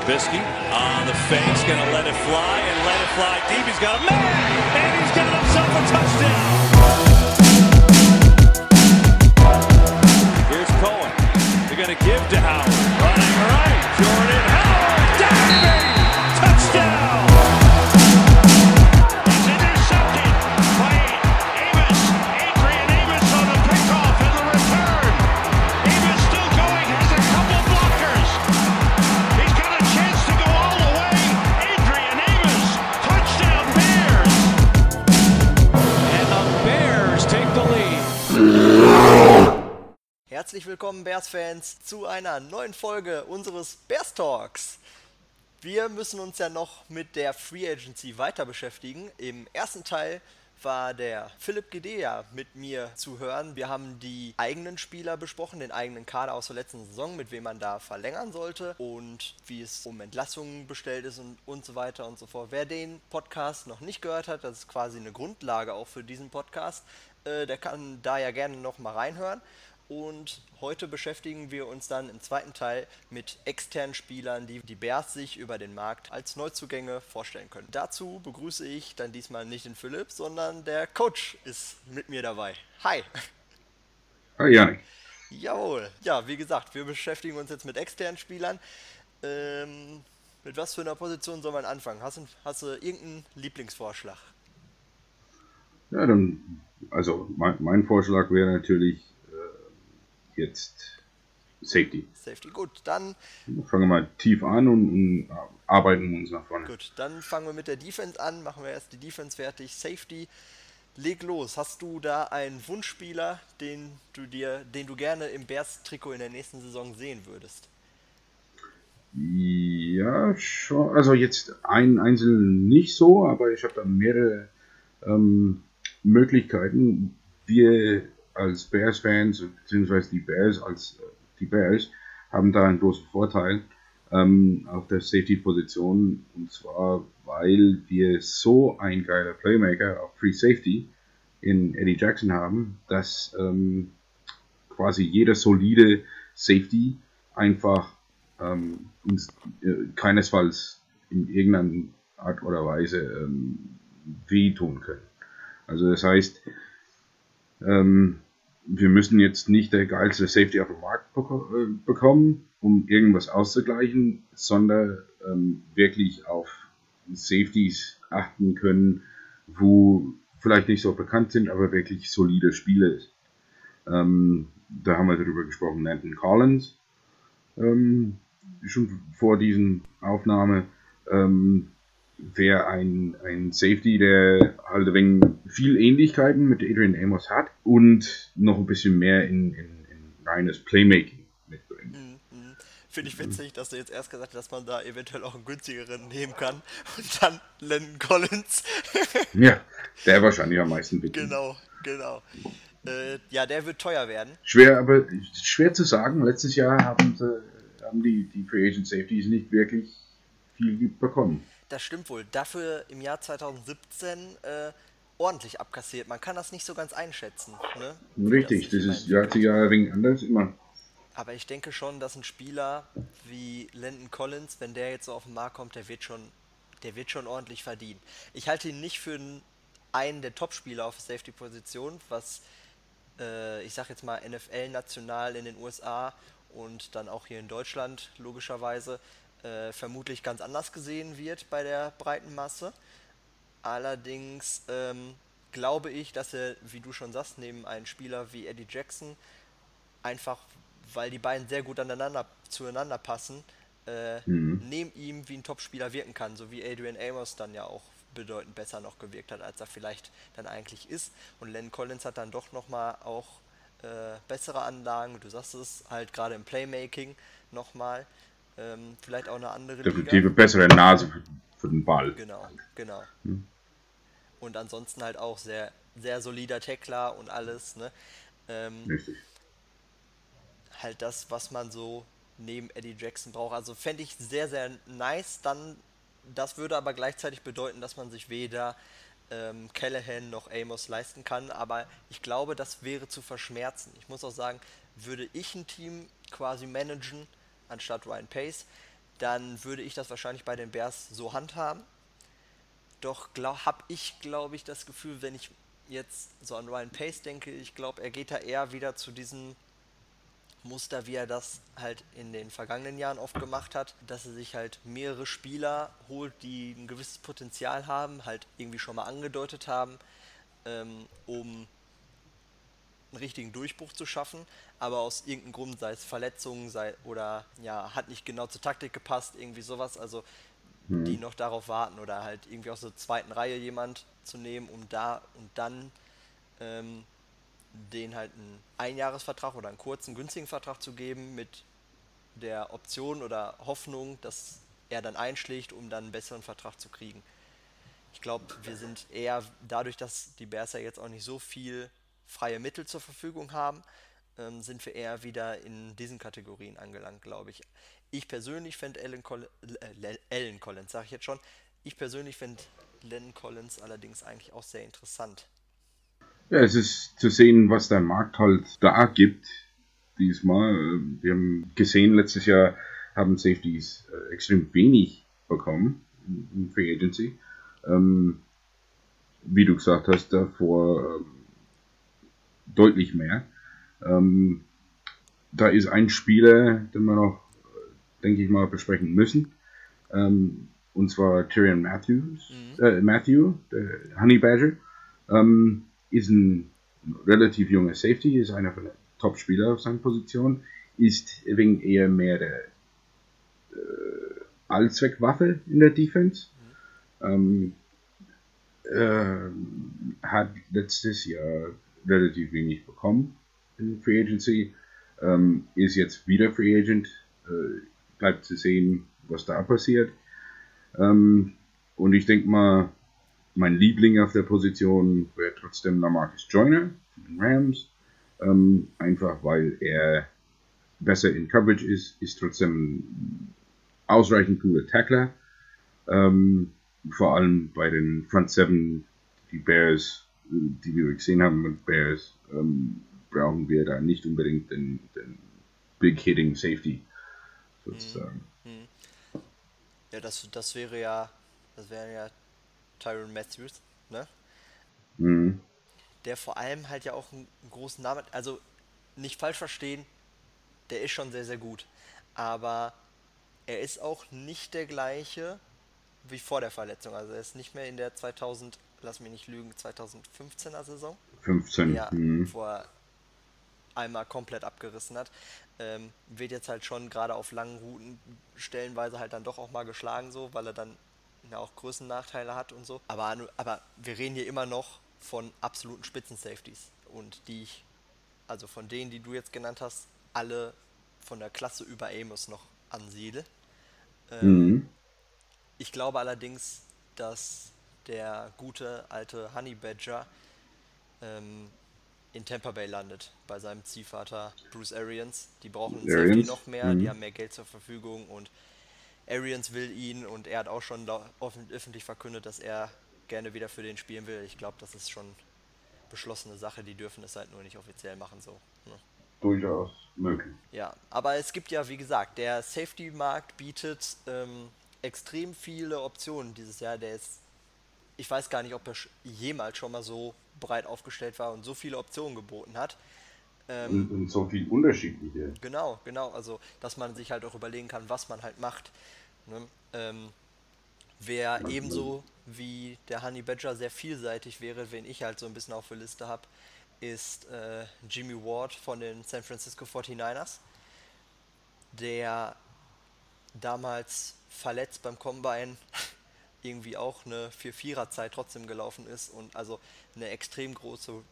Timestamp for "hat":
64.26-64.42, 187.30-187.50, 259.32-259.40, 262.04-262.18, 313.74-313.94, 327.94-328.08, 410.26-410.50, 458.18-458.34, 475.16-475.30, 482.54-482.72, 510.58-510.68, 532.76-532.98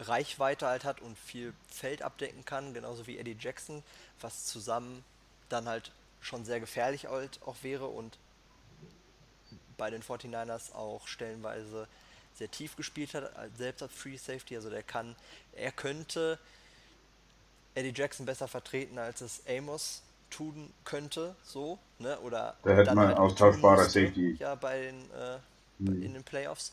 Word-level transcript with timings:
Reichweite 0.00 0.66
halt 0.66 0.84
hat 0.84 1.00
und 1.00 1.18
viel 1.18 1.52
Feld 1.68 2.02
abdecken 2.02 2.44
kann, 2.44 2.74
genauso 2.74 3.06
wie 3.06 3.18
Eddie 3.18 3.36
Jackson, 3.38 3.82
was 4.20 4.46
zusammen 4.46 5.04
dann 5.48 5.68
halt 5.68 5.92
schon 6.20 6.44
sehr 6.44 6.60
gefährlich 6.60 7.06
halt 7.06 7.40
auch 7.46 7.56
wäre 7.62 7.86
und 7.86 8.18
bei 9.76 9.90
den 9.90 10.02
49ers 10.02 10.74
auch 10.74 11.06
stellenweise 11.06 11.88
sehr 12.34 12.50
tief 12.50 12.76
gespielt 12.76 13.14
hat, 13.14 13.32
selbst 13.56 13.82
als 13.82 13.92
Free 13.92 14.16
Safety, 14.16 14.56
also 14.56 14.70
der 14.70 14.82
kann, 14.82 15.16
er 15.52 15.72
könnte 15.72 16.38
Eddie 17.74 17.92
Jackson 17.94 18.26
besser 18.26 18.48
vertreten, 18.48 18.98
als 18.98 19.20
es 19.20 19.42
Amos 19.48 20.02
tun 20.30 20.72
könnte, 20.84 21.34
so, 21.42 21.78
ne, 21.98 22.18
oder 22.20 22.56
da 22.62 22.74
hätte 22.74 22.94
man 22.94 23.08
halt 23.08 23.18
austauschbarer 23.18 23.84
Safety. 23.84 24.36
Ja, 24.38 24.54
bei 24.54 24.82
den, 24.82 25.10
äh, 25.10 25.38
hm. 25.78 26.02
in 26.02 26.14
den 26.14 26.24
Playoffs 26.24 26.72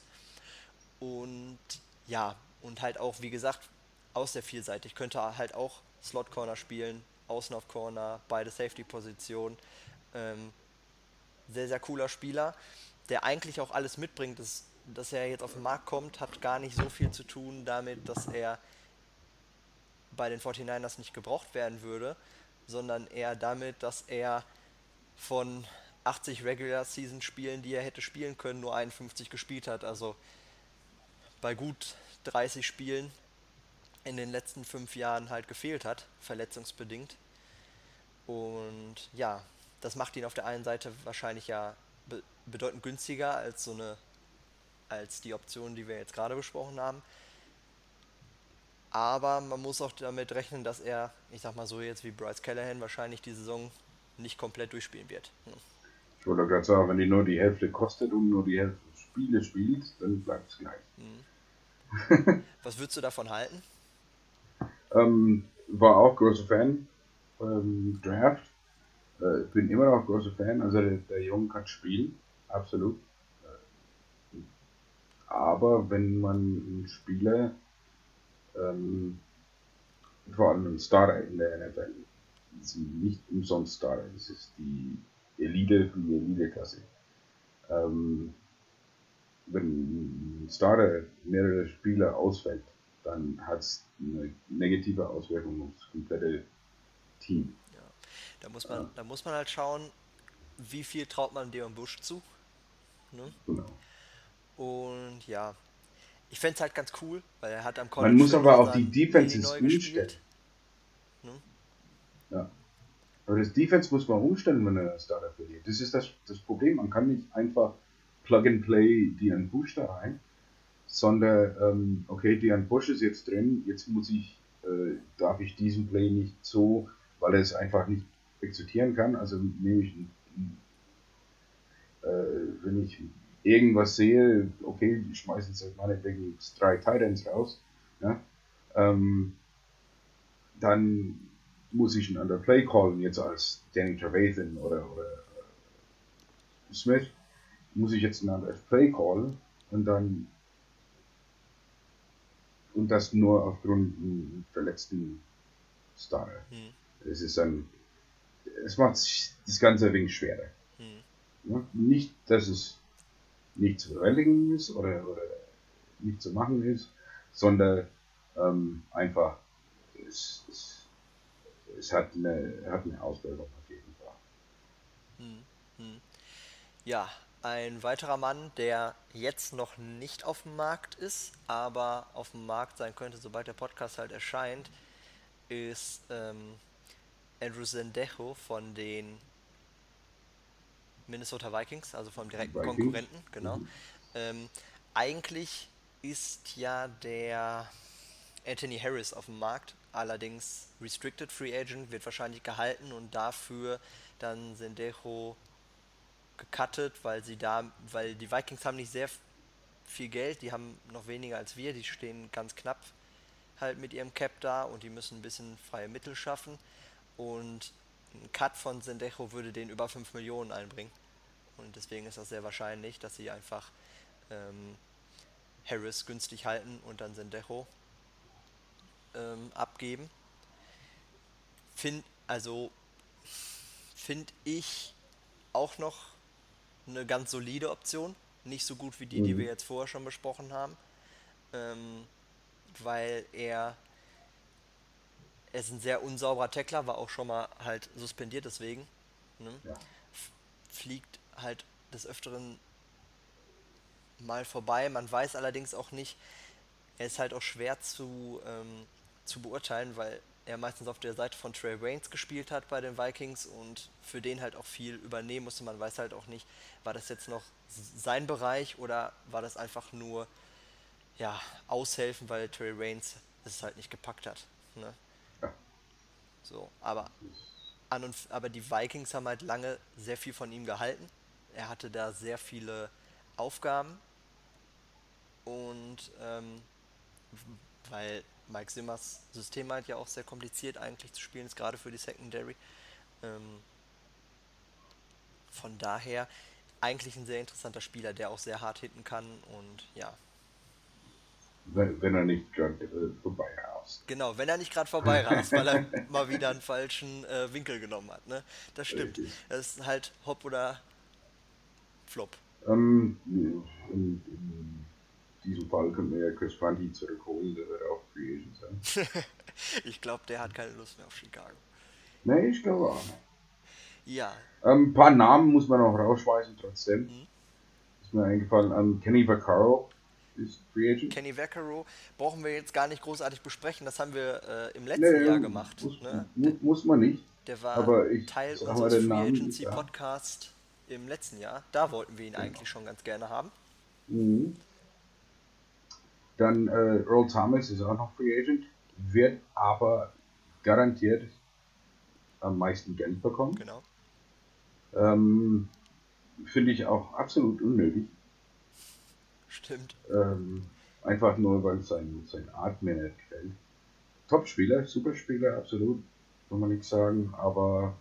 und 0.99 1.59
ja, 2.07 2.35
und 2.61 2.81
halt 2.81 2.99
auch, 2.99 3.21
wie 3.21 3.29
gesagt, 3.29 3.69
aus 4.13 4.33
der 4.33 4.43
Vielseitig 4.43 4.95
könnte 4.95 5.37
halt 5.37 5.53
auch 5.53 5.81
Slot 6.03 6.31
Corner 6.31 6.55
spielen, 6.55 7.03
Außen 7.27 7.55
auf 7.55 7.67
Corner, 7.67 8.21
beide 8.27 8.51
Safety-Positionen. 8.51 9.57
Ähm, 10.13 10.53
sehr, 11.49 11.67
sehr 11.67 11.79
cooler 11.79 12.09
Spieler, 12.09 12.55
der 13.09 13.23
eigentlich 13.23 13.59
auch 13.59 13.71
alles 13.71 13.97
mitbringt. 13.97 14.39
Das, 14.39 14.63
dass 14.85 15.13
er 15.13 15.27
jetzt 15.27 15.43
auf 15.43 15.53
den 15.53 15.63
Markt 15.63 15.85
kommt, 15.85 16.19
hat 16.19 16.41
gar 16.41 16.59
nicht 16.59 16.75
so 16.75 16.89
viel 16.89 17.11
zu 17.11 17.23
tun 17.23 17.65
damit, 17.65 18.07
dass 18.07 18.27
er 18.27 18.59
bei 20.15 20.29
den 20.29 20.39
49ers 20.39 20.97
nicht 20.97 21.13
gebraucht 21.13 21.53
werden 21.53 21.81
würde, 21.81 22.15
sondern 22.67 23.07
eher 23.07 23.35
damit, 23.35 23.81
dass 23.83 24.03
er 24.07 24.43
von 25.15 25.65
80 26.03 26.43
Regular 26.43 26.85
Season 26.85 27.21
Spielen, 27.21 27.61
die 27.61 27.73
er 27.73 27.83
hätte 27.83 28.01
spielen 28.01 28.37
können, 28.37 28.59
nur 28.59 28.75
51 28.75 29.29
gespielt 29.29 29.67
hat. 29.67 29.83
Also 29.83 30.15
bei 31.41 31.55
gut 31.55 31.95
30 32.25 32.65
Spielen 32.65 33.11
in 34.03 34.17
den 34.17 34.31
letzten 34.31 34.63
fünf 34.63 34.95
Jahren 34.95 35.29
halt 35.29 35.47
gefehlt 35.47 35.83
hat, 35.85 36.05
verletzungsbedingt. 36.21 37.15
Und 38.27 38.95
ja, 39.13 39.43
das 39.81 39.95
macht 39.95 40.15
ihn 40.15 40.25
auf 40.25 40.33
der 40.33 40.45
einen 40.45 40.63
Seite 40.63 40.91
wahrscheinlich 41.03 41.47
ja 41.47 41.75
be 42.05 42.23
bedeutend 42.47 42.83
günstiger 42.83 43.35
als 43.35 43.63
so 43.63 43.71
eine 43.71 43.97
als 44.89 45.21
die 45.21 45.33
Option, 45.33 45.75
die 45.75 45.87
wir 45.87 45.97
jetzt 45.97 46.13
gerade 46.13 46.35
besprochen 46.35 46.79
haben. 46.79 47.01
Aber 48.95 49.41
man 49.41 49.61
muss 49.61 49.81
auch 49.81 49.91
damit 49.91 50.31
rechnen, 50.31 50.63
dass 50.63 50.79
er, 50.79 51.11
ich 51.29 51.41
sag 51.41 51.55
mal 51.57 51.67
so 51.67 51.81
jetzt 51.81 52.05
wie 52.05 52.11
Bryce 52.11 52.41
Callahan, 52.41 52.79
wahrscheinlich 52.79 53.21
die 53.21 53.33
Saison 53.33 53.69
nicht 54.17 54.37
komplett 54.37 54.71
durchspielen 54.71 55.09
wird. 55.09 55.31
Hm. 55.43 55.53
Ich 56.21 56.25
wollte 56.25 56.47
gerade 56.47 56.63
sagen, 56.63 56.87
wenn 56.87 56.97
die 56.97 57.05
nur 57.05 57.25
die 57.25 57.37
Hälfte 57.37 57.69
kostet 57.69 58.13
und 58.13 58.29
nur 58.29 58.45
die 58.45 58.57
Hälfte 58.57 58.79
Spiele 58.95 59.43
spielt, 59.43 59.83
dann 59.99 60.21
bleibt 60.21 60.49
es 60.49 60.59
gleich. 60.59 60.79
Hm. 60.95 62.43
Was 62.63 62.79
würdest 62.79 62.95
du 62.95 63.01
davon 63.01 63.29
halten? 63.29 63.61
ähm, 64.95 65.43
war 65.67 65.97
auch 65.97 66.15
großer 66.15 66.45
Fan 66.45 66.87
ähm, 67.41 67.99
Draft. 68.01 68.43
Äh, 69.19 69.43
bin 69.53 69.69
immer 69.69 69.85
noch 69.85 70.05
großer 70.05 70.31
Fan. 70.31 70.61
Also 70.61 70.81
der, 70.81 70.97
der 71.09 71.21
Junge 71.23 71.49
kann 71.49 71.67
spielen, 71.67 72.17
absolut. 72.47 72.97
Äh, 73.43 74.37
aber 75.27 75.89
wenn 75.89 76.19
man 76.19 76.35
einen 76.35 76.87
Spieler, 76.87 77.51
ähm, 78.57 79.19
vor 80.35 80.51
allem 80.51 80.77
Starter 80.79 81.23
in 81.23 81.37
der 81.37 81.69
NFL, 81.69 81.91
nicht 83.01 83.21
umsonst 83.29 83.77
Starter, 83.77 84.07
das 84.13 84.29
ist 84.29 84.53
die 84.57 84.97
Elite 85.37 85.89
von 85.89 86.07
der 86.07 86.17
Elite-Klasse. 86.21 86.81
Ähm, 87.69 88.33
wenn 89.47 90.45
ein 90.45 90.49
Starter 90.49 91.03
mehrere 91.23 91.67
Spieler 91.67 92.15
ausfällt, 92.17 92.63
dann 93.03 93.39
hat 93.45 93.59
es 93.59 93.85
eine 93.99 94.33
negative 94.49 95.07
Auswirkung 95.07 95.61
auf 95.61 95.73
das 95.77 95.91
komplette 95.91 96.43
Team. 97.19 97.55
Ja. 97.73 97.81
Da 98.41 98.49
muss 98.49 98.67
man, 98.67 98.83
ja. 98.83 98.89
da 98.95 99.03
muss 99.03 99.23
man 99.23 99.35
halt 99.35 99.49
schauen, 99.49 99.91
wie 100.57 100.83
viel 100.83 101.05
traut 101.05 101.33
man 101.33 101.51
Deon 101.51 101.75
Bush 101.75 101.99
zu. 101.99 102.21
Ne? 103.11 103.31
Genau. 103.45 103.65
Und 104.57 105.27
ja, 105.27 105.53
ich 106.29 106.39
fände 106.39 106.55
es 106.55 106.61
halt 106.61 106.75
ganz 106.75 106.91
cool, 107.01 107.21
weil 107.39 107.53
er 107.53 107.63
hat 107.63 107.79
am 107.79 107.89
College 107.89 108.13
Man 108.13 108.21
muss 108.21 108.33
aber 108.33 108.59
auch 108.59 108.71
die 108.71 108.85
Defenses 108.85 109.51
umstellen. 109.51 110.09
Ne? 111.23 111.31
Ja. 112.31 112.49
Aber 113.25 113.39
das 113.39 113.53
Defense 113.53 113.93
muss 113.93 114.07
man 114.07 114.19
umstellen, 114.19 114.65
wenn 114.65 114.77
er 114.77 114.99
Starter 114.99 115.31
verliert. 115.31 115.67
Das 115.67 115.81
ist 115.81 115.93
das, 115.93 116.11
das 116.27 116.37
Problem. 116.39 116.75
Man 116.75 116.89
kann 116.89 117.07
nicht 117.07 117.23
einfach 117.33 117.73
Plug 118.23 118.45
and 118.47 118.65
Play 118.65 119.11
Deon 119.19 119.49
Bush 119.49 119.75
da 119.75 119.85
rein, 119.85 120.19
sondern 120.87 121.55
ähm, 121.61 122.05
okay, 122.07 122.37
Deon 122.37 122.67
Bush 122.67 122.89
ist 122.89 123.01
jetzt 123.01 123.27
drin, 123.27 123.63
jetzt 123.65 123.87
muss 123.87 124.09
ich, 124.09 124.37
äh, 124.63 124.97
darf 125.17 125.39
ich 125.39 125.55
diesen 125.55 125.87
Play 125.87 126.09
nicht 126.09 126.35
so, 126.41 126.89
weil 127.19 127.35
er 127.35 127.41
es 127.41 127.53
einfach 127.53 127.87
nicht 127.87 128.05
exekutieren 128.41 128.95
kann. 128.95 129.15
Also 129.15 129.37
nehme 129.37 129.83
ich, 129.83 129.95
äh, 132.03 132.07
wenn 132.63 132.83
ich 132.83 133.01
irgendwas 133.45 133.95
sehe, 133.95 134.51
okay, 134.63 135.03
die 135.07 135.15
schmeißen 135.15 135.53
jetzt 135.53 135.77
meinetwegen 135.77 136.37
drei 136.57 136.77
Titans 136.77 137.27
raus, 137.27 137.61
ja, 138.01 138.19
ähm, 138.75 139.33
dann 140.59 141.19
muss 141.71 141.95
ich 141.95 142.09
einen 142.09 142.17
anderen 142.17 142.41
Play 142.41 142.65
callen, 142.65 143.01
jetzt 143.01 143.19
als 143.19 143.63
Danny 143.73 143.97
Trevathan 143.97 144.57
oder, 144.57 144.91
oder 144.91 145.03
äh, 145.03 146.73
Smith, 146.73 147.07
muss 147.75 147.93
ich 147.93 148.01
jetzt 148.01 148.21
einen 148.21 148.31
anderen 148.31 148.57
Play 148.67 148.91
callen 148.91 149.37
und 149.69 149.85
dann 149.85 150.27
und 152.73 152.89
das 152.89 153.13
nur 153.13 153.45
aufgrund 153.45 153.95
einem 153.97 154.45
verletzten 154.51 155.21
Starter. 155.97 156.41
Hm. 156.49 157.09
Es 157.09 157.21
ist 157.21 157.37
dann, 157.37 157.69
es 158.65 158.77
macht 158.77 158.93
das 158.93 159.59
Ganze 159.59 159.87
ein 159.87 159.93
wenig 159.93 160.15
schwerer. 160.15 160.49
Hm. 160.77 161.53
Ja, 161.53 161.63
nicht, 161.73 162.13
dass 162.25 162.47
es 162.47 162.79
nicht 163.55 163.79
zu 163.79 163.93
bewältigen 163.93 164.53
ist 164.53 164.69
oder, 164.71 165.07
oder 165.07 165.21
nicht 165.99 166.21
zu 166.21 166.31
machen 166.31 166.63
ist, 166.63 166.91
sondern 167.31 167.87
ähm, 168.37 168.83
einfach, 168.91 169.37
es, 170.07 170.43
es, 170.49 170.87
es 171.77 171.91
hat, 171.91 172.13
eine, 172.13 172.63
hat 172.69 172.83
eine 172.85 173.01
Auswirkung 173.01 173.45
auf 173.45 173.69
jeden 173.69 173.95
Fall. 173.99 174.15
Hm, 175.17 175.45
hm. 175.77 176.01
Ja, 176.83 177.09
ein 177.41 177.83
weiterer 177.83 178.17
Mann, 178.17 178.51
der 178.57 178.95
jetzt 179.13 179.53
noch 179.53 179.77
nicht 179.77 180.25
auf 180.25 180.43
dem 180.43 180.55
Markt 180.55 180.95
ist, 180.95 181.33
aber 181.47 182.07
auf 182.13 182.31
dem 182.31 182.45
Markt 182.45 182.77
sein 182.77 182.95
könnte, 182.95 183.17
sobald 183.17 183.47
der 183.47 183.53
Podcast 183.53 183.97
halt 183.97 184.11
erscheint, 184.11 184.69
ist 185.47 186.01
ähm, 186.09 186.55
Andrew 187.39 187.63
Sendejo 187.63 188.33
von 188.33 188.73
den 188.73 189.19
Minnesota 191.07 191.51
Vikings, 191.51 191.95
also 191.95 192.11
vom 192.11 192.29
direkten 192.29 192.55
Vikings. 192.55 192.77
Konkurrenten, 192.77 193.23
genau. 193.31 193.57
Mhm. 193.57 193.67
Ähm, 194.15 194.49
eigentlich 194.93 195.69
ist 196.01 196.55
ja 196.55 196.87
der 196.87 197.69
Anthony 198.45 198.79
Harris 198.79 199.13
auf 199.13 199.25
dem 199.25 199.39
Markt, 199.39 199.75
allerdings 199.91 200.67
Restricted 200.81 201.31
Free 201.31 201.57
Agent, 201.57 201.91
wird 201.91 202.05
wahrscheinlich 202.05 202.43
gehalten 202.43 202.91
und 202.91 203.13
dafür 203.13 203.79
dann 204.19 204.55
Sendejo 204.55 205.35
gecuttet, 206.37 206.93
weil 207.03 207.23
sie 207.23 207.37
da, 207.37 207.71
weil 207.91 208.15
die 208.15 208.31
Vikings 208.31 208.65
haben 208.65 208.77
nicht 208.77 208.91
sehr 208.91 209.09
viel 209.85 210.09
Geld, 210.09 210.41
die 210.41 210.51
haben 210.51 210.77
noch 210.91 211.07
weniger 211.07 211.37
als 211.37 211.55
wir, 211.57 211.73
die 211.73 211.83
stehen 211.83 212.29
ganz 212.31 212.55
knapp 212.55 212.79
halt 213.61 213.77
mit 213.77 213.93
ihrem 213.93 214.13
Cap 214.13 214.31
da 214.41 214.63
und 214.63 214.83
die 214.83 214.89
müssen 214.89 215.19
ein 215.19 215.21
bisschen 215.21 215.57
freie 215.69 215.87
Mittel 215.87 216.15
schaffen 216.15 216.57
und 217.17 217.71
ein 218.23 218.31
Cut 218.31 218.57
von 218.57 218.81
Sendejo 218.81 219.31
würde 219.31 219.51
den 219.51 219.69
über 219.69 219.89
5 219.89 220.13
Millionen 220.13 220.51
einbringen 220.51 220.91
und 221.57 221.75
deswegen 221.75 222.05
ist 222.05 222.17
das 222.17 222.29
sehr 222.29 222.43
wahrscheinlich, 222.43 222.99
dass 222.99 223.15
sie 223.15 223.29
einfach 223.29 223.71
ähm, 224.29 224.75
Harris 225.65 226.05
günstig 226.05 226.45
halten 226.45 226.79
und 226.85 227.01
dann 227.01 227.15
Sendejo 227.15 227.67
ähm, 229.13 229.51
abgeben. 229.55 230.09
Find, 231.75 232.03
also 232.27 232.71
finde 233.95 234.31
ich 234.43 234.93
auch 235.53 235.77
noch 235.77 236.07
eine 236.87 237.05
ganz 237.05 237.31
solide 237.31 237.71
Option. 237.71 238.15
Nicht 238.43 238.65
so 238.65 238.75
gut 238.75 238.99
wie 238.99 239.05
die, 239.05 239.21
mhm. 239.21 239.25
die 239.25 239.37
wir 239.37 239.45
jetzt 239.45 239.63
vorher 239.63 239.87
schon 239.87 240.05
besprochen 240.05 240.53
haben. 240.53 240.77
Ähm, 241.53 242.05
weil 242.79 243.25
er, 243.31 243.75
er 245.55 245.61
ist 245.61 245.71
ein 245.71 245.79
sehr 245.79 246.03
unsauberer 246.03 246.51
Tackler, 246.51 246.85
war 246.85 246.97
auch 246.97 247.07
schon 247.07 247.27
mal 247.27 247.47
halt 247.63 247.89
suspendiert 247.95 248.43
deswegen. 248.43 248.85
Ne? 249.39 249.57
Ja. 249.63 249.73
Fliegt 250.69 251.17
halt 251.37 251.63
des 251.93 252.05
Öfteren 252.05 252.59
mal 254.19 254.43
vorbei. 254.43 254.89
Man 254.89 255.09
weiß 255.09 255.37
allerdings 255.37 255.73
auch 255.73 255.91
nicht, 255.91 256.17
er 256.97 257.07
ist 257.07 257.19
halt 257.19 257.33
auch 257.33 257.41
schwer 257.41 257.79
zu, 257.79 258.41
ähm, 258.45 258.85
zu 259.23 259.41
beurteilen, 259.41 259.95
weil 259.95 260.19
er 260.45 260.57
meistens 260.57 260.89
auf 260.89 260.99
der 260.99 261.13
Seite 261.13 261.37
von 261.37 261.53
Trey 261.53 261.79
Waynes 261.79 262.09
gespielt 262.09 262.51
hat 262.51 262.67
bei 262.67 262.81
den 262.81 262.97
Vikings 262.97 263.45
und 263.45 263.89
für 264.03 264.21
den 264.21 264.41
halt 264.41 264.57
auch 264.57 264.65
viel 264.65 264.95
übernehmen 264.95 265.45
musste. 265.45 265.63
Man 265.63 265.79
weiß 265.79 265.99
halt 265.99 266.13
auch 266.13 266.27
nicht, 266.27 266.45
war 266.83 266.93
das 266.93 267.07
jetzt 267.07 267.29
noch 267.29 267.43
sein 267.95 268.27
Bereich 268.27 268.77
oder 268.77 269.13
war 269.31 269.41
das 269.41 269.55
einfach 269.55 269.93
nur 269.93 270.27
ja, 271.17 271.39
aushelfen, 271.69 272.27
weil 272.27 272.49
Trey 272.49 272.77
Waynes 272.77 273.15
es 273.45 273.63
halt 273.63 273.77
nicht 273.77 273.89
gepackt 273.89 274.27
hat. 274.27 274.41
Ne? 274.75 274.93
So, 276.45 276.69
aber 276.79 277.09
an 277.89 278.03
und 278.03 278.15
aber 278.29 278.49
die 278.49 278.69
Vikings 278.69 279.13
haben 279.13 279.27
halt 279.27 279.41
lange 279.41 279.79
sehr 279.97 280.15
viel 280.15 280.33
von 280.33 280.51
ihm 280.51 280.65
gehalten. 280.65 281.09
Er 281.55 281.69
hatte 281.69 281.89
da 281.89 282.11
sehr 282.11 282.37
viele 282.37 282.89
Aufgaben 283.35 283.99
und 285.43 286.11
ähm, 286.21 286.61
weil 287.89 288.23
Mike 288.47 288.71
Simmers 288.71 289.21
System 289.31 289.71
halt 289.71 289.87
ja 289.87 289.95
auch 289.95 290.07
sehr 290.07 290.23
kompliziert 290.23 290.77
eigentlich 290.77 291.13
zu 291.13 291.21
spielen 291.21 291.47
ist, 291.47 291.55
gerade 291.55 291.77
für 291.77 291.91
die 291.91 291.97
Secondary. 291.97 292.55
Ähm, 293.23 293.61
von 295.51 295.77
daher 295.79 296.27
eigentlich 296.79 297.15
ein 297.15 297.25
sehr 297.25 297.39
interessanter 297.39 297.81
Spieler, 297.81 298.13
der 298.13 298.29
auch 298.29 298.37
sehr 298.37 298.61
hart 298.61 298.79
hitten 298.79 299.03
kann 299.03 299.25
und 299.57 299.87
ja. 299.95 300.15
Wenn, 301.65 302.01
wenn 302.01 302.15
er 302.15 302.25
nicht 302.25 302.53
gerade 302.53 302.73
äh, 302.83 303.21
vorbei 303.21 303.47
rast. 303.63 304.07
Genau, 304.07 304.37
wenn 304.37 304.49
er 304.49 304.57
nicht 304.57 304.71
gerade 304.71 304.89
vorbei 304.89 305.21
rast, 305.21 305.51
weil 305.51 305.67
er 305.67 305.85
mal 306.09 306.29
wieder 306.29 306.49
einen 306.49 306.61
falschen 306.61 307.25
äh, 307.25 307.51
Winkel 307.53 307.79
genommen 307.79 308.11
hat. 308.11 308.25
Ne? 308.27 308.43
Das 308.75 308.87
stimmt. 308.87 309.17
Richtig. 309.17 309.33
Das 309.49 309.59
ist 309.77 309.85
halt 309.85 310.13
Hop 310.25 310.45
oder 310.45 310.79
Flop. 312.07 312.35
Ähm, 312.67 313.17
in, 313.25 313.63
in 313.91 314.85
diesem 315.43 315.69
Fall 315.69 315.91
könnte 315.91 316.15
man 316.15 316.19
ja 316.19 316.31
Chris 316.31 316.55
Fundy 316.55 316.91
zurückholen, 316.91 317.55
der 317.55 317.67
wird 317.67 317.81
auch 317.83 318.01
Free 318.13 318.37
Agent 318.37 318.57
sein. 318.83 319.23
ich 319.85 320.01
glaube, 320.01 320.23
der 320.27 320.41
hat 320.41 320.53
keine 320.53 320.71
Lust 320.73 320.97
mehr 320.97 321.07
auf 321.07 321.15
Chicago. 321.15 321.55
Nee, 322.23 322.47
ich 322.49 322.63
glaube 322.63 322.89
auch 322.89 323.03
nicht. 323.03 323.17
Ja, 324.05 324.33
Ähm, 324.63 324.89
ein 324.89 324.93
paar 324.93 325.11
Namen 325.11 325.51
muss 325.51 325.67
man 325.67 325.79
noch 325.79 325.95
rausschmeißen 325.95 326.57
trotzdem. 326.59 327.01
Mhm. 327.07 327.27
Ist 328.03 328.13
mir 328.13 328.23
eingefallen, 328.23 328.71
ähm, 328.71 329.01
Kenny 329.01 329.27
Vaccaro 329.27 329.89
ist 330.37 330.61
Free 330.73 330.91
Agent. 330.93 331.13
Kenny 331.13 331.35
Vaccaro 331.37 331.85
brauchen 332.17 332.43
wir 332.43 332.53
jetzt 332.53 332.73
gar 332.73 332.87
nicht 332.87 333.01
großartig 333.01 333.41
besprechen. 333.41 333.85
Das 333.85 333.99
haben 333.99 334.13
wir 334.13 334.41
äh, 334.73 334.77
im 334.77 334.85
letzten 334.87 335.11
Nee, 335.11 335.25
Jahr 335.27 335.39
gemacht. 335.39 335.81
Muss, 335.83 336.01
Ne? 336.01 336.25
mu- 336.35 336.57
muss 336.61 336.85
man 336.85 336.99
nicht. 336.99 337.23
Der 337.47 337.61
war 337.61 337.77
aber 337.77 338.09
ich 338.11 338.25
Teil 338.25 338.57
unseres 338.57 339.05
Free 339.05 339.13
Agency 339.13 339.63
ja. 339.63 339.71
Podcast 339.71 340.51
im 340.87 341.07
letzten 341.07 341.39
Jahr. 341.39 341.63
Da 341.71 341.91
wollten 341.91 342.17
wir 342.17 342.25
ihn 342.25 342.35
eigentlich 342.35 342.67
schon 342.67 342.85
ganz 342.85 343.03
gerne 343.03 343.29
haben. 343.29 343.51
Mhm. 344.07 344.55
Dann 346.37 346.67
äh, 346.67 346.97
Earl 347.07 347.27
Thomas 347.31 347.69
ist 347.69 347.81
auch 347.81 347.97
noch 347.97 348.13
Free 348.15 348.37
Agent, 348.41 348.65
wird 348.97 349.39
aber 349.53 350.11
garantiert 350.63 351.23
am 352.41 352.57
meisten 352.57 352.95
Geld 352.95 353.21
bekommen. 353.21 353.55
Genau. 353.55 353.81
Ähm, 354.93 355.69
Finde 356.45 356.71
ich 356.71 356.85
auch 356.85 357.13
absolut 357.13 357.61
unnötig. 357.61 358.07
Stimmt. 359.55 359.95
Ähm, 360.11 360.63
einfach 361.03 361.37
nur, 361.37 361.63
weil 361.63 361.81
sein, 361.81 362.23
sein 362.27 362.49
Art 362.49 362.81
mir 362.83 362.95
nicht 362.95 363.17
gefällt. 363.17 363.51
Top-Spieler, 364.27 364.85
Superspieler, 364.85 365.57
absolut, 365.57 366.03
kann 366.49 366.59
man 366.59 366.71
nichts 366.71 366.89
sagen, 366.89 367.33
aber 367.37 367.95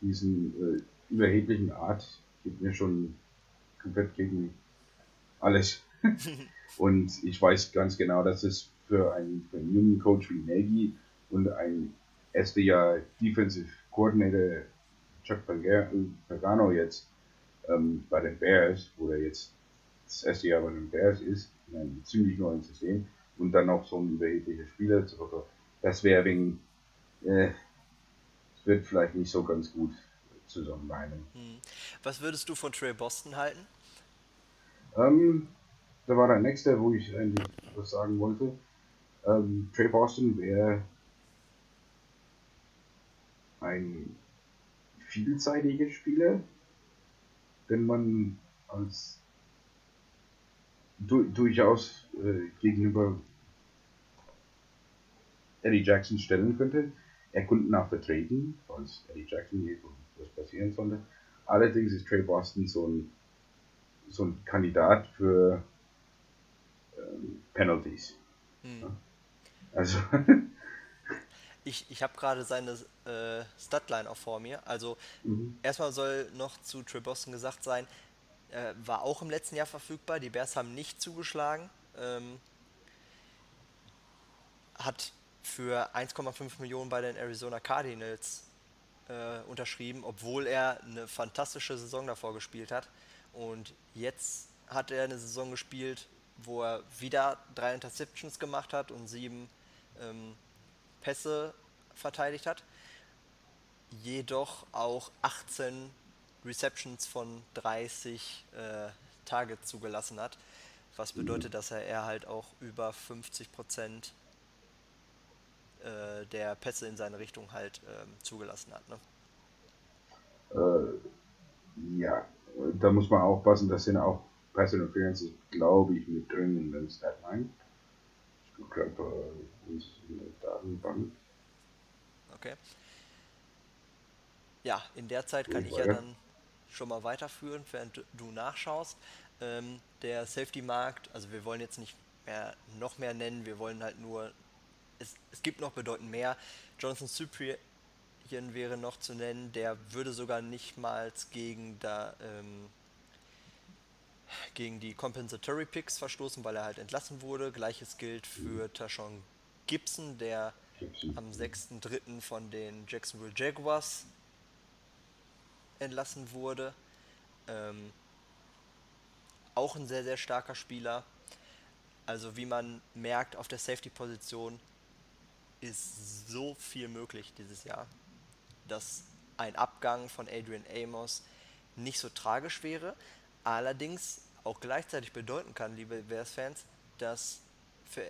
diesen 0.00 0.54
äh, 0.60 1.12
überheblichen 1.12 1.72
Art 1.72 2.06
geht 2.44 2.60
mir 2.60 2.72
schon 2.72 3.14
komplett 3.82 4.14
gegen 4.14 4.54
alles. 5.40 5.82
und 6.78 7.24
ich 7.24 7.42
weiß 7.42 7.72
ganz 7.72 7.98
genau, 7.98 8.22
dass 8.22 8.44
es 8.44 8.70
für 8.86 9.14
einen, 9.14 9.48
für 9.50 9.56
einen 9.56 9.74
jungen 9.74 9.98
Coach 9.98 10.30
wie 10.30 10.44
Nagy 10.46 10.94
und 11.30 11.48
ein 11.48 11.92
erste 12.32 12.60
Jahr 12.60 12.98
Defensive 13.20 13.68
Coordinator 13.90 14.62
Chuck 15.24 15.44
Pagano 15.46 16.06
Pagano 16.28 16.70
jetzt 16.70 17.08
ähm, 17.68 18.04
bei 18.10 18.20
den 18.20 18.38
Bears, 18.38 18.90
wo 18.96 19.10
er 19.10 19.18
jetzt 19.18 19.52
das 20.22 20.42
Jahr 20.42 20.62
bei 20.62 20.70
den 20.70 20.90
Bears 20.90 21.20
ist, 21.20 21.52
in 21.68 21.78
einem 21.78 22.04
ziemlich 22.04 22.38
neuen 22.38 22.62
System 22.62 23.06
und 23.38 23.52
dann 23.52 23.66
noch 23.66 23.86
so 23.86 24.00
ein 24.00 24.14
überheblicher 24.14 24.66
Spieler 24.68 25.06
zu 25.06 25.18
bekommen, 25.18 25.44
das 25.82 26.02
wäre 26.04 26.24
wegen, 26.24 26.60
äh, 27.24 27.50
es 28.56 28.66
wird 28.66 28.86
vielleicht 28.86 29.14
nicht 29.14 29.30
so 29.30 29.42
ganz 29.44 29.72
gut 29.72 29.92
zusammenreimen. 30.46 31.26
Hm. 31.32 31.58
Was 32.02 32.20
würdest 32.20 32.48
du 32.48 32.54
von 32.54 32.72
Trey 32.72 32.92
Boston 32.92 33.36
halten? 33.36 33.66
Ähm, 34.96 35.48
da 36.06 36.16
war 36.16 36.28
der 36.28 36.40
nächste, 36.40 36.78
wo 36.78 36.92
ich 36.92 37.16
eigentlich 37.16 37.46
was 37.74 37.90
sagen 37.90 38.18
wollte. 38.18 38.52
Ähm, 39.26 39.70
Trey 39.74 39.88
Boston 39.88 40.36
wäre 40.38 40.82
ein 43.60 44.16
vielseitiger 45.06 45.90
Spieler, 45.90 46.40
den 47.68 47.86
man 47.86 48.38
als 48.68 49.20
du, 50.98 51.24
durchaus 51.24 52.06
äh, 52.14 52.50
gegenüber 52.60 53.16
Eddie 55.62 55.82
Jackson 55.82 56.18
stellen 56.18 56.56
könnte. 56.56 56.92
Er 57.32 57.46
könnte 57.46 57.70
nach 57.70 57.88
vertreten, 57.88 58.58
falls 58.66 59.04
Eddie 59.08 59.26
Jackson 59.28 59.64
geht 59.64 59.82
und 59.82 59.94
was 60.18 60.28
passieren 60.28 60.72
sollte. 60.72 61.00
Allerdings 61.46 61.92
ist 61.92 62.06
Trey 62.06 62.22
Boston 62.22 62.66
so 62.66 62.86
ein 62.86 63.10
so 64.08 64.26
ein 64.26 64.44
Kandidat 64.44 65.08
für 65.16 65.62
ähm, 66.96 67.40
Penalties. 67.54 68.16
Hm. 68.62 68.84
Also, 69.72 69.98
Ich, 71.66 71.86
ich 71.88 72.02
habe 72.02 72.12
gerade 72.16 72.44
seine 72.44 72.72
äh, 73.06 73.42
Statline 73.58 74.08
auch 74.08 74.16
vor 74.16 74.38
mir. 74.38 74.66
Also 74.66 74.98
mhm. 75.22 75.58
erstmal 75.62 75.92
soll 75.92 76.30
noch 76.34 76.60
zu 76.60 76.82
Trey 76.82 77.00
Boston 77.00 77.32
gesagt 77.32 77.64
sein, 77.64 77.86
äh, 78.54 78.74
war 78.86 79.02
auch 79.02 79.20
im 79.20 79.30
letzten 79.30 79.56
Jahr 79.56 79.66
verfügbar. 79.66 80.20
Die 80.20 80.30
Bears 80.30 80.56
haben 80.56 80.74
nicht 80.74 81.02
zugeschlagen. 81.02 81.68
Ähm, 81.98 82.40
hat 84.76 85.12
für 85.42 85.94
1,5 85.94 86.60
Millionen 86.60 86.88
bei 86.88 87.00
den 87.00 87.16
Arizona 87.16 87.60
Cardinals 87.60 88.44
äh, 89.08 89.40
unterschrieben, 89.48 90.04
obwohl 90.04 90.46
er 90.46 90.80
eine 90.82 91.06
fantastische 91.06 91.76
Saison 91.76 92.06
davor 92.06 92.32
gespielt 92.32 92.72
hat. 92.72 92.88
Und 93.32 93.74
jetzt 93.94 94.48
hat 94.68 94.90
er 94.90 95.04
eine 95.04 95.18
Saison 95.18 95.50
gespielt, 95.50 96.06
wo 96.38 96.62
er 96.62 96.82
wieder 96.98 97.38
drei 97.54 97.74
Interceptions 97.74 98.38
gemacht 98.38 98.72
hat 98.72 98.90
und 98.90 99.08
sieben 99.08 99.48
ähm, 100.00 100.36
Pässe 101.00 101.54
verteidigt 101.94 102.46
hat. 102.46 102.62
Jedoch 104.02 104.66
auch 104.72 105.10
18 105.22 105.90
Receptions 106.44 107.06
von 107.06 107.42
30 107.54 108.44
äh, 108.56 108.88
Targets 109.24 109.68
zugelassen 109.68 110.20
hat. 110.20 110.38
Was 110.96 111.12
bedeutet, 111.12 111.54
dass 111.54 111.70
er, 111.70 111.84
er 111.84 112.04
halt 112.04 112.26
auch 112.26 112.46
über 112.60 112.92
50 112.92 113.50
Prozent 113.50 114.12
äh, 115.82 116.24
der 116.26 116.54
Pässe 116.54 116.86
in 116.86 116.96
seine 116.96 117.18
Richtung 117.18 117.52
halt 117.52 117.80
ähm, 117.88 118.08
zugelassen 118.22 118.72
hat. 118.72 118.88
Ne? 118.88 118.98
äh, 120.54 121.98
ja, 121.98 122.24
da 122.80 122.92
muss 122.92 123.10
man 123.10 123.22
aufpassen, 123.22 123.68
das 123.68 123.84
sind 123.84 123.96
auch 123.96 124.20
Pass 124.52 124.72
Interferences, 124.72 125.32
glaube 125.50 125.96
ich, 125.96 126.06
mit 126.06 126.30
drin 126.30 126.56
in 126.56 126.72
den 126.72 126.88
Statline. 126.88 127.48
Ich 128.46 128.64
bei 128.96 129.02
uns 129.66 129.84
in 130.08 130.18
der 130.18 130.28
Datenbank. 130.40 131.10
Okay. 132.36 132.54
Ja, 134.62 134.80
in 134.94 135.08
der 135.08 135.26
Zeit 135.26 135.50
kann 135.50 135.66
ich 135.66 135.76
ja 135.76 135.86
dann 135.86 136.14
schon 136.74 136.88
mal 136.88 137.02
weiterführen, 137.04 137.64
während 137.72 138.02
du- 138.12 138.30
nachschaust. 138.30 138.96
Ähm, 139.40 139.80
der 140.02 140.26
Safety-Markt, 140.26 141.10
also 141.12 141.30
wir 141.32 141.44
wollen 141.44 141.60
jetzt 141.60 141.78
nicht 141.78 141.96
mehr 142.26 142.54
noch 142.78 142.98
mehr 142.98 143.14
nennen, 143.14 143.46
wir 143.46 143.58
wollen 143.58 143.82
halt 143.82 143.98
nur, 144.00 144.32
es, 144.98 145.14
es 145.32 145.42
gibt 145.42 145.60
noch 145.60 145.72
bedeutend 145.72 146.10
mehr. 146.10 146.36
Jonathan 146.78 147.08
Cyprien 147.08 147.56
wäre 148.30 148.76
noch 148.76 148.98
zu 148.98 149.14
nennen, 149.14 149.52
der 149.52 149.76
würde 149.92 150.12
sogar 150.12 150.40
nicht 150.42 150.78
mal 150.78 151.12
gegen 151.30 151.78
ähm, 151.84 152.68
gegen 154.54 154.80
die 154.80 154.94
Compensatory 154.94 155.66
Picks 155.66 155.98
verstoßen, 155.98 156.42
weil 156.44 156.56
er 156.56 156.64
halt 156.64 156.78
entlassen 156.78 157.22
wurde. 157.22 157.52
Gleiches 157.52 157.98
gilt 157.98 158.26
für 158.26 158.72
Tashon 158.72 159.22
Gibson, 159.66 160.18
der 160.18 160.52
am 161.14 161.30
6.3. 161.30 162.20
von 162.20 162.50
den 162.50 162.84
Jacksonville 162.88 163.32
Jaguars 163.36 164.04
entlassen 165.78 166.30
wurde. 166.32 166.74
Ähm, 167.48 167.92
auch 169.54 169.76
ein 169.76 169.86
sehr, 169.86 170.04
sehr 170.04 170.16
starker 170.16 170.54
Spieler. 170.54 171.04
Also 172.06 172.36
wie 172.36 172.46
man 172.46 172.82
merkt, 172.94 173.36
auf 173.36 173.48
der 173.48 173.58
Safety-Position 173.58 174.60
ist 175.60 176.28
so 176.28 176.54
viel 176.56 176.88
möglich 176.88 177.32
dieses 177.38 177.64
Jahr, 177.64 177.86
dass 178.68 179.04
ein 179.36 179.56
Abgang 179.56 180.08
von 180.08 180.28
Adrian 180.28 180.64
Amos 180.74 181.22
nicht 181.76 181.98
so 181.98 182.08
tragisch 182.08 182.62
wäre, 182.62 182.94
allerdings 183.42 184.20
auch 184.44 184.60
gleichzeitig 184.60 185.12
bedeuten 185.12 185.54
kann, 185.54 185.74
liebe 185.76 186.02
Bears-Fans, 186.02 186.64
dass 186.98 187.40
für 187.90 188.08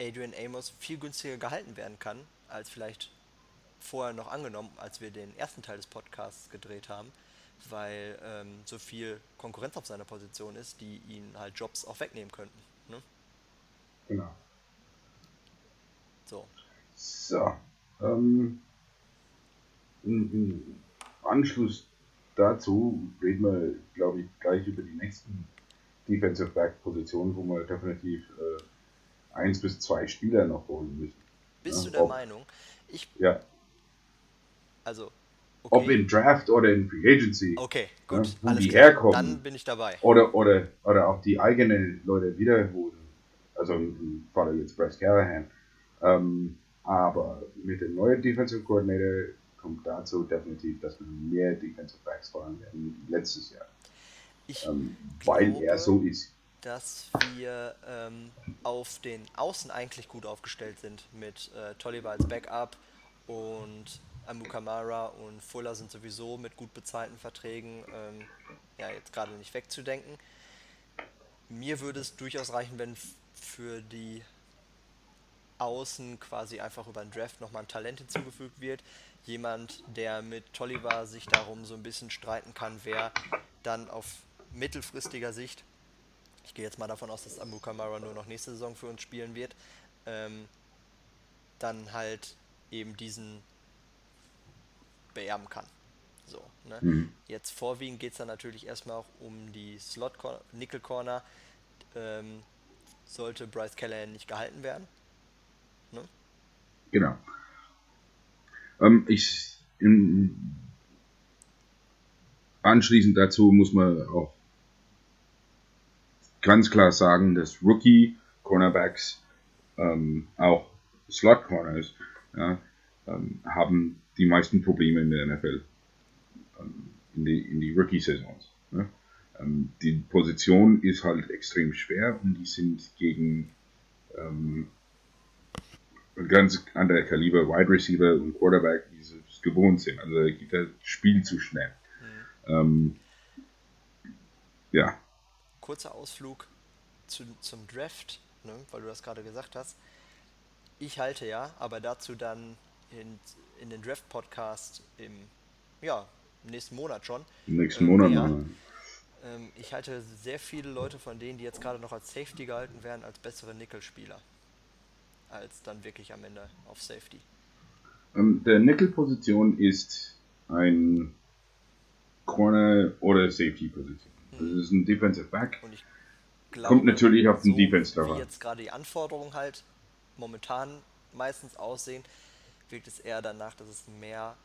Adrian 0.00 0.34
Amos 0.34 0.72
viel 0.78 0.98
günstiger 0.98 1.38
gehalten 1.38 1.76
werden 1.76 1.98
kann, 1.98 2.24
als 2.48 2.68
vielleicht 2.68 3.10
vorher 3.80 4.12
noch 4.14 4.28
angenommen, 4.28 4.70
als 4.76 5.00
wir 5.00 5.10
den 5.10 5.36
ersten 5.38 5.62
Teil 5.62 5.76
des 5.76 5.86
Podcasts 5.86 6.50
gedreht 6.50 6.88
haben, 6.88 7.10
weil 7.70 8.18
ähm, 8.22 8.60
so 8.64 8.78
viel 8.78 9.20
Konkurrenz 9.38 9.76
auf 9.76 9.86
seiner 9.86 10.04
Position 10.04 10.56
ist, 10.56 10.80
die 10.80 10.98
ihn 11.08 11.34
halt 11.38 11.58
Jobs 11.58 11.84
auch 11.84 11.98
wegnehmen 12.00 12.30
könnten. 12.32 12.58
Ne? 12.88 13.02
Genau. 14.08 14.30
So. 16.26 16.46
So, 16.94 17.54
ähm, 18.02 18.60
im, 20.04 20.80
Anschluss 21.22 21.86
dazu 22.36 23.00
reden 23.22 23.42
wir, 23.42 23.74
glaube 23.94 24.20
ich, 24.22 24.26
gleich 24.40 24.66
über 24.66 24.82
die 24.82 24.94
nächsten 24.96 25.46
Defensive 26.08 26.50
Back 26.50 26.82
Positionen, 26.82 27.36
wo 27.36 27.42
wir 27.44 27.64
definitiv 27.64 28.24
äh, 28.38 29.34
eins 29.34 29.60
bis 29.60 29.78
zwei 29.80 30.06
Spieler 30.06 30.46
noch 30.46 30.66
holen 30.68 30.98
müssen. 30.98 31.14
Bist 31.62 31.78
Ja, 31.78 31.84
du 31.84 31.90
der 31.90 32.02
ob- 32.04 32.08
Meinung? 32.08 32.46
Ich, 32.88 33.08
Ja, 33.18 33.40
also, 34.88 35.10
ob 35.64 35.82
okay, 35.82 35.94
im 36.00 36.06
Draft 36.08 36.48
oder 36.50 36.72
in 36.72 36.88
Free 36.88 37.14
Agency 37.14 37.54
okay, 37.58 37.86
gut, 38.06 38.26
Ja, 38.26 38.32
wo 38.42 38.48
alles 38.48 38.62
die 38.62 38.68
klar. 38.70 38.82
herkommen. 38.84 39.12
Dann 39.12 39.42
bin 39.42 39.54
ich 39.54 39.64
dabei. 39.64 39.96
oder, 40.02 40.34
oder, 40.34 40.68
oder 40.84 41.08
auch 41.08 41.20
die 41.22 41.38
eigenen 41.38 42.00
Leute 42.04 42.36
wiederholen 42.38 42.92
also 43.58 43.74
im 43.74 44.28
Falle 44.32 44.54
jetzt 44.60 44.76
Bryce 44.76 44.98
Callahan. 44.98 45.50
Ähm, 46.02 46.56
aber 46.84 47.42
mit 47.64 47.80
dem 47.80 47.96
neuen 47.96 48.22
Defensive 48.22 48.62
Coordinator 48.62 49.34
kommt 49.60 49.84
dazu 49.86 50.22
definitiv, 50.22 50.80
dass 50.80 50.98
wir 51.00 51.06
mehr 51.06 51.54
Defensive 51.54 51.98
Backs 52.04 52.30
fahren 52.30 52.58
werden 52.60 52.96
wie 53.06 53.12
letztes 53.12 53.50
Jahr. 53.50 53.66
Ich 54.46 54.64
Ähm, 54.66 54.96
weil 55.24 55.50
glaube, 55.50 55.66
er 55.66 55.78
so 55.78 56.00
ist. 56.02 56.32
dass 56.60 57.10
wir 57.36 57.74
ähm, 57.86 58.30
auf 58.62 59.00
den 59.00 59.22
Außen 59.36 59.70
eigentlich 59.70 60.08
gut 60.08 60.24
aufgestellt 60.24 60.78
sind 60.80 61.02
mit 61.12 61.50
äh, 61.56 61.74
Tolliver 61.78 62.10
als 62.12 62.26
Backup 62.26 62.76
und 63.26 64.00
Amukamara 64.28 65.06
und 65.06 65.42
Fuller 65.42 65.74
sind 65.74 65.90
sowieso 65.90 66.36
mit 66.36 66.56
gut 66.56 66.72
bezahlten 66.74 67.18
Verträgen 67.18 67.84
ähm, 67.92 68.26
ja 68.78 68.90
jetzt 68.90 69.12
gerade 69.12 69.32
nicht 69.32 69.54
wegzudenken. 69.54 70.18
Mir 71.48 71.80
würde 71.80 72.00
es 72.00 72.16
durchaus 72.16 72.52
reichen, 72.52 72.78
wenn 72.78 72.96
für 73.34 73.80
die 73.80 74.22
Außen 75.58 76.20
quasi 76.20 76.60
einfach 76.60 76.86
über 76.86 77.02
den 77.02 77.10
Draft 77.10 77.40
nochmal 77.40 77.62
ein 77.62 77.68
Talent 77.68 77.98
hinzugefügt 77.98 78.60
wird. 78.60 78.82
Jemand, 79.24 79.82
der 79.88 80.22
mit 80.22 80.52
Tolliver 80.52 81.06
sich 81.06 81.26
darum 81.26 81.64
so 81.64 81.74
ein 81.74 81.82
bisschen 81.82 82.10
streiten 82.10 82.54
kann, 82.54 82.80
wer 82.84 83.12
dann 83.62 83.90
auf 83.90 84.06
mittelfristiger 84.52 85.32
Sicht 85.32 85.64
ich 86.48 86.54
gehe 86.54 86.64
jetzt 86.64 86.78
mal 86.78 86.86
davon 86.86 87.10
aus, 87.10 87.24
dass 87.24 87.38
Amu 87.38 87.58
Kamara 87.58 88.00
nur 88.00 88.14
noch 88.14 88.24
nächste 88.24 88.52
Saison 88.52 88.74
für 88.74 88.86
uns 88.86 89.02
spielen 89.02 89.34
wird, 89.34 89.54
ähm, 90.06 90.48
dann 91.58 91.92
halt 91.92 92.36
eben 92.70 92.96
diesen 92.96 93.42
beerben 95.18 95.48
kann. 95.48 95.66
So, 96.26 96.40
ne? 96.64 96.78
Mhm. 96.80 97.12
Jetzt 97.26 97.50
vorwiegend 97.50 97.98
geht 97.98 98.12
es 98.12 98.18
dann 98.18 98.28
natürlich 98.28 98.66
erstmal 98.66 98.98
auch 98.98 99.08
um 99.18 99.52
die 99.52 99.78
Slot 99.78 100.12
Nickel 100.52 100.78
Corner. 100.78 101.24
Ähm, 101.96 102.42
sollte 103.04 103.46
Bryce 103.46 103.74
Callahan 103.74 104.12
nicht 104.12 104.28
gehalten 104.28 104.62
werden. 104.62 104.86
Ne? 105.90 106.02
Genau. 106.92 107.16
Ähm, 108.80 109.06
ich, 109.08 109.56
in, 109.78 110.54
anschließend 112.62 113.16
dazu 113.16 113.50
muss 113.50 113.72
man 113.72 114.06
auch 114.08 114.32
ganz 116.42 116.70
klar 116.70 116.92
sagen, 116.92 117.34
dass 117.34 117.62
Rookie 117.62 118.16
Cornerbacks, 118.44 119.20
ähm, 119.78 120.28
auch 120.36 120.70
Slot 121.10 121.44
Corners, 121.44 121.94
ja, 122.36 122.58
ähm, 123.06 123.40
haben 123.46 124.00
die 124.18 124.26
meisten 124.26 124.62
Probleme 124.62 125.00
in 125.00 125.10
der 125.10 125.26
NFL. 125.26 125.62
Ähm, 126.60 126.90
in 127.14 127.24
die, 127.24 127.40
in 127.40 127.60
die 127.60 127.72
Rookie-Saisons. 127.74 128.50
Ne? 128.70 128.88
Ähm, 129.40 129.70
die 129.82 129.92
Position 129.92 130.82
ist 130.82 131.04
halt 131.04 131.30
extrem 131.30 131.72
schwer 131.72 132.18
und 132.22 132.34
die 132.34 132.46
sind 132.46 132.90
gegen 132.96 133.50
ähm, 134.16 134.68
ganz 136.28 136.64
andere 136.74 137.04
Kaliber 137.04 137.48
Wide 137.48 137.70
Receiver 137.70 138.14
und 138.14 138.38
Quarterback, 138.38 138.84
wie 138.92 139.02
sie 139.02 139.22
es 139.28 139.42
gewohnt 139.42 139.80
sind. 139.80 140.00
Also 140.00 140.14
geht 140.24 140.52
das 140.52 140.68
Spiel 140.82 141.22
zu 141.22 141.38
schnell. 141.38 141.72
Ähm, 142.46 142.96
ja, 144.72 144.98
Kurzer 145.68 145.94
Ausflug 145.94 146.46
zu, 147.08 147.24
zum 147.40 147.66
Draft, 147.66 148.20
ne? 148.44 148.52
weil 148.70 148.80
du 148.80 148.86
das 148.86 149.02
gerade 149.02 149.22
gesagt 149.22 149.54
hast. 149.54 149.76
Ich 150.78 150.98
halte 150.98 151.26
ja, 151.26 151.52
aber 151.58 151.80
dazu 151.80 152.14
dann 152.14 152.56
in, 152.90 153.18
in 153.60 153.70
den 153.70 153.82
Draft-Podcast 153.82 154.82
im 154.98 155.12
ja, 155.80 156.06
im 156.44 156.50
nächsten 156.50 156.76
Monat 156.76 157.04
schon. 157.06 157.24
im 157.46 157.56
nächsten 157.56 157.84
Ähm, 157.84 157.90
Monat 157.90 158.10
ja. 158.10 158.26
mal. 158.26 158.44
Ähm, 159.24 159.48
ich 159.56 159.72
halte 159.72 160.02
sehr 160.22 160.38
viele 160.38 160.70
Leute 160.70 160.98
von 160.98 161.18
denen, 161.18 161.38
die 161.38 161.44
jetzt 161.44 161.60
gerade 161.60 161.78
noch 161.78 161.92
als 161.92 162.12
Safety 162.12 162.46
gehalten 162.46 162.82
werden, 162.82 163.04
als 163.04 163.18
bessere 163.18 163.54
Nickel-Spieler. 163.54 164.20
Als 165.30 165.62
dann 165.62 165.84
wirklich 165.84 166.12
am 166.12 166.24
Ende 166.24 166.48
auf 166.66 166.80
Safety. 166.82 167.20
Ähm, 168.16 168.42
der 168.44 168.58
Nickel-Position 168.60 169.58
ist 169.58 170.16
ein 170.48 171.14
Corner- 172.24 172.92
oder 173.00 173.30
Safety-Position. 173.30 174.12
Das 174.32 174.40
ist 174.40 174.70
ein 174.70 174.84
Defensive 174.84 175.26
Back. 175.26 175.60
Glaube, 176.50 176.68
Kommt 176.68 176.84
natürlich 176.84 177.28
auf 177.28 177.42
den 177.42 177.52
so 177.52 177.58
Defense 177.58 177.94
drauf 177.94 178.16
Wie 178.16 178.20
jetzt 178.20 178.40
gerade 178.40 178.62
die 178.62 178.70
Anforderungen 178.70 179.34
halt 179.34 179.64
momentan 180.16 180.78
meistens 181.12 181.56
aussehen, 181.56 182.04
wirkt 182.70 182.88
es 182.88 182.98
eher 182.98 183.22
danach, 183.22 183.54
dass 183.54 183.68
es 183.68 183.86
mehr 183.88 184.36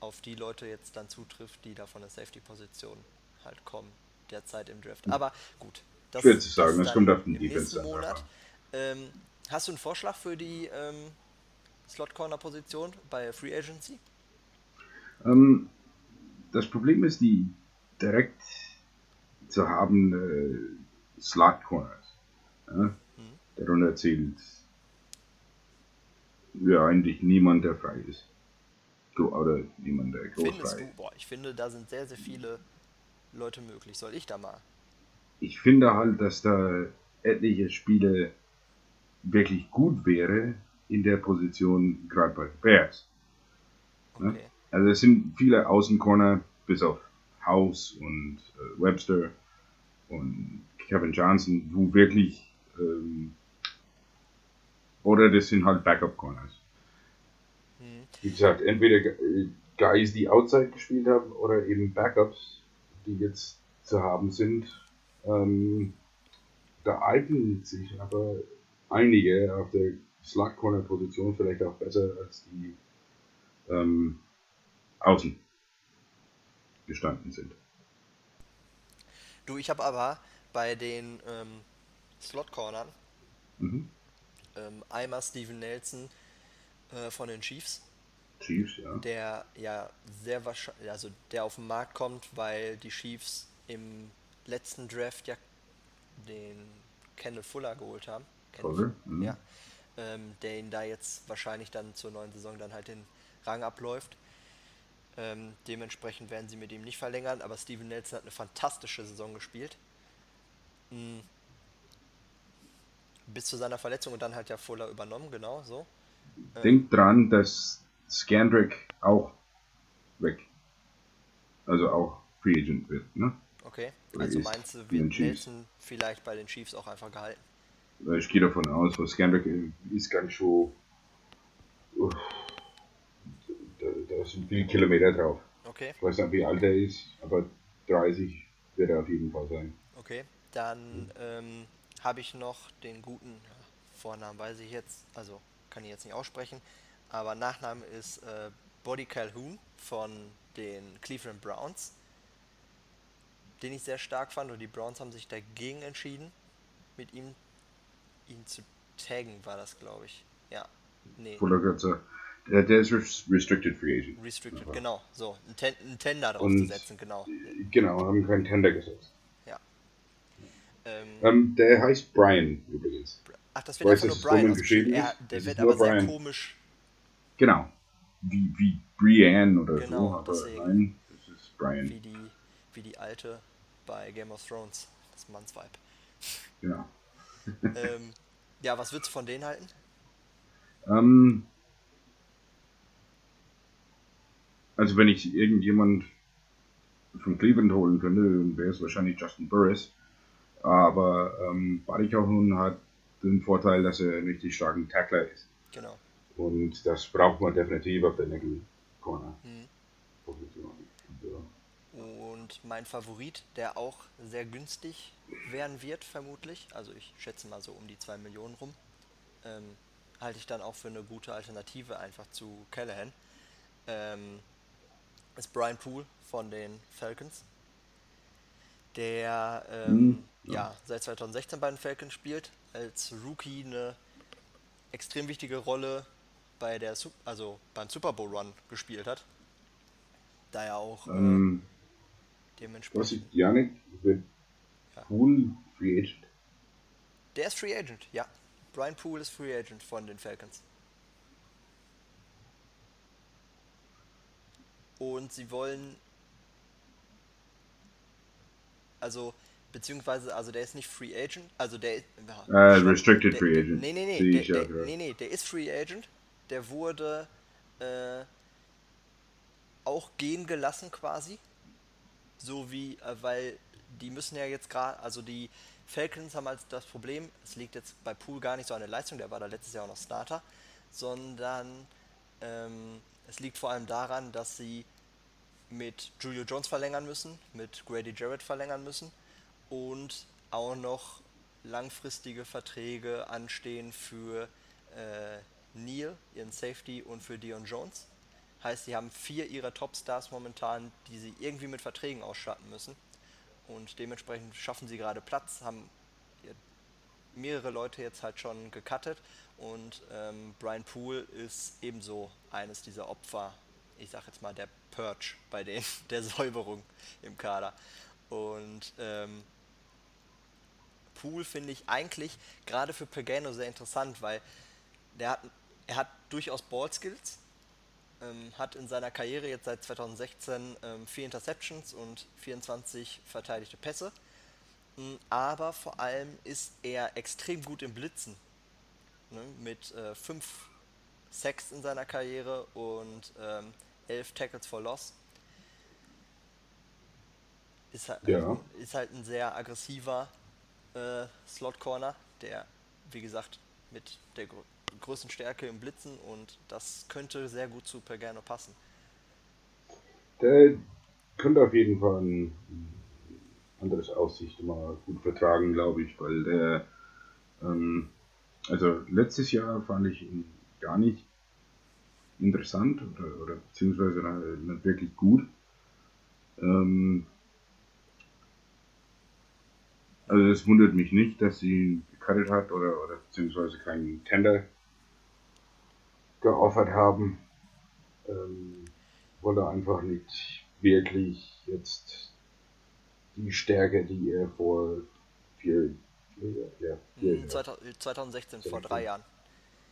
auf 0.00 0.20
die 0.20 0.34
Leute 0.34 0.66
jetzt 0.66 0.96
dann 0.96 1.08
zutrifft, 1.08 1.64
die 1.64 1.74
da 1.74 1.86
von 1.86 2.02
der 2.02 2.10
Safety-Position 2.10 2.98
halt 3.44 3.64
kommen, 3.64 3.90
derzeit 4.30 4.68
im 4.68 4.80
Draft. 4.80 5.10
Aber 5.10 5.32
gut. 5.58 5.82
Das, 6.10 6.22
Schwer 6.22 6.38
zu 6.38 6.48
sagen, 6.48 6.80
ist 6.80 6.86
das 6.86 6.94
kommt 6.94 7.10
auf 7.10 7.24
den 7.24 7.38
Defense 7.38 7.82
Monat. 7.82 8.24
Ähm, 8.72 9.08
hast 9.50 9.68
du 9.68 9.72
einen 9.72 9.78
Vorschlag 9.78 10.16
für 10.16 10.36
die 10.36 10.66
ähm, 10.72 11.10
Slot-Corner-Position 11.88 12.92
bei 13.10 13.32
Free 13.32 13.56
Agency? 13.56 13.98
Ähm, 15.24 15.68
das 16.52 16.66
Problem 16.66 17.04
ist, 17.04 17.20
die 17.20 17.46
direkt 18.00 18.40
zu 19.48 19.68
haben 19.68 20.12
äh, 21.16 21.20
Slot 21.20 21.62
Corners. 21.64 22.14
Ja? 22.68 22.94
Darunter 23.56 23.96
zählt 23.96 24.38
ja 26.60 26.86
eigentlich 26.86 27.22
niemand, 27.22 27.64
der 27.64 27.76
frei 27.76 27.96
ist. 28.06 28.26
Oder 29.18 29.60
niemand, 29.78 30.14
der 30.14 30.28
groß 30.28 30.48
Findest 30.48 30.74
frei 30.74 30.84
du? 30.84 30.96
Boah, 30.96 31.12
ich 31.16 31.26
finde, 31.26 31.54
da 31.54 31.68
sind 31.70 31.88
sehr, 31.88 32.06
sehr 32.06 32.18
viele 32.18 32.58
Leute 33.32 33.60
möglich. 33.60 33.98
Soll 33.98 34.14
ich 34.14 34.26
da 34.26 34.38
mal? 34.38 34.58
Ich 35.40 35.60
finde 35.60 35.94
halt, 35.94 36.20
dass 36.20 36.42
da 36.42 36.86
etliche 37.22 37.68
Spiele 37.70 38.32
wirklich 39.22 39.70
gut 39.70 40.06
wäre 40.06 40.54
in 40.88 41.02
der 41.02 41.16
Position, 41.16 42.08
gerade 42.08 42.34
bei 42.34 42.48
Bears. 42.62 43.06
Ne? 44.18 44.30
Okay. 44.30 44.44
Also 44.70 44.88
es 44.88 45.00
sind 45.00 45.34
viele 45.36 45.68
Außencorner, 45.68 46.40
bis 46.66 46.82
auf 46.82 47.00
House 47.44 47.92
und 48.00 48.38
äh, 48.56 48.82
Webster 48.82 49.30
und 50.08 50.62
Kevin 50.86 51.12
Johnson, 51.12 51.68
wo 51.72 51.92
wirklich 51.92 52.50
ähm, 52.78 53.34
oder 55.08 55.30
das 55.30 55.48
sind 55.48 55.64
halt 55.64 55.84
Backup-Corners. 55.84 56.60
Hm. 57.78 58.06
Wie 58.20 58.30
gesagt, 58.30 58.60
entweder 58.60 59.14
Guys, 59.78 60.12
die 60.12 60.28
Outside 60.28 60.68
gespielt 60.68 61.06
haben, 61.06 61.32
oder 61.32 61.64
eben 61.66 61.94
Backups, 61.94 62.62
die 63.06 63.16
jetzt 63.16 63.58
zu 63.82 64.02
haben 64.02 64.30
sind. 64.30 64.66
Ähm, 65.24 65.94
da 66.84 67.00
eignen 67.00 67.64
sich 67.64 67.98
aber 67.98 68.36
einige 68.90 69.54
auf 69.56 69.70
der 69.70 69.92
Slot-Corner-Position 70.22 71.36
vielleicht 71.36 71.62
auch 71.62 71.74
besser 71.74 72.10
als 72.20 72.44
die 72.50 72.76
ähm, 73.70 74.18
außen 74.98 75.38
gestanden 76.86 77.32
sind. 77.32 77.52
Du, 79.46 79.56
ich 79.56 79.70
habe 79.70 79.82
aber 79.82 80.18
bei 80.52 80.74
den 80.74 81.18
ähm, 81.26 81.60
Slot-Cornern 82.20 82.88
Mhm. 83.58 83.88
Ähm, 84.66 84.84
einmal 84.88 85.22
Steven 85.22 85.58
Nelson 85.58 86.08
äh, 86.92 87.10
von 87.10 87.28
den 87.28 87.40
Chiefs, 87.40 87.82
Chiefs, 88.40 88.76
ja. 88.76 88.96
der 88.98 89.44
ja 89.56 89.90
sehr 90.22 90.44
wahrscheinlich, 90.44 90.90
also 90.90 91.10
der 91.32 91.44
auf 91.44 91.56
den 91.56 91.66
Markt 91.66 91.94
kommt, 91.94 92.28
weil 92.34 92.76
die 92.76 92.90
Chiefs 92.90 93.48
im 93.66 94.10
letzten 94.46 94.88
Draft 94.88 95.28
ja 95.28 95.36
den 96.26 96.68
Kendall 97.16 97.42
Fuller 97.42 97.74
geholt 97.76 98.08
haben. 98.08 98.24
Fuller, 98.52 98.92
mhm. 99.04 99.22
Ja. 99.22 99.36
Ähm, 99.96 100.36
der 100.42 100.58
ihn 100.58 100.70
da 100.70 100.82
jetzt 100.82 101.28
wahrscheinlich 101.28 101.70
dann 101.70 101.94
zur 101.94 102.10
neuen 102.10 102.32
Saison 102.32 102.56
dann 102.58 102.72
halt 102.72 102.88
den 102.88 103.04
Rang 103.44 103.62
abläuft. 103.62 104.16
Ähm, 105.16 105.54
dementsprechend 105.66 106.30
werden 106.30 106.48
sie 106.48 106.56
mit 106.56 106.70
ihm 106.70 106.82
nicht 106.82 106.96
verlängern, 106.96 107.42
aber 107.42 107.56
Steven 107.56 107.88
Nelson 107.88 108.18
hat 108.18 108.22
eine 108.22 108.30
fantastische 108.30 109.04
Saison 109.04 109.34
gespielt. 109.34 109.76
Mm. 110.90 111.18
Bis 113.32 113.44
zu 113.46 113.56
seiner 113.56 113.78
Verletzung 113.78 114.12
und 114.14 114.22
dann 114.22 114.34
hat 114.34 114.48
ja 114.48 114.56
Fuller 114.56 114.88
übernommen, 114.88 115.30
genau 115.30 115.62
so. 115.62 115.86
Denkt 116.62 116.92
dran, 116.92 117.30
dass 117.30 117.82
Scandrick 118.08 118.86
auch 119.00 119.32
weg, 120.18 120.38
also 121.66 121.90
auch 121.90 122.20
Free 122.42 122.60
Agent 122.60 122.88
wird, 122.88 123.04
ne? 123.16 123.32
Okay. 123.64 123.92
Oder 124.14 124.24
Also 124.24 124.38
meinst 124.40 124.74
du, 124.74 124.90
wird. 124.90 125.18
Nelson 125.18 125.66
vielleicht 125.78 126.24
bei 126.24 126.34
den 126.36 126.46
Chiefs 126.46 126.74
auch 126.74 126.86
einfach 126.86 127.10
gehalten? 127.12 127.40
Ich 128.16 128.28
gehe 128.28 128.40
davon 128.40 128.66
aus, 128.68 128.98
weil 128.98 129.08
Scandrick 129.08 129.44
ist 129.94 130.08
ganz 130.08 130.32
schon. 130.32 130.72
Uff, 131.96 132.14
da, 133.80 133.86
da 134.08 134.24
sind 134.24 134.48
viele 134.48 134.66
Kilometer 134.66 135.12
drauf. 135.12 135.40
Okay, 135.64 135.92
Ich 135.96 136.02
weiß 136.02 136.18
nicht, 136.18 136.32
wie 136.32 136.44
alt 136.44 136.62
er 136.62 136.74
ist, 136.74 137.04
aber 137.20 137.44
30 137.88 138.46
wird 138.76 138.90
er 138.90 139.00
auf 139.00 139.08
jeden 139.08 139.30
Fall 139.32 139.46
sein. 139.48 139.74
okay. 139.96 140.24
Dann 140.52 141.10
ähm, 141.20 141.66
habe 142.04 142.20
ich 142.20 142.34
noch 142.34 142.70
den 142.82 143.02
guten 143.02 143.40
Vornamen, 143.94 144.38
weiß 144.38 144.60
ich 144.60 144.70
jetzt, 144.70 145.04
also 145.14 145.40
kann 145.70 145.84
ich 145.84 145.90
jetzt 145.90 146.04
nicht 146.04 146.14
aussprechen, 146.14 146.60
aber 147.10 147.34
Nachname 147.34 147.84
ist 147.86 148.18
äh, 148.18 148.50
Body 148.84 149.06
Calhoun 149.06 149.58
von 149.76 150.30
den 150.56 151.00
Cleveland 151.00 151.40
Browns, 151.40 151.92
den 153.62 153.72
ich 153.72 153.82
sehr 153.82 153.98
stark 153.98 154.32
fand 154.32 154.50
und 154.50 154.58
die 154.60 154.66
Browns 154.66 155.00
haben 155.00 155.12
sich 155.12 155.26
dagegen 155.28 155.82
entschieden, 155.82 156.30
mit 156.96 157.12
ihm 157.12 157.34
ihn 158.28 158.46
zu 158.46 158.62
taggen, 158.96 159.44
war 159.44 159.56
das, 159.56 159.78
glaube 159.78 160.06
ich. 160.06 160.24
Ja. 160.50 160.66
Nee. 161.16 161.36
Der, 162.50 162.62
der 162.62 162.80
ist 162.80 162.92
res- 162.92 163.24
Restricted 163.30 163.76
Free 163.78 164.00
Agent. 164.00 164.24
Restricted, 164.24 164.72
genau. 164.72 165.02
So, 165.12 165.36
ein, 165.48 165.56
Ten 165.56 165.74
ein 165.84 165.98
Tender 165.98 166.32
drauf 166.32 166.42
Und- 166.42 166.58
zu 166.58 166.66
setzen, 166.66 166.96
genau. 166.96 167.26
Genau, 167.70 168.00
haben 168.06 168.26
keinen 168.26 168.44
Tender 168.44 168.70
gesetzt. 168.72 169.12
Ähm, 170.88 171.08
Ähm, 171.22 171.54
der 171.56 171.82
heißt 171.82 172.12
Brian 172.14 172.62
übrigens. 172.68 173.22
ach, 173.54 173.62
das 173.62 173.78
wird 173.80 173.90
einfach 173.90 174.06
nur 174.06 174.16
Brian 174.22 174.54
geschrieben 174.54 174.92
Er, 174.92 175.14
der 175.30 175.44
wird 175.44 175.60
aber 175.60 175.76
sehr 175.76 175.92
Brian. 175.92 176.06
komisch. 176.06 176.56
Genau. 177.36 177.70
Wie, 178.22 178.52
wie 178.56 178.80
Brienne 178.96 179.60
oder 179.60 179.78
Genau, 179.78 180.08
so, 180.08 180.14
aber 180.16 180.32
deswegen. 180.32 180.66
nein, 180.66 180.96
das 181.10 181.36
ist 181.36 181.56
Brian. 181.58 181.88
Wie 181.88 182.00
die, 182.00 182.16
wie 182.74 182.82
die 182.82 182.98
alte 182.98 183.38
bei 183.86 184.10
Game 184.12 184.30
of 184.30 184.44
Thrones. 184.46 184.88
Das 185.12 185.28
Mannsweib. 185.28 185.70
Genau. 186.60 186.84
ähm, 187.62 188.12
ja, 188.62 188.76
was 188.76 188.92
würdest 188.92 189.10
du 189.10 189.12
von 189.12 189.26
denen 189.26 189.44
halten? 189.44 189.66
Ähm, 190.88 191.46
also 194.76 194.96
wenn 194.96 195.08
ich 195.08 195.34
irgendjemand 195.34 196.04
von 197.22 197.38
Cleveland 197.38 197.72
holen 197.72 198.00
könnte, 198.00 198.20
dann 198.22 198.56
wäre 198.56 198.70
es 198.70 198.80
wahrscheinlich 198.80 199.18
Justin 199.18 199.48
Burris. 199.48 199.92
Aber 200.62 201.32
ähm, 201.48 201.82
Badikaufen 201.86 202.58
hat 202.58 202.78
den 203.22 203.42
Vorteil, 203.42 203.82
dass 203.82 204.00
er 204.00 204.18
ein 204.18 204.24
richtig 204.24 204.54
starken 204.56 204.88
Tackler 204.88 205.28
ist. 205.30 205.46
Genau. 205.72 205.96
Und 206.36 206.84
das 206.86 207.06
braucht 207.06 207.40
man 207.40 207.54
definitiv 207.54 208.04
auf 208.04 208.16
der 208.16 208.26
Nickel 208.26 208.60
Corner 209.00 209.34
Mhm. 209.42 209.68
Position. 210.24 210.70
So. 211.22 211.44
Und 211.98 212.60
mein 212.64 212.84
Favorit, 212.84 213.42
der 213.56 213.76
auch 213.76 213.98
sehr 214.24 214.44
günstig 214.44 215.12
werden 215.50 215.82
wird, 215.82 216.04
vermutlich, 216.04 216.68
also 216.74 216.92
ich 216.92 217.12
schätze 217.18 217.48
mal 217.48 217.60
so 217.60 217.72
um 217.72 217.86
die 217.88 217.98
2 217.98 218.18
Millionen 218.18 218.54
rum, 218.54 218.72
ähm, 219.44 219.76
halte 220.20 220.38
ich 220.38 220.46
dann 220.46 220.60
auch 220.60 220.74
für 220.74 220.88
eine 220.88 221.02
gute 221.02 221.32
Alternative 221.32 221.98
einfach 221.98 222.26
zu 222.30 222.66
Callahan, 222.70 223.12
ähm, 223.86 224.38
ist 225.36 225.52
Brian 225.52 225.76
Poole 225.76 226.04
von 226.30 226.50
den 226.50 226.78
Falcons, 226.90 227.44
der 228.96 229.66
ähm, 229.70 230.24
Mhm, 230.44 230.52
ja. 230.52 230.74
seit 230.86 231.02
2016 231.02 231.60
bei 231.60 231.70
den 231.70 231.78
Falcons 231.78 232.12
spielt, 232.12 232.50
als 232.72 233.12
Rookie 233.24 233.64
eine 233.64 233.94
extrem 234.92 235.28
wichtige 235.28 235.56
Rolle 235.58 236.06
bei 236.58 236.78
der 236.78 236.94
also 237.24 237.60
beim 237.74 237.88
Super 237.88 238.12
Bowl 238.12 238.28
Run 238.34 238.52
gespielt 238.68 239.06
hat. 239.06 239.24
Da 240.50 240.64
er 240.64 240.76
auch 240.76 241.08
äh, 241.08 241.10
Ähm, 241.12 241.62
was 241.62 242.60
dementsprechend. 242.60 243.12
ist 243.12 243.34
Janik? 243.34 243.72
Ja. 244.96 245.04
Pool 245.06 245.50
Free 245.76 246.00
Agent? 246.00 246.26
Der 247.36 247.46
ist 247.46 247.58
Free 247.58 247.76
Agent, 247.76 248.06
ja. 248.12 248.26
Brian 248.72 248.94
Poole 248.96 249.22
ist 249.22 249.30
Free 249.30 249.54
Agent 249.56 249.82
von 249.82 250.06
den 250.06 250.18
Falcons. 250.18 250.62
Und 254.98 255.32
sie 255.32 255.50
wollen. 255.50 255.96
Also, 259.00 259.34
beziehungsweise, 259.72 260.34
also 260.34 260.50
der 260.52 260.62
ist 260.62 260.74
nicht 260.74 260.88
Free 260.88 261.14
Agent, 261.14 261.50
also 261.58 261.78
der 261.78 261.96
ist. 261.96 262.04
Äh, 262.48 262.56
Restricted 262.56 263.32
der, 263.32 263.38
Free 263.38 263.54
der, 263.54 263.62
Agent. 263.62 263.80
Nee, 263.80 263.92
nee, 263.92 264.06
nee, 264.06 264.32
der, 264.32 264.42
ja 264.42 264.64
der, 264.64 264.84
nee, 264.86 264.96
nee, 264.96 265.14
der 265.14 265.30
ist 265.30 265.46
Free 265.46 265.70
Agent. 265.70 266.08
Der 266.50 266.68
wurde 266.68 267.26
äh, 267.80 268.24
auch 269.84 270.10
gehen 270.16 270.46
gelassen 270.46 270.90
quasi. 270.90 271.38
So 272.38 272.70
wie, 272.70 272.94
äh, 272.94 273.16
weil 273.20 273.58
die 274.00 274.10
müssen 274.10 274.36
ja 274.36 274.44
jetzt 274.44 274.70
gerade, 274.70 274.98
also 275.00 275.22
die 275.22 275.50
Falcons 275.86 276.34
haben 276.34 276.46
halt 276.46 276.60
das 276.68 276.84
Problem, 276.84 277.30
es 277.42 277.56
liegt 277.56 277.74
jetzt 277.74 277.94
bei 278.04 278.14
Poole 278.14 278.40
gar 278.40 278.56
nicht 278.56 278.66
so 278.66 278.74
an 278.74 278.80
der 278.80 278.88
Leistung, 278.88 279.18
der 279.18 279.30
war 279.30 279.40
da 279.40 279.46
letztes 279.46 279.72
Jahr 279.72 279.84
auch 279.84 279.88
noch 279.88 279.96
Starter, 279.96 280.42
sondern 280.90 281.86
ähm, 282.40 283.00
es 283.26 283.40
liegt 283.40 283.58
vor 283.58 283.70
allem 283.70 283.86
daran, 283.86 284.30
dass 284.32 284.56
sie 284.56 284.84
mit 285.70 286.12
Julio 286.20 286.42
Jones 286.44 286.66
verlängern 286.66 287.06
müssen, 287.06 287.38
mit 287.52 287.84
Grady 287.86 288.14
Jarrett 288.16 288.42
verlängern 288.42 288.84
müssen 288.84 289.10
und 289.68 290.26
auch 290.50 290.74
noch 290.74 291.20
langfristige 291.64 292.44
Verträge 292.44 293.28
anstehen 293.28 293.92
für 293.92 294.48
äh, 294.96 295.38
Neal, 295.74 296.16
ihren 296.34 296.52
Safety, 296.52 297.02
und 297.02 297.22
für 297.22 297.38
Dion 297.38 297.64
Jones. 297.66 298.06
Heißt, 298.64 298.86
sie 298.86 298.96
haben 298.96 299.10
vier 299.10 299.46
ihrer 299.46 299.72
Topstars 299.72 300.30
momentan, 300.30 300.90
die 301.08 301.18
sie 301.18 301.34
irgendwie 301.38 301.68
mit 301.68 301.80
Verträgen 301.80 302.22
ausstatten 302.22 302.68
müssen. 302.70 302.96
Und 303.68 303.98
dementsprechend 303.98 304.56
schaffen 304.56 304.88
sie 304.88 304.96
gerade 304.96 305.20
Platz, 305.20 305.60
haben 305.62 305.88
mehrere 307.38 307.70
Leute 307.70 308.02
jetzt 308.02 308.22
halt 308.22 308.38
schon 308.38 308.70
gecuttet. 308.70 309.18
Und 309.56 310.02
ähm, 310.12 310.54
Brian 310.58 310.84
Poole 310.84 311.20
ist 311.20 311.74
ebenso 311.82 312.30
eines 312.50 312.82
dieser 312.82 313.08
Opfer, 313.08 313.52
ich 313.98 314.10
sag 314.10 314.26
jetzt 314.26 314.42
mal 314.42 314.54
der 314.54 314.68
Purge 314.90 315.34
bei 315.50 315.64
denen, 315.64 315.84
der 316.10 316.22
Säuberung 316.22 316.82
im 317.22 317.36
Kader. 317.36 317.72
Und 318.30 318.92
ähm, 318.98 319.42
Poole 321.14 321.44
finde 321.44 321.72
ich 321.72 321.82
eigentlich 321.86 322.36
gerade 322.66 322.92
für 322.92 323.06
Pagano 323.06 323.52
sehr 323.52 323.66
interessant, 323.66 324.20
weil 324.22 324.40
der 325.14 325.30
hat, 325.30 325.40
er 325.86 325.96
hat 325.96 326.08
durchaus 326.28 326.62
Ballskills, 326.62 327.38
ähm, 328.20 328.52
hat 328.58 328.76
in 328.76 328.86
seiner 328.86 329.10
Karriere 329.10 329.48
jetzt 329.48 329.64
seit 329.64 329.82
2016 329.82 330.76
ähm, 330.82 331.06
vier 331.06 331.24
Interceptions 331.24 331.94
und 331.94 332.26
24 332.38 333.20
verteidigte 333.26 333.76
Pässe, 333.76 334.12
Mm, 334.98 335.14
aber 335.30 335.72
vor 335.72 335.98
allem 336.00 336.38
ist 336.42 336.72
er 336.82 337.16
extrem 337.16 337.62
gut 337.62 337.82
im 337.82 337.94
Blitzen. 337.94 338.34
Ne? 339.30 339.42
Mit 339.60 339.92
äh, 339.92 340.14
fünf 340.16 340.66
Sacks 341.30 341.70
in 341.70 341.82
seiner 341.82 342.04
Karriere 342.04 342.64
und 342.74 343.32
ähm, 343.40 343.72
elf 344.08 344.32
Tackles 344.32 344.66
for 344.66 344.80
Loss. 344.80 345.12
Ist 347.92 348.08
halt, 348.08 348.20
Ja. 348.26 348.58
ist 348.80 348.94
halt 348.94 349.12
ein 349.14 349.24
sehr 349.24 349.56
aggressiver 349.56 350.28
äh, 350.94 351.26
Slot-Corner, 351.46 352.14
der, 352.42 352.66
wie 353.10 353.20
gesagt, 353.20 353.58
mit 353.90 354.18
der 354.36 354.46
grö 354.46 354.62
größten 355.00 355.30
Stärke 355.30 355.66
im 355.66 355.78
Blitzen 355.78 356.18
und 356.18 356.58
das 356.68 357.04
könnte 357.08 357.48
sehr 357.48 357.68
gut 357.68 357.86
zu 357.86 358.00
Pagano 358.00 358.40
passen. 358.40 358.74
Der 360.40 360.74
könnte 361.36 361.62
auf 361.62 361.74
jeden 361.74 362.00
Fall 362.00 362.20
ein 362.22 362.52
anderes 363.80 364.10
Aussicht 364.10 364.60
mal 364.62 364.96
gut 365.06 365.20
vertragen, 365.22 365.72
glaube 365.74 366.02
ich, 366.02 366.18
weil 366.20 366.42
der, 366.44 366.86
ähm, 367.62 368.10
also 368.70 369.02
letztes 369.10 369.52
Jahr 369.52 369.82
fand 369.82 370.06
ich 370.08 370.22
ihn 370.22 370.44
gar 370.80 370.98
nicht 370.98 371.27
interessant 372.40 373.00
oder, 373.02 373.42
oder 373.42 373.54
beziehungsweise 373.56 374.20
nicht 374.64 374.84
wirklich 374.84 375.14
gut. 375.16 375.46
Ähm, 376.58 377.26
also 380.26 380.44
es 380.50 380.66
wundert 380.66 380.94
mich 380.94 381.12
nicht, 381.12 381.40
dass 381.40 381.60
sie 381.60 381.82
ihn 381.82 382.06
gecuttet 382.12 382.50
hat 382.50 382.70
oder, 382.70 383.02
oder 383.04 383.16
beziehungsweise 383.16 383.78
keinen 383.78 384.24
Tender 384.24 384.64
geoffert 386.40 386.88
haben. 386.90 387.38
Ähm, 388.28 388.84
weil 389.40 389.58
er 389.58 389.70
einfach 389.70 390.02
nicht 390.02 390.66
wirklich 390.80 391.62
jetzt 391.66 392.32
die 393.36 393.52
Stärke, 393.52 394.04
die 394.04 394.32
er 394.32 394.48
vor 394.50 394.98
vier, 395.58 395.94
ja, 396.80 396.98
vier 397.16 397.36
Mm, 397.36 397.48
2000 397.48 398.02
2016, 398.02 398.62
vor 398.62 398.80
drei 398.80 399.04
Jahren. 399.04 399.22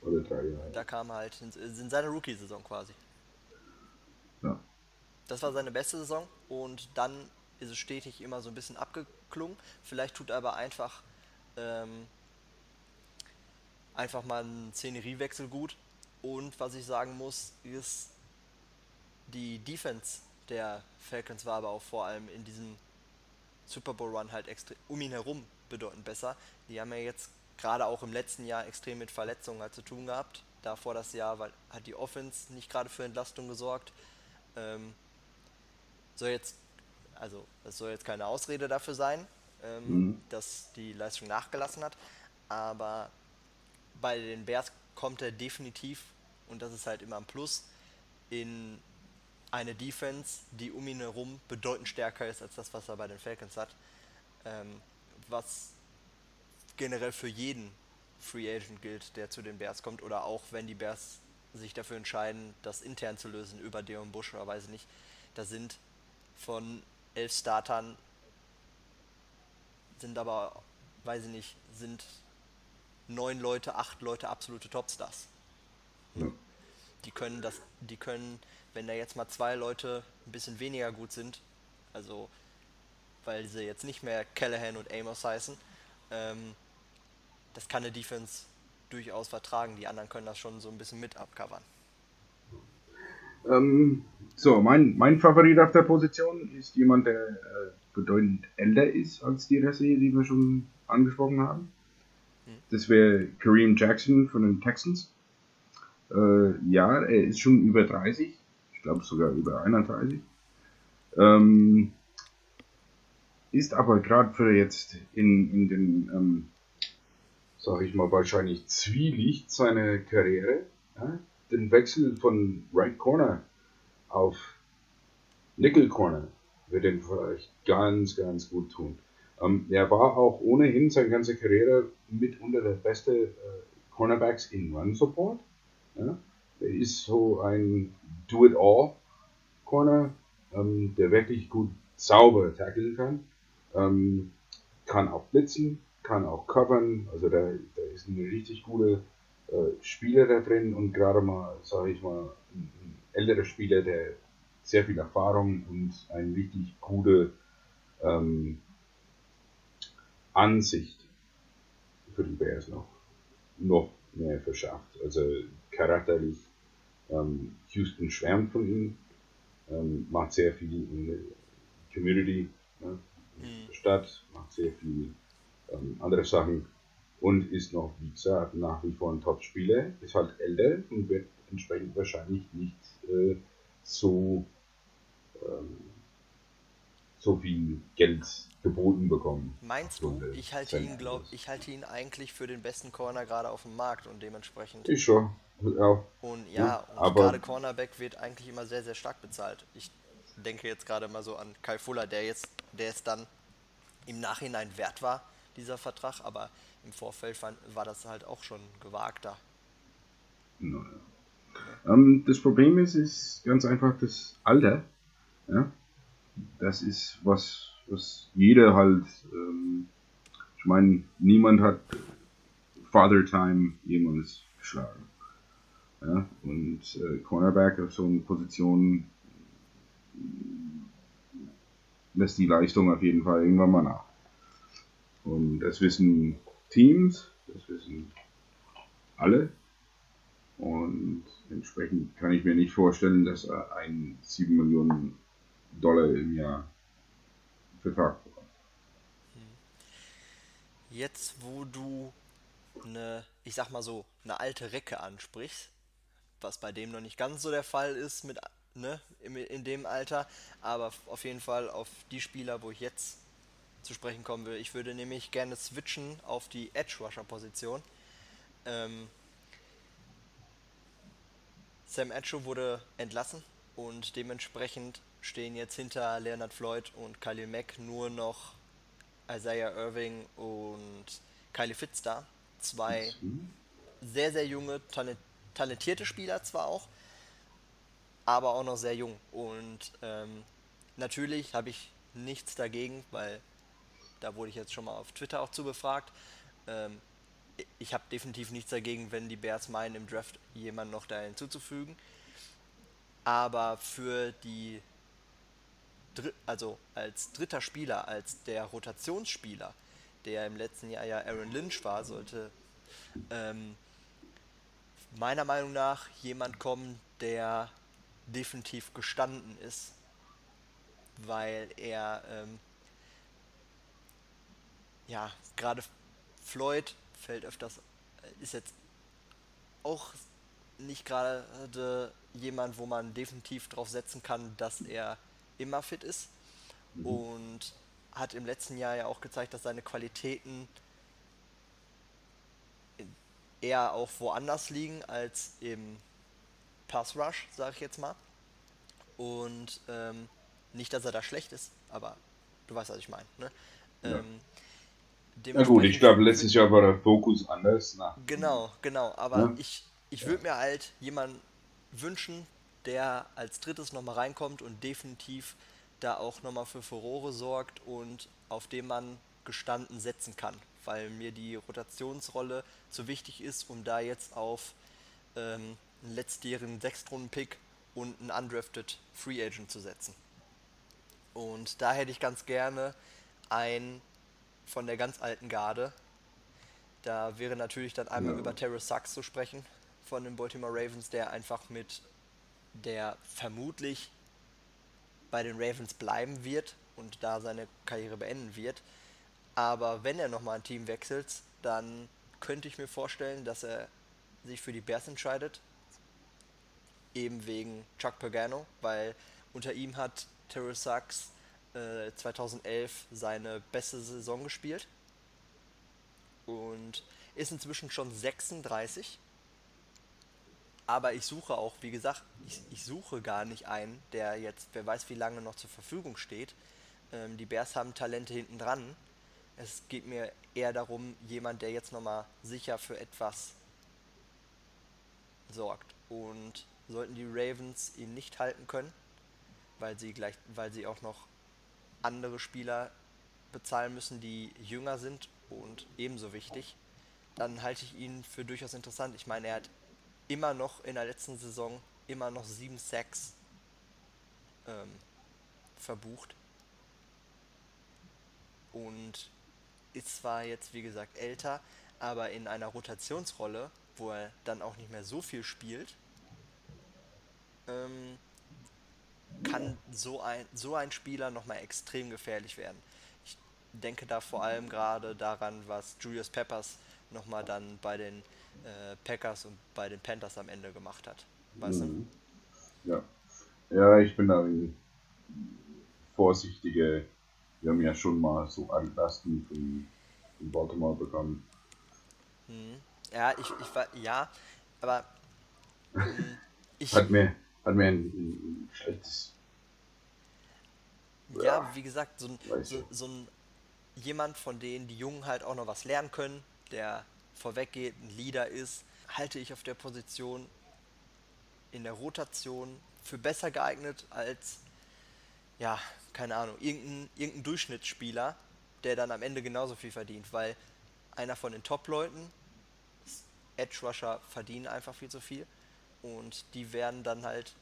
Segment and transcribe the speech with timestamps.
[0.06, 0.72] Oder drei Jahren.
[0.72, 2.92] Da kam halt in, in seiner Rookie-Saison quasi.
[4.42, 4.58] Ja.
[5.28, 9.56] Das war seine beste Saison und dann ist es stetig immer so ein bisschen abgeklungen.
[9.82, 11.02] Vielleicht tut er aber einfach
[11.56, 12.06] ähm,
[13.94, 15.76] einfach mal einen Szeneriewechsel gut.
[16.22, 18.10] Und was ich sagen muss, ist,
[19.28, 22.76] die Defense der Falcons war aber auch vor allem in diesem
[23.66, 26.36] Super Bowl Run halt extrem um ihn herum bedeutend besser.
[26.68, 30.06] Die haben ja jetzt gerade auch im letzten Jahr extrem mit Verletzungen halt zu tun
[30.06, 30.42] gehabt.
[30.62, 33.92] Davor das Jahr weil, hat die Offense nicht gerade für Entlastung gesorgt.
[34.56, 34.94] Ähm,
[36.16, 36.56] soll jetzt,
[37.14, 39.26] also es soll jetzt keine Ausrede dafür sein,
[39.62, 40.22] ähm, Mhm.
[40.28, 41.96] dass die Leistung nachgelassen hat.
[42.48, 43.10] Aber
[44.00, 46.04] bei den Bears kommt er definitiv,
[46.48, 47.64] und das ist halt immer ein Plus,
[48.30, 48.80] in
[49.50, 53.18] eine Defense, die um ihn herum bedeutend stärker ist als das, was er bei den
[53.18, 53.68] Falcons hat.
[54.44, 54.80] Ähm,
[55.28, 55.70] was
[56.76, 57.70] generell für jeden
[58.20, 61.18] Free Agent gilt, der zu den Bears kommt, oder auch wenn die Bears
[61.54, 64.86] sich dafür entscheiden, das intern zu lösen über Deon Bush oder weiß ich nicht.
[65.34, 65.78] Da sind
[66.36, 66.82] von
[67.14, 67.96] elf Startern
[69.98, 70.62] sind aber,
[71.04, 72.04] weiß ich nicht, sind
[73.08, 75.26] neun Leute, acht Leute absolute Topstars.
[76.14, 76.26] Ja.
[77.04, 78.40] Die können das, die können,
[78.74, 81.40] wenn da jetzt mal zwei Leute ein bisschen weniger gut sind,
[81.92, 82.28] also
[83.24, 85.56] weil sie jetzt nicht mehr Callahan und Amos heißen,
[86.10, 86.54] ähm,
[87.56, 88.44] das kann eine Defense
[88.90, 89.76] durchaus vertragen.
[89.78, 91.62] Die anderen können das schon so ein bisschen mit abcovern.
[93.48, 97.34] Ähm, so, mein, mein Favorit auf der Position ist jemand, der äh,
[97.94, 101.72] bedeutend älter ist als die Reste, die wir schon angesprochen haben.
[102.70, 105.12] Das wäre Kareem Jackson von den Texans.
[106.10, 108.34] Äh, ja, er ist schon über 30.
[108.72, 110.20] Ich glaube sogar über 31.
[111.16, 111.92] Ähm,
[113.52, 116.48] ist aber gerade für jetzt in, in den, ähm,
[117.66, 121.18] sag ich mal, wahrscheinlich Zwielicht seiner Karriere, ja,
[121.50, 123.42] den Wechsel von Right Corner
[124.08, 124.36] auf
[125.56, 126.28] Nickel Corner
[126.68, 128.98] wird ihm vielleicht ganz, ganz gut tun.
[129.42, 133.32] Ähm, er war auch ohnehin seine ganze Karriere mitunter der beste äh,
[133.90, 135.40] Cornerbacks in Run Support.
[135.96, 136.16] Ja?
[136.60, 137.96] Er ist so ein
[138.28, 140.14] Do-it-all-Corner,
[140.54, 143.24] ähm, der wirklich gut sauber tackeln kann.
[143.74, 144.30] Ähm,
[144.84, 147.08] kann auch blitzen, kann auch covern.
[147.12, 149.02] Also da, da ist ein richtig guter
[149.48, 154.12] äh, Spieler da drin und gerade mal, sage ich mal, ein, ein älterer Spieler, der
[154.62, 157.32] sehr viel Erfahrung und eine richtig gute
[158.02, 158.58] ähm,
[160.32, 161.04] Ansicht
[162.14, 162.88] für die Bears noch,
[163.58, 165.00] noch mehr verschafft.
[165.02, 165.22] Also
[165.70, 166.38] charakterlich,
[167.10, 168.96] ähm, Houston schwärmt von ihm,
[169.70, 171.18] ähm, macht sehr viel in der
[171.94, 172.48] Community,
[172.80, 172.98] ne,
[173.38, 175.14] in der Stadt, macht sehr viel
[175.70, 176.66] ähm, andere Sachen
[177.20, 181.26] und ist noch, wie gesagt, nach wie vor ein Top-Spieler, ist halt älter und wird
[181.50, 182.76] entsprechend wahrscheinlich nicht
[183.08, 183.36] äh,
[183.82, 184.44] so
[185.42, 185.78] ähm,
[187.18, 188.24] so viel Geld
[188.62, 189.56] geboten bekommen.
[189.60, 190.30] Meinst So du?
[190.32, 193.74] Ich halte ihn, glaub, ich halte ihn eigentlich für den besten Corner gerade auf dem
[193.74, 194.88] Markt und dementsprechend.
[194.88, 195.30] Ich schon.
[195.62, 196.04] Ja.
[196.20, 199.64] Und ja, Ja, und aber- gerade Cornerback wird eigentlich immer sehr, sehr stark bezahlt.
[199.74, 199.90] Ich
[200.36, 203.26] denke jetzt gerade mal so an Kai Fuller, der jetzt, der es dann
[204.06, 205.22] im Nachhinein wert war,
[205.56, 206.50] dieser Vertrag, aber
[206.84, 207.38] im Vorfeld
[207.74, 209.36] war, das halt auch schon gewagter.
[210.58, 210.84] Naja.
[211.86, 214.82] Ähm, das Problem ist, ist ganz einfach das Alter.
[215.48, 215.70] Ja?
[216.58, 219.88] Das ist was, was jeder halt, ähm,
[220.58, 221.80] ich meine, niemand hat
[222.90, 225.02] Father Time jemals geschlagen.
[226.00, 226.26] Ja?
[226.42, 229.04] Und äh, Cornerback auf so einer Position
[232.14, 234.05] lässt die Leistung auf jeden Fall irgendwann mal nach.
[235.26, 236.38] Und das wissen
[236.70, 238.12] Teams, das wissen
[239.16, 239.50] alle.
[240.56, 245.18] Und entsprechend kann ich mir nicht vorstellen, dass er einen 7 Millionen
[245.72, 246.66] Dollar im Jahr
[247.82, 248.46] Vertrag bekommt.
[250.90, 252.12] Jetzt, wo du
[252.84, 255.68] eine, ich sag mal so, eine alte Recke ansprichst,
[256.40, 258.38] was bei dem noch nicht ganz so der Fall ist mit,
[258.74, 260.26] ne, in dem Alter,
[260.60, 263.18] aber auf jeden Fall auf die Spieler, wo ich jetzt
[263.86, 264.56] zu sprechen kommen will.
[264.56, 267.82] Ich würde nämlich gerne switchen auf die Edge Rusher Position.
[268.66, 269.08] Ähm,
[271.86, 273.42] Sam Edgew wurde entlassen
[273.76, 278.54] und dementsprechend stehen jetzt hinter Leonard Floyd und Khalil Mack nur noch
[279.30, 281.04] Isaiah Irving und
[281.52, 282.26] Kylie Fitz da.
[282.60, 283.12] Zwei
[284.02, 285.18] sehr, sehr junge, talent
[285.54, 286.86] talentierte Spieler zwar auch,
[288.26, 289.18] aber auch noch sehr jung.
[289.32, 290.44] Und ähm,
[290.98, 293.40] natürlich habe ich nichts dagegen, weil
[294.20, 296.12] da wurde ich jetzt schon mal auf Twitter auch zu befragt.
[296.66, 297.00] Ähm,
[297.78, 301.96] ich habe definitiv nichts dagegen, wenn die Bears meinen, im Draft jemanden noch da hinzuzufügen.
[303.24, 304.80] Aber für die,
[306.14, 309.74] Dr also als dritter Spieler, als der Rotationsspieler,
[310.24, 312.50] der im letzten Jahr ja Aaron Lynch war, sollte
[313.30, 313.76] ähm,
[315.16, 317.70] meiner Meinung nach jemand kommen, der
[318.26, 319.92] definitiv gestanden ist,
[321.18, 322.58] weil er ähm,
[325.06, 325.82] ja gerade
[326.44, 327.74] Floyd fällt öfters,
[328.40, 328.72] ist jetzt
[329.82, 330.10] auch
[330.78, 335.16] nicht gerade jemand, wo man definitiv drauf setzen kann, dass er
[335.58, 336.28] immer fit ist.
[337.04, 337.72] Und
[338.12, 340.66] hat im letzten Jahr ja auch gezeigt, dass seine Qualitäten
[343.60, 345.98] eher auch woanders liegen als im
[346.88, 348.14] Pass Rush, sage ich jetzt mal.
[349.18, 350.28] Und ähm,
[350.72, 352.16] nicht, dass er da schlecht ist, aber
[352.66, 353.26] du weißt, was ich meine.
[353.38, 353.50] Ne?
[354.02, 354.18] Ja.
[354.18, 354.40] Ähm,
[355.44, 357.94] Ja gut, ich glaube, letztes Jahr war der Fokus anders.
[357.98, 358.16] Na.
[358.26, 359.12] Genau, genau.
[359.16, 359.54] Aber ja?
[359.58, 361.40] ich, ich würde mir halt jemanden
[361.92, 362.46] wünschen,
[362.86, 365.54] der als drittes nochmal reinkommt und definitiv
[366.00, 371.32] da auch nochmal für Furore sorgt und auf dem man gestanden setzen kann, weil mir
[371.32, 374.72] die Rotationsrolle zu wichtig ist, um da jetzt auf
[375.36, 377.56] ähm, einen letztjährigen Sechstrunden-Pick
[377.94, 380.14] und einen undrafted Free Agent zu setzen.
[381.34, 382.94] Und da hätte ich ganz gerne
[383.48, 384.00] einen
[384.66, 385.92] von der ganz alten Garde.
[387.02, 388.40] Da wäre natürlich dann einmal ja.
[388.40, 389.64] über Terrace Sachs zu sprechen
[390.04, 392.02] von den Baltimore Ravens, der einfach mit
[392.74, 394.10] der vermutlich
[395.30, 398.82] bei den Ravens bleiben wird und da seine Karriere beenden wird.
[399.54, 401.26] Aber wenn er nochmal ein Team wechselt,
[401.62, 402.08] dann
[402.40, 403.88] könnte ich mir vorstellen, dass er
[404.44, 405.60] sich für die Bears entscheidet.
[407.14, 409.14] Eben wegen Chuck Pagano, weil
[409.52, 411.30] unter ihm hat Terrell Sachs
[411.76, 414.88] äh, 2011 seine beste Saison gespielt
[416.46, 417.02] und
[417.34, 419.18] ist inzwischen schon 36.
[420.86, 424.86] Aber ich suche auch, wie gesagt, ich, ich suche gar nicht einen, der jetzt, wer
[424.86, 426.54] weiß wie lange noch zur Verfügung steht.
[427.12, 428.96] Ähm, die Bears haben Talente hinten dran.
[429.56, 433.52] Es geht mir eher darum, jemand, der jetzt nochmal sicher für etwas
[435.50, 435.94] sorgt.
[436.08, 438.92] Und sollten die Ravens ihn nicht halten können,
[439.80, 441.26] weil sie gleich, weil sie auch noch
[442.06, 442.90] andere Spieler
[443.52, 446.76] bezahlen müssen, die jünger sind und ebenso wichtig,
[447.34, 449.14] dann halte ich ihn für durchaus interessant.
[449.14, 449.70] Ich meine, er hat
[450.28, 453.34] immer noch in der letzten Saison immer noch 7 Sacks
[454.66, 454.90] ähm,
[455.78, 456.34] verbucht.
[458.72, 459.30] Und
[459.92, 461.60] ist zwar jetzt, wie gesagt, älter,
[461.98, 465.94] aber in einer Rotationsrolle, wo er dann auch nicht mehr so viel spielt,
[467.68, 468.18] ähm,
[469.42, 472.76] kann so ein, so ein Spieler nochmal extrem gefährlich werden.
[473.24, 473.36] Ich
[473.72, 476.76] denke da vor allem gerade daran, was Julius Peppers
[477.10, 478.22] nochmal dann bei den
[478.64, 481.24] äh, Packers und bei den Panthers am Ende gemacht hat.
[481.56, 482.06] Weißt mhm.
[482.84, 482.90] du?
[482.90, 483.02] Ja.
[483.70, 484.46] Ja, ich bin da
[486.14, 487.02] vorsichtiger.
[487.60, 489.88] Wir haben ja schon mal so Altlasten von,
[490.38, 491.44] von Baltimore bekommen.
[492.48, 492.76] Mhm.
[493.12, 494.28] Ja, ich, ich war, ja,
[494.80, 495.04] aber
[495.94, 496.38] ähm,
[496.78, 496.94] ich.
[496.94, 497.34] Hat mir,
[497.66, 499.32] hat mir ein, ein schlechtes.
[501.34, 503.28] Ja, ja, wie gesagt, so ein, so, so ein
[503.96, 507.04] jemand, von denen die Jungen halt auch noch was lernen können, der
[507.34, 510.46] vorweggeht, ein Leader ist, halte ich auf der Position
[511.72, 514.58] in der Rotation für besser geeignet als,
[515.58, 515.78] ja,
[516.12, 518.36] keine Ahnung, irgendein, irgendein Durchschnittsspieler,
[518.84, 520.56] der dann am Ende genauso viel verdient, weil
[521.16, 522.30] einer von den Top-Leuten,
[523.56, 525.46] Edge Rusher, verdienen einfach viel zu viel
[526.14, 527.52] und die werden dann halt,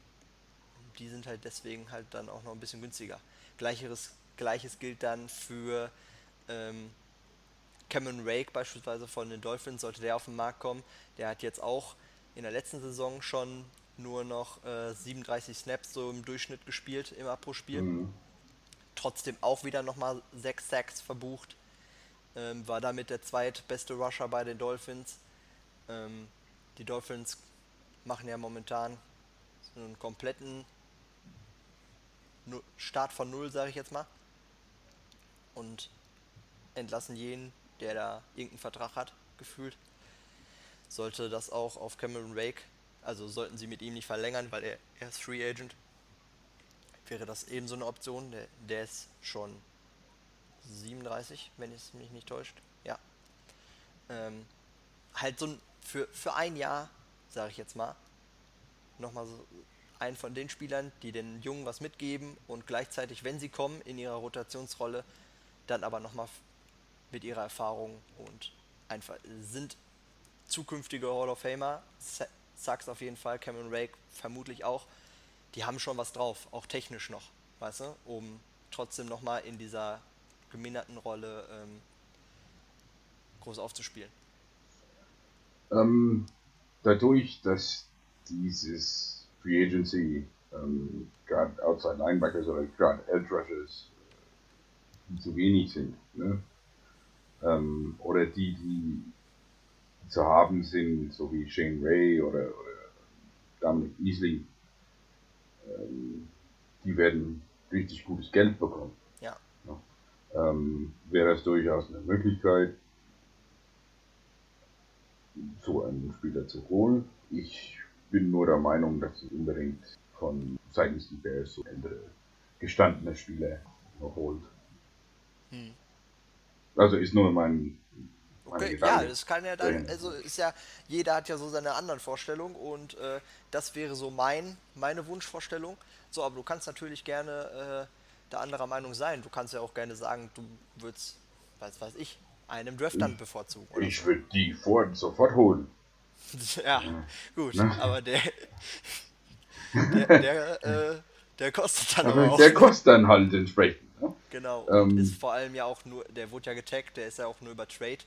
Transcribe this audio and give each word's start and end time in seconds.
die 0.99 1.09
sind 1.09 1.27
halt 1.27 1.45
deswegen 1.45 1.91
halt 1.91 2.07
dann 2.11 2.29
auch 2.29 2.43
noch 2.43 2.53
ein 2.53 2.61
bisschen 2.61 2.81
günstiger. 2.81 3.21
Gleiches, 3.59 4.13
Gleiches 4.37 4.79
gilt 4.79 5.03
dann 5.03 5.29
für 5.29 5.91
ähm, 6.49 6.91
Cameron 7.89 8.27
Rake 8.27 8.51
beispielsweise 8.53 9.07
von 9.07 9.31
den 9.31 9.41
Dolphins, 9.41 9.83
sollte 9.83 10.01
der 10.01 10.17
auf 10.17 10.25
den 10.25 10.37
Markt 10.37 10.61
kommen. 10.61 10.83
Der 11.19 11.29
hat 11.29 11.43
jetzt 11.43 11.63
auch 11.63 11.95
in 12.35 12.43
der 12.43 12.53
letzten 12.53 12.81
Saison 12.81 13.23
schon 13.23 13.65
nur 13.97 14.25
noch 14.25 14.65
äh, 14.65 14.93
37 14.93 15.57
Snaps 15.57 15.93
so 15.93 16.11
im 16.11 16.25
Durchschnitt 16.25 16.67
gespielt, 16.67 17.13
immer 17.13 17.37
pro 17.37 17.53
Spiel. 17.53 17.83
Mhm. 17.83 18.15
Trotzdem 18.97 19.37
auch 19.41 19.65
wieder 19.65 19.83
nochmal 19.83 20.23
6 20.33 20.69
Sacks 20.69 21.01
verbucht. 21.01 21.57
Ähm, 22.37 22.67
war 22.67 22.81
damit 22.81 23.11
der 23.11 23.23
zweitbeste 23.23 23.95
Rusher 23.95 24.29
bei 24.29 24.43
den 24.43 24.59
Dolphins. 24.59 25.19
Ähm, 25.89 26.27
die 26.79 26.85
Dolphins 26.85 27.39
machen 28.05 28.29
ja 28.29 28.37
momentan 28.37 28.97
so 29.75 29.81
einen 29.81 29.99
kompletten 29.99 30.65
Start 32.77 33.13
von 33.13 33.31
Null, 33.31 33.51
sage 33.51 33.71
ich 33.71 33.77
jetzt 33.77 33.93
mal. 33.93 34.07
Und 35.55 35.91
entlassen 36.75 37.17
jeden, 37.17 37.53
der 37.81 37.95
da 37.95 38.23
irgendeinen 38.35 38.59
Vertrag 38.59 38.97
hat, 38.97 39.13
gefühlt. 39.39 39.77
Sollte 40.89 41.31
das 41.31 41.51
auch 41.51 41.77
auf 41.77 41.97
Cameron 41.97 42.39
Rake, 42.39 42.61
also 43.03 43.29
sollten 43.29 43.57
sie 43.57 43.67
mit 43.67 43.83
ihm 43.83 43.95
nicht 43.95 44.07
verlängern, 44.07 44.51
weil 44.51 44.65
er, 44.65 44.79
er 45.01 45.09
ist 45.09 45.23
Free 45.23 45.49
Agent, 45.49 45.75
wäre 47.09 47.27
das 47.27 47.45
eben 47.45 47.69
so 47.69 47.75
eine 47.75 47.87
Option. 47.87 48.31
Der, 48.31 48.47
der 48.69 48.85
ist 48.85 49.09
schon 49.23 49.55
37, 50.69 51.51
wenn 51.57 51.73
es 51.73 51.95
mich 51.95 52.11
nicht 52.11 52.27
täuscht. 52.27 52.57
Ja. 52.85 52.99
Ähm, 54.09 54.47
halt 55.15 55.39
so 55.39 55.47
ein, 55.47 55.61
für, 55.83 56.07
für 56.09 56.35
ein 56.35 56.57
Jahr, 56.57 56.89
sage 57.35 57.51
ich 57.51 57.57
jetzt 57.57 57.77
mal, 57.77 57.95
nochmal 58.99 59.27
so 59.27 59.47
einen 59.99 60.17
von 60.17 60.35
den 60.35 60.49
Spielern, 60.49 60.93
die 61.03 61.13
den 61.13 61.43
Jungen 61.43 61.67
was 61.67 61.81
mitgeben 61.81 62.37
und 62.47 62.67
gleichzeitig, 62.67 63.25
wenn 63.25 63.39
sie 63.39 63.49
kommen 63.49 63.81
in 63.83 63.99
ihrer 63.99 64.15
Rotationsrolle, 64.15 65.05
dann 65.67 65.85
aber 65.85 66.01
nochmal 66.01 66.29
mit 67.11 67.25
ihrer 67.25 67.43
Erfahrung 67.43 68.01
und 68.19 68.53
einfach 68.89 69.17
sind 69.43 69.77
zukünftige 70.47 71.09
Hall 71.09 71.29
of 71.29 71.39
Famer. 71.39 71.83
Sachs 72.57 72.89
auf 72.89 73.01
jeden 73.01 73.17
Fall, 73.17 73.39
Cameron 73.39 73.73
Rake 73.73 73.95
vermutlich 74.13 74.65
auch. 74.65 74.87
Die 75.55 75.65
haben 75.65 75.79
schon 75.79 75.97
was 75.97 76.13
drauf, 76.13 76.49
auch 76.51 76.67
technisch 76.67 77.11
noch, 77.11 77.31
weißt 77.61 77.81
du, 77.81 77.97
um 78.05 78.41
trotzdem 78.71 79.07
nochmal 79.07 79.45
in 79.45 79.59
dieser 79.59 80.01
geminderten 80.51 80.99
Rolle 80.99 81.47
ähm, 81.51 81.81
groß 83.41 83.59
aufzuspielen. 83.59 84.11
Ähm, 85.71 86.27
dadurch, 86.85 87.41
dass 87.43 87.89
dieses 88.29 89.27
Free 89.43 89.67
Agency, 89.67 90.25
ähm, 90.53 91.11
gerade 91.27 91.61
Outside 91.65 91.97
Linebackers 91.97 92.47
oder 92.47 92.65
gerade 92.77 93.03
Edge 93.09 93.35
Rushers 93.35 93.91
äh, 95.13 95.19
zu 95.21 95.35
wenig 95.35 95.73
sind, 95.73 95.97
ne? 96.15 96.39
ähm, 97.43 97.97
oder 97.99 98.27
die, 98.27 98.55
die 98.55 99.03
zu 100.09 100.25
haben 100.25 100.63
sind, 100.63 101.13
so 101.13 101.33
wie 101.33 101.49
Shane 101.49 101.81
Ray 101.83 102.21
oder, 102.21 102.47
oder 102.47 102.75
Dominic 103.61 103.93
Easley, 104.03 104.45
ähm, 105.67 106.29
die 106.85 106.97
werden 106.97 107.43
richtig 107.73 108.05
gutes 108.05 108.31
Geld 108.31 108.59
bekommen. 108.59 108.93
Ja. 109.21 109.37
ja. 109.67 110.51
Ähm, 110.51 110.93
wäre 111.11 111.35
das 111.35 111.45
durchaus 111.45 111.89
eine 111.89 112.01
Möglichkeit, 112.01 112.75
so 115.63 115.85
einen 115.85 116.15
Spieler 116.19 116.47
zu 116.47 116.69
holen. 116.69 117.09
Ich 117.31 117.79
bin 118.11 118.31
nur 118.31 118.47
der 118.47 118.59
Meinung, 118.59 119.01
dass 119.01 119.21
sie 119.21 119.29
unbedingt 119.29 119.83
von 120.19 120.59
seitens 120.71 121.09
die 121.09 121.17
Bears 121.17 121.55
so 121.55 121.65
ältere, 121.65 122.01
gestandene 122.59 123.15
Spieler 123.15 123.61
holt. 124.01 124.43
Hm. 125.51 125.75
Also 126.77 126.97
ist 126.97 127.15
nur 127.15 127.33
mein. 127.33 127.79
Okay, 128.47 128.77
ja, 128.81 129.03
das 129.03 129.25
kann 129.25 129.45
ja 129.45 129.57
dann, 129.57 129.87
also 129.89 130.11
ist 130.11 130.37
ja, 130.37 130.53
jeder 130.87 131.17
hat 131.17 131.29
ja 131.29 131.37
so 131.37 131.49
seine 131.49 131.73
anderen 131.75 131.99
Vorstellungen 131.99 132.55
und 132.55 132.95
äh, 132.99 133.21
das 133.51 133.75
wäre 133.75 133.95
so 133.95 134.11
mein, 134.11 134.57
meine 134.75 135.07
Wunschvorstellung. 135.07 135.77
So, 136.11 136.23
aber 136.23 136.37
du 136.37 136.43
kannst 136.43 136.67
natürlich 136.67 137.05
gerne 137.05 137.87
äh, 137.89 138.31
da 138.31 138.39
anderer 138.39 138.67
Meinung 138.67 138.95
sein. 138.95 139.23
Du 139.23 139.29
kannst 139.29 139.55
ja 139.55 139.61
auch 139.61 139.75
gerne 139.75 139.97
sagen, 139.97 140.31
du 140.35 140.45
würdest, 140.77 141.17
was 141.59 141.81
weiß 141.81 141.95
ich, 141.97 142.19
einen 142.49 142.77
Draft 142.77 143.01
dann 143.01 143.17
bevorzugen. 143.17 143.67
Ich 143.83 144.05
würde 144.05 144.23
die 144.33 144.53
Ford 144.55 144.97
sofort 144.97 145.35
holen. 145.35 145.67
so. 146.39 146.61
Ja, 146.65 146.83
gut, 147.35 147.55
Ne? 147.55 147.77
aber 147.81 148.01
der, 148.03 148.21
der, 149.75 150.07
der, 150.21 150.65
äh, 150.65 151.01
der 151.39 151.53
kostet 151.53 151.99
dann 151.99 152.07
aber, 152.07 152.33
auch. 152.33 152.37
der 152.37 152.55
kostet 152.55 152.87
dann 152.89 153.09
halt 153.09 153.33
entsprechend. 153.35 154.01
Ne? 154.01 154.13
Genau, 154.31 154.67
Ähm. 154.71 154.99
ist 154.99 155.17
vor 155.17 155.33
allem 155.33 155.55
ja 155.55 155.65
auch 155.65 155.85
nur, 155.85 156.05
der 156.05 156.31
wurde 156.31 156.51
ja 156.51 156.55
getaggt, 156.55 156.97
der 156.97 157.09
ist 157.09 157.19
ja 157.19 157.27
auch 157.27 157.41
nur 157.41 157.53
über 157.53 157.67
Trade 157.67 157.99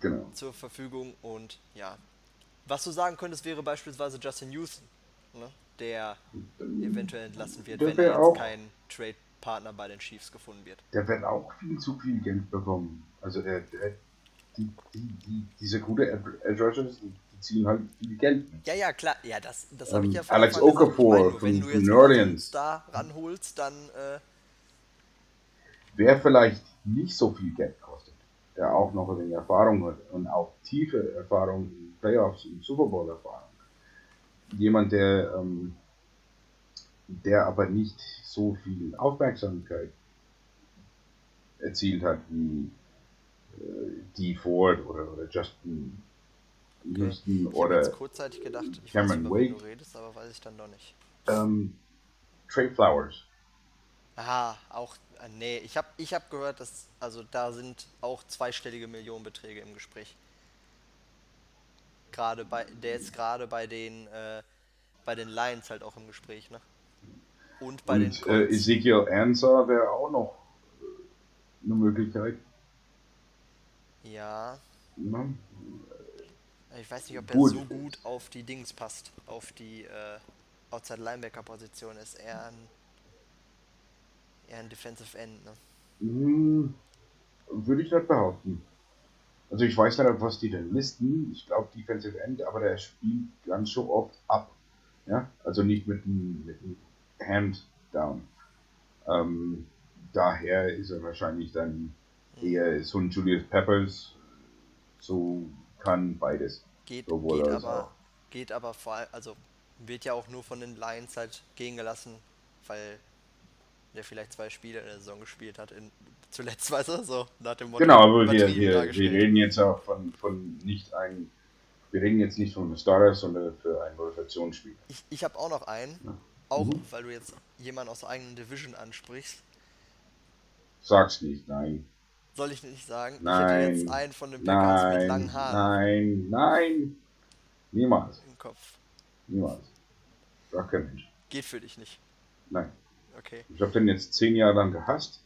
Genau. 0.00 0.30
zur 0.34 0.52
Verfügung 0.52 1.14
und 1.22 1.58
ja. 1.74 1.96
Was 2.66 2.84
du 2.84 2.90
sagen 2.92 3.16
könntest, 3.16 3.44
wäre 3.44 3.62
beispielsweise 3.62 4.18
Justin 4.18 4.52
Houston, 4.52 4.84
ne? 5.34 5.50
der 5.78 6.16
eventuell 6.58 7.26
entlassen 7.26 7.66
wird, 7.66 7.80
Der 7.80 7.88
wenn 7.88 7.98
er 7.98 8.04
jetzt 8.10 8.16
auch- 8.16 8.36
kein 8.36 8.70
Trade-Partner 9.40 9.72
bei 9.72 9.88
den 9.88 9.98
Chiefs 9.98 10.30
gefunden 10.30 10.64
wird. 10.64 10.78
Der 10.92 11.06
wird 11.08 11.24
auch 11.24 11.52
viel 11.58 11.78
zu 11.78 11.98
viel 11.98 12.20
Geld 12.20 12.50
bekommen. 12.50 13.02
Also 13.20 13.42
der, 13.42 13.60
der 13.60 13.92
die, 14.56 14.70
die, 14.94 15.00
die, 15.26 15.46
diese 15.60 15.80
gute 15.80 16.10
Edge 16.10 16.62
Rushers, 16.62 16.98
die, 17.00 17.12
ziehen 17.40 17.66
halt 17.66 17.80
viel 17.98 18.16
Geld. 18.18 18.52
mit. 18.52 18.66
Ja, 18.66 18.74
ja, 18.74 18.92
klar, 18.92 19.16
ja, 19.22 19.40
das, 19.40 19.66
das 19.78 19.94
habe 19.94 20.04
ich 20.04 20.10
Ähm, 20.10 20.16
ja 20.16 20.22
von 20.22 20.36
Alex. 20.36 20.56
Ich 20.56 20.62
Okafor 20.62 21.18
nur, 21.18 21.32
wenn 21.32 21.40
von- 21.40 21.60
du 21.60 21.68
von 21.86 22.10
jetzt 22.10 22.20
einen. 22.20 22.38
Star 22.38 22.84
ranholst, 22.92 23.58
dann 23.58 23.72
äh, 23.72 24.18
Wer 25.96 26.20
vielleicht 26.20 26.62
nicht 26.84 27.16
so 27.16 27.32
viel 27.32 27.54
Geld 27.54 27.80
kostet, 27.80 28.12
der 28.56 28.74
auch 28.74 28.92
noch 28.92 29.08
ein 29.10 29.18
wenig 29.20 29.32
Erfahrung 29.34 29.86
hat 29.86 29.96
und 30.12 30.26
auch 30.28 30.52
tiefe 30.64 31.14
Erfahrung 31.14 31.64
in 31.64 31.94
Playoffs 32.00 32.44
und 32.44 32.62
Super 32.62 32.84
Bowl 32.86 33.08
Erfahrung. 33.08 33.48
Jemand, 34.58 34.92
der, 34.92 35.34
ähm, 35.38 35.74
der 37.24 37.46
aber 37.46 37.66
nicht 37.66 37.98
so 38.24 38.56
viel 38.64 38.94
Aufmerksamkeit 38.96 39.90
erzielt 41.58 42.02
hat 42.02 42.20
wie 42.28 42.70
äh, 43.58 44.02
Dee 44.16 44.34
Ford 44.34 44.84
oder, 44.86 45.12
oder 45.12 45.28
Justin 45.30 46.02
Houston 46.84 47.40
ich 47.40 47.46
habe 47.46 47.56
oder 47.56 47.76
jetzt 47.76 47.92
kurzzeitig 47.92 48.42
gedacht, 48.42 48.80
ich 48.84 48.92
Cameron 48.92 49.24
weiß, 49.24 49.30
Wake. 49.30 49.58
du 49.58 49.64
redest, 49.64 49.96
aber 49.96 50.14
weiß 50.14 50.30
ich 50.30 50.40
dann 50.40 50.56
doch 50.56 50.68
nicht. 50.68 50.94
ähm, 51.28 51.74
Trey 52.48 52.70
Flowers. 52.70 53.24
Aha, 54.16 54.56
auch, 54.70 54.96
äh, 55.22 55.28
nee, 55.28 55.58
ich 55.58 55.76
habe 55.76 55.88
ich 55.96 56.14
hab 56.14 56.30
gehört, 56.30 56.60
dass, 56.60 56.86
also 56.98 57.22
da 57.30 57.52
sind 57.52 57.86
auch 58.00 58.22
zweistellige 58.26 58.86
Millionenbeträge 58.86 59.60
im 59.60 59.74
Gespräch. 59.74 60.14
Gerade 62.12 62.44
bei, 62.44 62.64
der 62.82 62.96
ist 62.96 63.12
gerade 63.12 63.46
bei 63.46 63.66
den, 63.66 64.06
äh, 64.08 64.42
bei 65.04 65.14
den 65.14 65.28
Lions 65.28 65.70
halt 65.70 65.82
auch 65.82 65.96
im 65.96 66.06
Gespräch, 66.06 66.50
ne? 66.50 66.60
Und 67.60 67.84
bei 67.86 67.98
den 67.98 68.12
Und 68.12 68.26
äh, 68.26 68.46
Colts. 68.46 68.52
Ezekiel 68.56 69.06
Ansah 69.10 69.68
wäre 69.68 69.90
auch 69.90 70.10
noch 70.10 70.34
äh, 70.80 71.64
eine 71.66 71.74
Möglichkeit. 71.74 72.38
ja, 74.02 74.58
Ne? 74.96 75.34
ich 76.80 76.90
weiß 76.90 77.08
nicht, 77.08 77.18
ob 77.18 77.26
Gut. 77.30 77.52
er 77.52 77.58
so 77.58 77.64
gut 77.64 77.98
auf 78.04 78.28
die 78.30 78.42
Dings 78.42 78.72
passt, 78.72 79.12
auf 79.26 79.52
die 79.52 79.84
äh, 79.84 80.18
Outside 80.70 81.02
Linebacker 81.02 81.42
Position 81.42 81.96
ist 81.96 82.14
eher 82.20 82.46
ein 82.46 82.68
eher 84.48 84.58
ein 84.60 84.68
Defensive 84.68 85.16
End, 85.18 85.44
ne? 85.44 85.52
Hm, 86.00 86.74
würde 87.50 87.82
ich 87.82 87.92
nicht 87.92 88.08
behaupten. 88.08 88.62
Also 89.50 89.64
ich 89.64 89.76
weiß 89.76 89.98
nicht, 89.98 90.20
was 90.20 90.38
die 90.38 90.50
denn 90.50 90.72
listen. 90.72 91.30
Ich 91.32 91.46
glaube 91.46 91.68
Defensive 91.76 92.20
End, 92.22 92.42
aber 92.42 92.60
der 92.60 92.78
spielt 92.78 93.28
ganz 93.46 93.70
so 93.72 93.92
oft 93.92 94.14
ab. 94.28 94.50
Ja, 95.06 95.28
also 95.44 95.62
nicht 95.62 95.86
mit 95.88 96.04
dem, 96.04 96.44
mit 96.46 96.60
dem 96.62 96.76
Hand 97.26 97.66
down. 97.92 98.26
Ähm, 99.08 99.66
daher 100.12 100.74
ist 100.74 100.90
er 100.90 101.02
wahrscheinlich 101.02 101.52
dann 101.52 101.94
eher 102.40 102.82
so 102.82 102.98
ein 102.98 103.10
Julius 103.10 103.44
Peppers. 103.48 104.14
So 105.00 105.46
kann 105.78 106.18
beides. 106.18 106.64
Geht, 106.86 107.06
geht 107.06 107.48
aber, 107.48 107.84
auch. 107.84 107.90
geht 108.30 108.52
aber 108.52 108.74
vor 108.74 108.94
allem, 108.94 109.08
also 109.12 109.36
wird 109.78 110.04
ja 110.04 110.12
auch 110.12 110.28
nur 110.28 110.42
von 110.42 110.60
den 110.60 110.76
Lions 110.76 111.16
halt 111.16 111.42
gehen 111.56 111.76
gelassen, 111.76 112.16
weil 112.66 112.98
der 113.94 114.04
vielleicht 114.04 114.32
zwei 114.32 114.50
Spiele 114.50 114.80
in 114.80 114.86
der 114.86 114.98
Saison 114.98 115.20
gespielt 115.20 115.58
hat, 115.58 115.72
in, 115.72 115.90
zuletzt, 116.30 116.70
weißt 116.70 116.88
du, 116.88 117.04
so 117.04 117.26
nach 117.38 117.54
dem 117.54 117.70
Motto. 117.70 117.82
Genau, 117.82 118.02
aber 118.02 118.30
wir, 118.30 118.48
wir, 118.48 118.92
wir 118.92 119.10
reden 119.10 119.36
jetzt 119.36 119.58
auch 119.58 119.80
von, 119.82 120.12
von 120.12 120.58
nicht 120.64 120.92
ein, 120.94 121.30
wir 121.90 122.02
reden 122.02 122.20
jetzt 122.20 122.38
nicht 122.38 122.54
von 122.54 122.64
einem 122.64 122.76
Starter, 122.76 123.14
sondern 123.14 123.56
für 123.58 123.82
ein 123.84 123.96
Rotationsspiel. 123.96 124.76
Ich, 124.88 125.04
ich 125.10 125.24
habe 125.24 125.38
auch 125.38 125.48
noch 125.48 125.62
einen, 125.62 125.98
Ja. 126.04 126.16
Auch 126.50 126.66
Mhm. 126.66 126.82
weil 126.90 127.02
du 127.04 127.10
jetzt 127.10 127.32
jemanden 127.58 127.90
aus 127.90 128.00
der 128.00 128.10
eigenen 128.10 128.36
Division 128.36 128.74
ansprichst. 128.74 129.38
Sag's 130.82 131.22
nicht, 131.22 131.46
nein. 131.48 131.86
Soll 132.34 132.52
ich 132.52 132.62
nicht 132.62 132.86
sagen? 132.86 133.16
Ich 133.16 133.22
Nein. 133.22 133.48
hätte 133.48 133.72
jetzt 133.78 133.90
einen 133.90 134.12
von 134.12 134.30
den 134.30 134.44
Packers 134.44 134.82
mit 134.84 134.92
Nein, 134.98 135.08
langen 135.08 135.32
Haaren 135.32 136.28
nein, 136.30 136.30
nein. 136.30 136.96
Niemals, 137.72 138.22
im 138.26 138.38
Kopf. 138.38 138.58
niemals. 139.26 139.60
Sagt 140.50 140.70
kein 140.70 140.84
Mensch. 140.86 141.08
Geht 141.28 141.44
für 141.44 141.60
dich 141.60 141.76
nicht. 141.78 141.98
Nein. 142.50 142.70
Okay. 143.18 143.44
Ich 143.48 143.60
habe 143.60 143.72
den 143.72 143.88
jetzt 143.88 144.14
zehn 144.14 144.34
Jahre 144.36 144.54
lang 144.54 144.72
gehasst. 144.72 145.20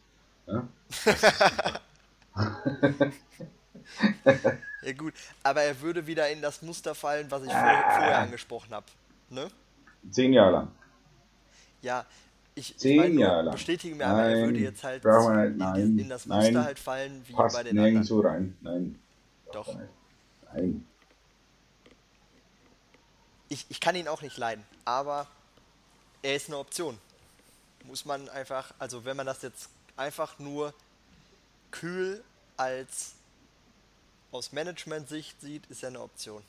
Ja? 0.47 0.67
Ja 4.81 4.93
gut, 4.93 5.13
aber 5.43 5.61
er 5.61 5.79
würde 5.81 6.05
wieder 6.05 6.29
in 6.29 6.41
das 6.41 6.61
Muster 6.61 6.93
fallen, 6.95 7.29
was 7.31 7.43
ich 7.43 7.51
vor, 7.51 7.59
vorher 7.59 8.19
angesprochen 8.19 8.71
habe. 8.73 8.85
Ne? 9.29 9.47
Zehn 10.11 10.33
Jahre 10.33 10.51
lang. 10.51 10.67
Ja, 11.85 12.03
ich, 12.55 12.71
ich 12.71 12.77
Zehn 12.77 13.13
nur, 13.13 13.21
Jahre 13.21 13.51
bestätige 13.51 13.93
mir, 13.95 14.07
aber 14.07 14.23
er 14.23 14.45
würde 14.47 14.59
jetzt 14.59 14.83
halt 14.83 15.05
in, 15.05 15.57
nein, 15.57 15.95
die, 15.97 16.01
in 16.01 16.09
das 16.09 16.25
Muster 16.25 16.51
nein. 16.51 16.65
halt 16.65 16.79
fallen 16.79 17.21
wie 17.27 17.33
Passt 17.33 17.55
bei 17.55 17.61
den 17.61 17.77
anderen. 17.77 18.03
so 18.03 18.21
rein. 18.21 18.57
Nein. 18.61 18.99
Doch. 19.53 19.71
Nein. 19.75 19.89
Nein. 20.51 20.87
Ich, 23.49 23.67
ich 23.69 23.79
kann 23.79 23.95
ihn 23.95 24.07
auch 24.07 24.23
nicht 24.23 24.35
leiden, 24.39 24.63
aber 24.83 25.27
er 26.23 26.35
ist 26.35 26.49
eine 26.49 26.57
Option. 26.57 26.97
Muss 27.83 28.03
man 28.03 28.27
einfach, 28.29 28.73
also 28.79 29.05
wenn 29.05 29.15
man 29.15 29.27
das 29.27 29.43
jetzt 29.43 29.69
einfach 29.95 30.39
nur 30.39 30.73
kühl 31.69 32.23
als 32.57 33.13
aus 34.31 34.51
Management-Sicht 34.53 35.39
sieht, 35.39 35.67
ist 35.67 35.83
er 35.83 35.89
eine 35.89 36.01
Option. 36.01 36.41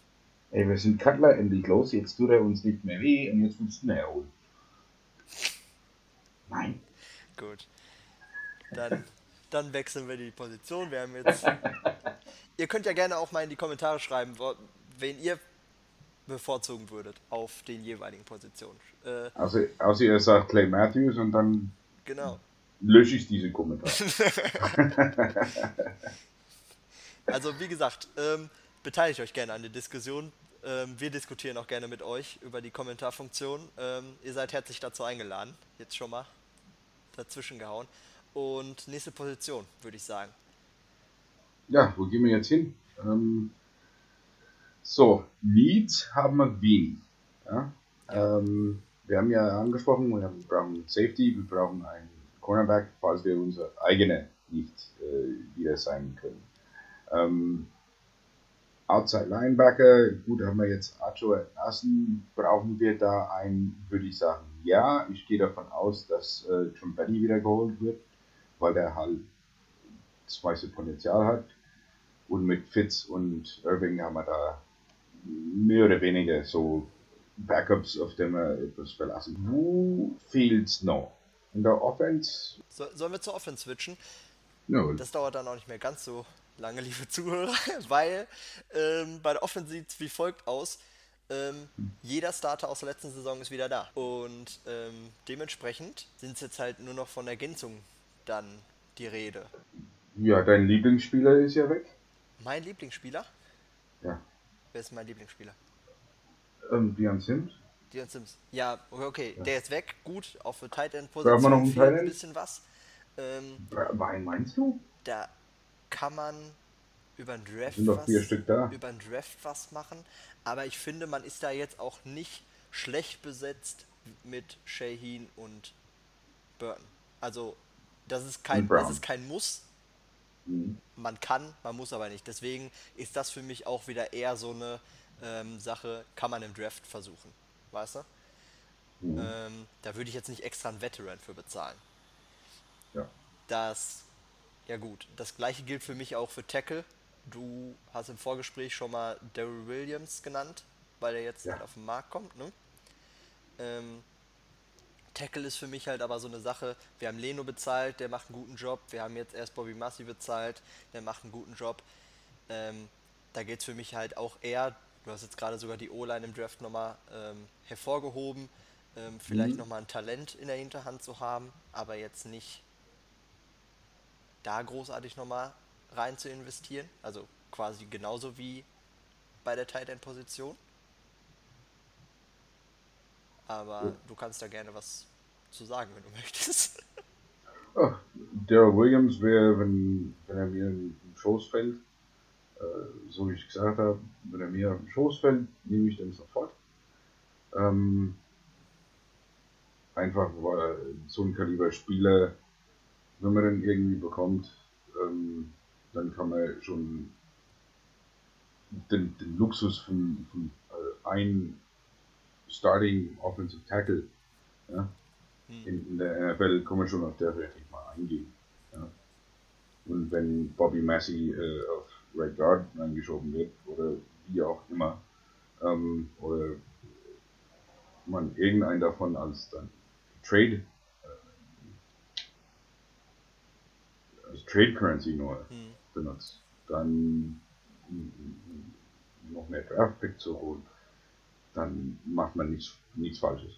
Ey, 0.50 0.66
wir 0.66 0.78
sind 0.78 0.98
Cutler 0.98 1.36
endlich 1.36 1.66
los. 1.66 1.92
Jetzt 1.92 2.16
tut 2.16 2.30
er 2.30 2.40
uns 2.40 2.64
nicht 2.64 2.82
mehr 2.86 3.00
weh 3.00 3.30
und 3.30 3.44
jetzt 3.44 3.60
willst 3.60 3.82
du 3.82 3.86
ihn 3.86 3.92
herholen. 3.92 4.35
Nein. 6.48 6.80
Gut. 7.36 7.66
Dann, 8.72 9.04
dann 9.50 9.72
wechseln 9.72 10.08
wir 10.08 10.16
die 10.16 10.30
Position. 10.30 10.90
Wir 10.90 11.02
haben 11.02 11.14
jetzt. 11.14 11.44
ihr 12.56 12.66
könnt 12.66 12.86
ja 12.86 12.92
gerne 12.92 13.16
auch 13.16 13.32
mal 13.32 13.44
in 13.44 13.50
die 13.50 13.56
Kommentare 13.56 13.98
schreiben, 14.00 14.36
wen 14.98 15.20
ihr 15.20 15.38
bevorzugen 16.26 16.90
würdet 16.90 17.16
auf 17.30 17.62
den 17.62 17.84
jeweiligen 17.84 18.24
Positionen. 18.24 18.78
Äh, 19.04 19.30
Also, 19.34 19.60
außer 19.78 20.04
ihr 20.04 20.18
sagt 20.18 20.50
Clay 20.50 20.66
Matthews 20.66 21.16
und 21.18 21.30
dann 21.32 21.72
genau. 22.04 22.40
lösche 22.80 23.16
ich 23.16 23.28
diese 23.28 23.50
Kommentare. 23.52 23.92
Also 27.26 27.58
wie 27.58 27.68
gesagt, 27.68 28.08
ähm, 28.16 28.48
beteiligt 28.82 29.20
euch 29.20 29.32
gerne 29.32 29.52
an 29.52 29.62
der 29.62 29.70
Diskussion. 29.70 30.32
Ähm, 30.66 30.96
wir 30.98 31.10
diskutieren 31.10 31.56
auch 31.58 31.68
gerne 31.68 31.86
mit 31.86 32.02
euch 32.02 32.40
über 32.42 32.60
die 32.60 32.72
Kommentarfunktion. 32.72 33.60
Ähm, 33.78 34.04
ihr 34.24 34.32
seid 34.32 34.52
herzlich 34.52 34.80
dazu 34.80 35.04
eingeladen. 35.04 35.54
Jetzt 35.78 35.96
schon 35.96 36.10
mal 36.10 36.26
dazwischen 37.16 37.60
gehauen. 37.60 37.86
Und 38.34 38.88
nächste 38.88 39.12
Position, 39.12 39.64
würde 39.80 39.96
ich 39.96 40.02
sagen. 40.02 40.32
Ja, 41.68 41.94
wo 41.96 42.06
gehen 42.06 42.24
wir 42.24 42.32
jetzt 42.32 42.48
hin? 42.48 42.74
Ähm, 43.00 43.52
so, 44.82 45.24
Needs 45.40 46.12
haben 46.14 46.36
wir 46.38 46.60
wenig. 46.60 46.98
Ja? 47.44 47.72
Ähm, 48.08 48.82
wir 49.04 49.18
haben 49.18 49.30
ja 49.30 49.60
angesprochen, 49.60 50.10
wir 50.10 50.32
brauchen 50.48 50.82
Safety, 50.86 51.36
wir 51.36 51.46
brauchen 51.46 51.84
einen 51.86 52.10
Cornerback, 52.40 52.88
falls 53.00 53.24
wir 53.24 53.36
unser 53.36 53.70
eigene 53.80 54.28
nicht 54.48 54.74
äh, 55.00 55.58
wieder 55.58 55.76
sein 55.76 56.16
können. 56.20 56.42
Outside 58.88 59.24
Linebacker, 59.26 60.10
gut, 60.26 60.42
haben 60.42 60.58
wir 60.58 60.68
jetzt 60.68 61.00
Acho 61.02 61.34
entlassen. 61.34 62.26
Brauchen 62.36 62.78
wir 62.78 62.96
da 62.96 63.30
einen, 63.30 63.84
würde 63.88 64.06
ich 64.06 64.16
sagen, 64.16 64.46
ja. 64.62 65.06
Ich 65.12 65.26
gehe 65.26 65.38
davon 65.38 65.66
aus, 65.72 66.06
dass 66.06 66.46
äh, 66.46 66.70
Trompetti 66.78 67.14
wieder 67.14 67.40
geholt 67.40 67.80
wird, 67.80 67.98
weil 68.60 68.74
der 68.74 68.94
halt 68.94 69.18
das 70.24 70.42
meiste 70.42 70.68
Potenzial 70.68 71.24
hat. 71.26 71.44
Und 72.28 72.44
mit 72.44 72.66
Fitz 72.68 73.04
und 73.04 73.60
Irving 73.64 74.00
haben 74.00 74.14
wir 74.14 74.24
da 74.24 74.60
mehr 75.24 75.86
oder 75.86 76.00
weniger 76.00 76.44
so 76.44 76.86
Backups, 77.36 77.98
auf 78.00 78.14
denen 78.14 78.32
wir 78.34 78.58
etwas 78.62 78.92
verlassen. 78.92 79.36
Wo 79.40 80.16
fehlt's 80.28 80.82
noch? 80.82 81.12
In 81.54 81.62
der 81.62 81.82
Offense? 81.82 82.60
So, 82.68 82.84
sollen 82.94 83.12
wir 83.12 83.20
zur 83.20 83.34
Offense 83.34 83.64
switchen? 83.64 83.96
Ja, 84.68 84.92
Das 84.92 85.10
dauert 85.10 85.34
dann 85.34 85.46
auch 85.48 85.54
nicht 85.54 85.68
mehr 85.68 85.78
ganz 85.78 86.04
so 86.04 86.24
lange, 86.58 86.80
liebe 86.80 87.08
Zuhörer, 87.08 87.54
weil 87.88 88.26
ähm, 88.74 89.20
bei 89.22 89.32
der 89.32 89.42
Offense 89.42 89.70
sieht 89.70 89.88
es 89.88 90.00
wie 90.00 90.08
folgt 90.08 90.46
aus. 90.46 90.78
Ähm, 91.28 91.68
jeder 92.02 92.32
Starter 92.32 92.68
aus 92.68 92.80
der 92.80 92.90
letzten 92.90 93.10
Saison 93.12 93.40
ist 93.40 93.50
wieder 93.50 93.68
da. 93.68 93.90
Und 93.94 94.60
ähm, 94.66 95.10
dementsprechend 95.28 96.06
sind 96.16 96.34
es 96.34 96.40
jetzt 96.40 96.58
halt 96.58 96.78
nur 96.78 96.94
noch 96.94 97.08
von 97.08 97.26
Ergänzung 97.26 97.82
dann 98.26 98.46
die 98.98 99.06
Rede. 99.08 99.46
ja, 100.16 100.42
dein 100.42 100.66
Lieblingsspieler 100.68 101.38
ist 101.40 101.54
ja 101.56 101.68
weg. 101.68 101.84
Mein 102.44 102.62
Lieblingsspieler? 102.62 103.24
Ja. 104.02 104.20
Wer 104.72 104.80
ist 104.80 104.92
mein 104.92 105.06
Lieblingsspieler? 105.06 105.52
Ähm, 106.70 106.94
Dion 106.96 107.20
Sims. 107.20 107.52
Dion 107.92 108.08
Sims. 108.08 108.36
Ja, 108.52 108.78
okay, 108.90 109.06
okay. 109.06 109.42
der 109.44 109.58
ist 109.58 109.70
weg. 109.70 109.96
Gut, 110.04 110.38
auf 110.44 110.60
der 110.60 110.70
Tight 110.70 110.94
End 110.94 111.10
Brauchen 111.12 111.42
wir 111.42 111.48
noch 111.50 111.58
Position 111.58 111.62
einen 111.62 111.66
fehlt 111.72 111.76
Tight 111.76 111.92
ein 111.94 111.98
End? 112.00 112.08
bisschen 112.08 112.34
was. 112.34 112.62
Ähm, 113.16 113.66
Wein 113.70 114.24
meinst 114.24 114.56
du? 114.56 114.78
da 115.04 115.28
kann 115.90 116.14
man 116.14 116.34
über 117.16 117.34
einen 117.34 117.44
Draft 117.44 117.78
da. 118.46 118.70
über 118.70 118.88
einen 118.88 118.98
Draft 118.98 119.38
was 119.42 119.72
machen, 119.72 120.04
aber 120.44 120.66
ich 120.66 120.78
finde, 120.78 121.06
man 121.06 121.24
ist 121.24 121.42
da 121.42 121.50
jetzt 121.50 121.80
auch 121.80 121.98
nicht 122.04 122.42
schlecht 122.70 123.22
besetzt 123.22 123.86
mit 124.22 124.58
Shaheen 124.64 125.28
und 125.36 125.72
Burton. 126.58 126.84
Also 127.20 127.56
das 128.06 128.24
ist 128.24 128.44
kein 128.44 128.68
das 128.68 128.90
ist 128.90 129.02
kein 129.02 129.26
Muss. 129.26 129.62
Mhm. 130.44 130.78
Man 130.96 131.18
kann, 131.20 131.54
man 131.62 131.76
muss 131.76 131.92
aber 131.92 132.08
nicht. 132.08 132.26
Deswegen 132.26 132.70
ist 132.96 133.16
das 133.16 133.30
für 133.30 133.42
mich 133.42 133.66
auch 133.66 133.86
wieder 133.88 134.12
eher 134.12 134.36
so 134.36 134.50
eine 134.50 134.80
ähm, 135.22 135.58
Sache, 135.58 136.04
kann 136.14 136.30
man 136.30 136.42
im 136.42 136.54
Draft 136.54 136.86
versuchen, 136.86 137.32
weißt 137.72 137.96
du? 137.96 138.04
Mhm. 139.00 139.18
Ähm, 139.18 139.66
da 139.82 139.94
würde 139.94 140.08
ich 140.08 140.14
jetzt 140.14 140.28
nicht 140.28 140.42
extra 140.42 140.68
einen 140.68 140.80
Veteran 140.80 141.18
für 141.18 141.34
bezahlen. 141.34 141.76
Ja. 142.94 143.08
Das, 143.48 144.04
ja 144.66 144.76
gut, 144.76 145.06
das 145.16 145.36
gleiche 145.36 145.62
gilt 145.62 145.82
für 145.82 145.94
mich 145.94 146.16
auch 146.16 146.30
für 146.30 146.46
Tackle. 146.46 146.84
Du 147.26 147.76
hast 147.92 148.08
im 148.08 148.18
Vorgespräch 148.18 148.74
schon 148.74 148.90
mal 148.92 149.18
Daryl 149.34 149.66
Williams 149.66 150.22
genannt, 150.22 150.64
weil 151.00 151.16
er 151.16 151.22
jetzt 151.22 151.44
Ja. 151.44 151.52
halt 151.52 151.62
auf 151.62 151.74
den 151.74 151.84
Markt 151.84 152.10
kommt, 152.10 152.36
ne? 152.36 152.52
Ähm, 153.58 154.02
Tackle 155.14 155.46
ist 155.46 155.56
für 155.56 155.66
mich 155.66 155.88
halt 155.88 156.02
aber 156.02 156.20
so 156.20 156.28
eine 156.28 156.40
Sache, 156.40 156.76
wir 156.98 157.08
haben 157.08 157.18
Leno 157.18 157.42
bezahlt, 157.42 158.00
der 158.00 158.08
macht 158.08 158.28
einen 158.28 158.38
guten 158.40 158.56
Job, 158.56 158.80
wir 158.90 159.02
haben 159.02 159.16
jetzt 159.16 159.34
erst 159.34 159.54
Bobby 159.54 159.74
Massi 159.74 160.04
bezahlt, 160.04 160.62
der 160.92 161.00
macht 161.00 161.22
einen 161.24 161.32
guten 161.32 161.54
Job. 161.54 161.82
Ähm, 162.50 162.88
da 163.32 163.42
geht 163.42 163.60
es 163.60 163.64
für 163.64 163.74
mich 163.74 163.94
halt 163.94 164.16
auch 164.16 164.36
eher, 164.42 164.76
du 165.04 165.10
hast 165.10 165.22
jetzt 165.22 165.38
gerade 165.38 165.58
sogar 165.58 165.76
die 165.78 165.90
O-Line 165.90 166.26
im 166.26 166.34
Draft 166.34 166.60
nochmal 166.60 166.96
ähm, 167.12 167.48
hervorgehoben, 167.66 168.48
ähm, 168.96 169.18
vielleicht 169.20 169.56
Mhm. 169.56 169.58
nochmal 169.58 169.80
ein 169.80 169.88
Talent 169.88 170.34
in 170.34 170.48
der 170.48 170.56
Hinterhand 170.56 171.02
zu 171.02 171.20
haben, 171.20 171.52
aber 171.72 171.94
jetzt 171.96 172.26
nicht 172.26 172.62
da 174.46 174.62
großartig 174.62 175.16
nochmal 175.16 175.54
rein 175.92 176.18
zu 176.18 176.30
investieren. 176.30 176.88
Also 177.02 177.28
quasi 177.52 177.86
genauso 177.86 178.38
wie 178.38 178.64
bei 179.44 179.56
der 179.56 179.66
Tight 179.68 179.88
End 179.90 180.00
Position. 180.02 180.56
Aber 183.48 183.92
Ja. 183.92 183.96
du 184.06 184.14
kannst 184.14 184.42
da 184.42 184.48
gerne 184.48 184.74
was 184.74 185.06
zu 185.50 185.64
sagen, 185.64 185.90
wenn 185.94 186.02
du 186.02 186.10
möchtest. 186.18 186.82
Ach, 187.74 188.00
Daryl 188.48 188.76
Williams 188.76 189.20
wäre, 189.20 189.58
wenn, 189.58 190.14
wenn 190.26 190.36
er 190.38 190.46
mir 190.46 190.66
in 190.68 190.98
den 191.00 191.16
Schoß 191.16 191.48
fällt, 191.50 191.74
äh, 192.56 193.10
so 193.10 193.28
wie 193.28 193.34
ich 193.34 193.46
gesagt 193.46 193.78
habe, 193.78 194.00
wenn 194.24 194.40
er 194.42 194.48
mir 194.48 194.70
den 194.74 194.88
Schoß 194.90 195.20
fällt, 195.20 195.48
nehme 195.64 195.90
ich 195.90 195.98
den 195.98 196.12
sofort. 196.12 196.52
Ähm, 197.56 198.14
einfach 199.94 200.30
weil 200.36 200.76
so 201.08 201.24
ein 201.24 201.34
Kaliber 201.34 201.72
Spieler, 201.72 202.32
wenn 203.20 203.32
man 203.32 203.44
den 203.44 203.62
irgendwie 203.62 203.96
bekommt, 203.96 204.50
ähm, 205.02 205.52
dann 205.92 206.14
kann 206.14 206.30
man 206.30 206.62
schon 206.62 207.10
den, 208.90 209.16
den 209.18 209.38
Luxus 209.38 209.78
von, 209.78 210.26
von 210.30 210.50
äh, 210.70 211.08
ein 211.08 211.58
Starting 212.48 213.16
Offensive 213.20 213.64
Tackle 213.66 214.04
ja, 214.68 214.88
Hm. 215.48 215.66
in, 215.66 215.86
in 215.90 215.98
der 215.98 216.34
NFL 216.34 216.64
kann 216.64 216.78
man 216.78 216.88
schon 216.88 217.04
auf 217.04 217.16
der 217.18 217.36
relativ 217.36 217.70
mal 217.70 217.92
eingehen. 217.96 218.32
Ja. 218.72 218.88
Und 219.86 220.10
wenn 220.10 220.52
Bobby 220.54 220.82
Massey 220.82 221.30
äh, 221.30 221.60
auf 221.68 221.88
Right 222.16 222.36
Guard 222.36 222.66
reingeschoben 222.76 223.32
wird, 223.32 223.52
oder 223.66 223.92
wie 224.28 224.42
auch 224.42 224.62
immer, 224.70 225.00
ähm, 225.62 226.08
oder 226.20 226.56
man 228.06 228.34
irgendeinen 228.36 228.80
davon 228.80 229.16
als 229.16 229.50
dann 229.50 229.68
Trade, 230.22 230.62
äh, 234.26 234.30
als 234.30 234.44
Trade 234.46 234.74
Currency 234.74 235.14
nur 235.14 235.46
Hm. 235.48 235.74
benutzt, 235.94 236.42
dann 236.68 237.40
mm, 237.88 238.74
noch 239.32 239.48
mehr 239.48 239.62
Draft 239.62 240.00
Pick 240.00 240.20
zu 240.20 240.38
holen, 240.40 240.66
dann 241.54 241.98
macht 242.04 242.36
man 242.36 242.50
nichts, 242.52 242.76
nichts 242.94 243.18
Falsches. 243.20 243.52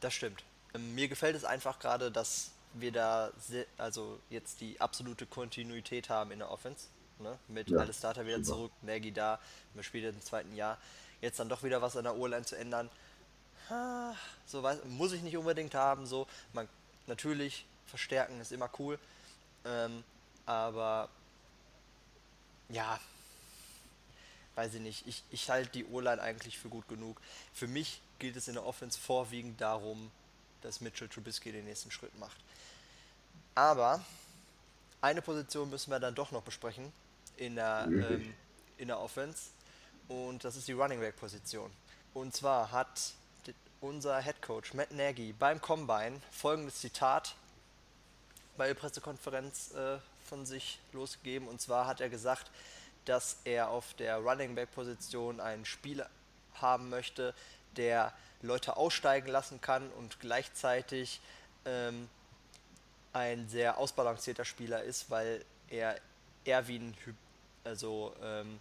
Das 0.00 0.14
stimmt. 0.14 0.44
Ähm, 0.74 0.94
Mir 0.94 1.08
gefällt 1.08 1.36
es 1.36 1.44
einfach 1.44 1.78
gerade, 1.78 2.10
dass 2.10 2.52
wir 2.74 2.92
da 2.92 3.32
also 3.78 4.20
jetzt 4.30 4.60
die 4.60 4.80
absolute 4.80 5.26
Kontinuität 5.26 6.10
haben 6.10 6.30
in 6.30 6.38
der 6.40 6.50
Offense. 6.50 6.88
Ne? 7.18 7.38
Mit 7.48 7.70
Ja, 7.70 7.78
alle 7.78 7.92
Starter 7.92 8.26
wieder 8.26 8.42
super. 8.42 8.48
zurück, 8.48 8.72
Nagy 8.82 9.12
da, 9.12 9.38
man 9.74 9.84
spielt 9.84 10.04
im 10.14 10.20
zweiten 10.20 10.54
Jahr. 10.54 10.78
Jetzt 11.22 11.40
dann 11.40 11.48
doch 11.48 11.62
wieder 11.62 11.80
was 11.80 11.96
an 11.96 12.04
der 12.04 12.16
O-Line 12.16 12.44
zu 12.44 12.56
ändern. 12.56 12.90
Ah, 13.68 14.14
So 14.46 14.62
weiß, 14.62 14.84
muss 14.84 15.12
ich 15.12 15.22
nicht 15.22 15.36
unbedingt 15.36 15.74
haben. 15.74 16.06
So, 16.06 16.26
man 16.52 16.68
natürlich 17.06 17.66
verstärken 17.86 18.40
ist 18.40 18.52
immer 18.52 18.70
cool. 18.78 18.98
Ähm, 19.66 20.04
aber 20.46 21.08
ja, 22.68 22.98
weiß 24.54 24.74
ich 24.74 24.80
nicht. 24.80 25.06
Ich, 25.06 25.22
ich 25.30 25.50
halte 25.50 25.70
die 25.70 25.84
O-Line 25.84 26.20
eigentlich 26.20 26.58
für 26.58 26.68
gut 26.68 26.88
genug. 26.88 27.20
Für 27.52 27.66
mich 27.66 28.00
gilt 28.18 28.36
es 28.36 28.48
in 28.48 28.54
der 28.54 28.64
Offense 28.64 28.98
vorwiegend 28.98 29.60
darum, 29.60 30.10
dass 30.62 30.80
Mitchell 30.80 31.08
Trubisky 31.08 31.52
den 31.52 31.64
nächsten 31.64 31.90
Schritt 31.90 32.18
macht. 32.18 32.36
Aber 33.54 34.04
eine 35.00 35.22
Position 35.22 35.70
müssen 35.70 35.90
wir 35.90 36.00
dann 36.00 36.14
doch 36.14 36.30
noch 36.32 36.42
besprechen 36.42 36.92
in 37.36 37.56
der, 37.56 37.86
ähm, 37.86 38.34
in 38.78 38.88
der 38.88 38.98
Offense. 38.98 39.50
Und 40.08 40.44
das 40.44 40.56
ist 40.56 40.68
die 40.68 40.72
Running 40.72 41.00
Back 41.00 41.16
Position. 41.16 41.70
Und 42.14 42.34
zwar 42.34 42.70
hat 42.72 43.12
unser 43.80 44.20
Head 44.20 44.40
Coach 44.40 44.74
Matt 44.74 44.90
Nagy 44.92 45.32
beim 45.32 45.60
Combine 45.60 46.20
folgendes 46.30 46.80
Zitat 46.80 47.34
bei 48.56 48.68
der 48.68 48.74
Pressekonferenz 48.74 49.74
äh, 49.74 49.98
von 50.24 50.46
sich 50.46 50.78
losgegeben. 50.92 51.48
Und 51.48 51.60
zwar 51.60 51.86
hat 51.86 52.00
er 52.00 52.08
gesagt, 52.08 52.50
dass 53.04 53.38
er 53.44 53.70
auf 53.70 53.94
der 53.94 54.18
Running 54.18 54.54
Back 54.54 54.72
Position 54.72 55.40
einen 55.40 55.64
Spieler 55.64 56.08
haben 56.54 56.90
möchte, 56.90 57.34
der 57.76 58.12
Leute 58.42 58.76
aussteigen 58.76 59.28
lassen 59.28 59.60
kann 59.60 59.90
und 59.92 60.20
gleichzeitig 60.20 61.20
ähm, 61.64 62.08
ein 63.12 63.48
sehr 63.48 63.78
ausbalancierter 63.78 64.44
Spieler 64.44 64.82
ist, 64.82 65.10
weil 65.10 65.44
er 65.68 65.98
eher 66.44 66.68
wie 66.68 66.78
ein 66.78 66.96
Hy 67.04 67.14
also 67.64 68.14
ähm, 68.22 68.60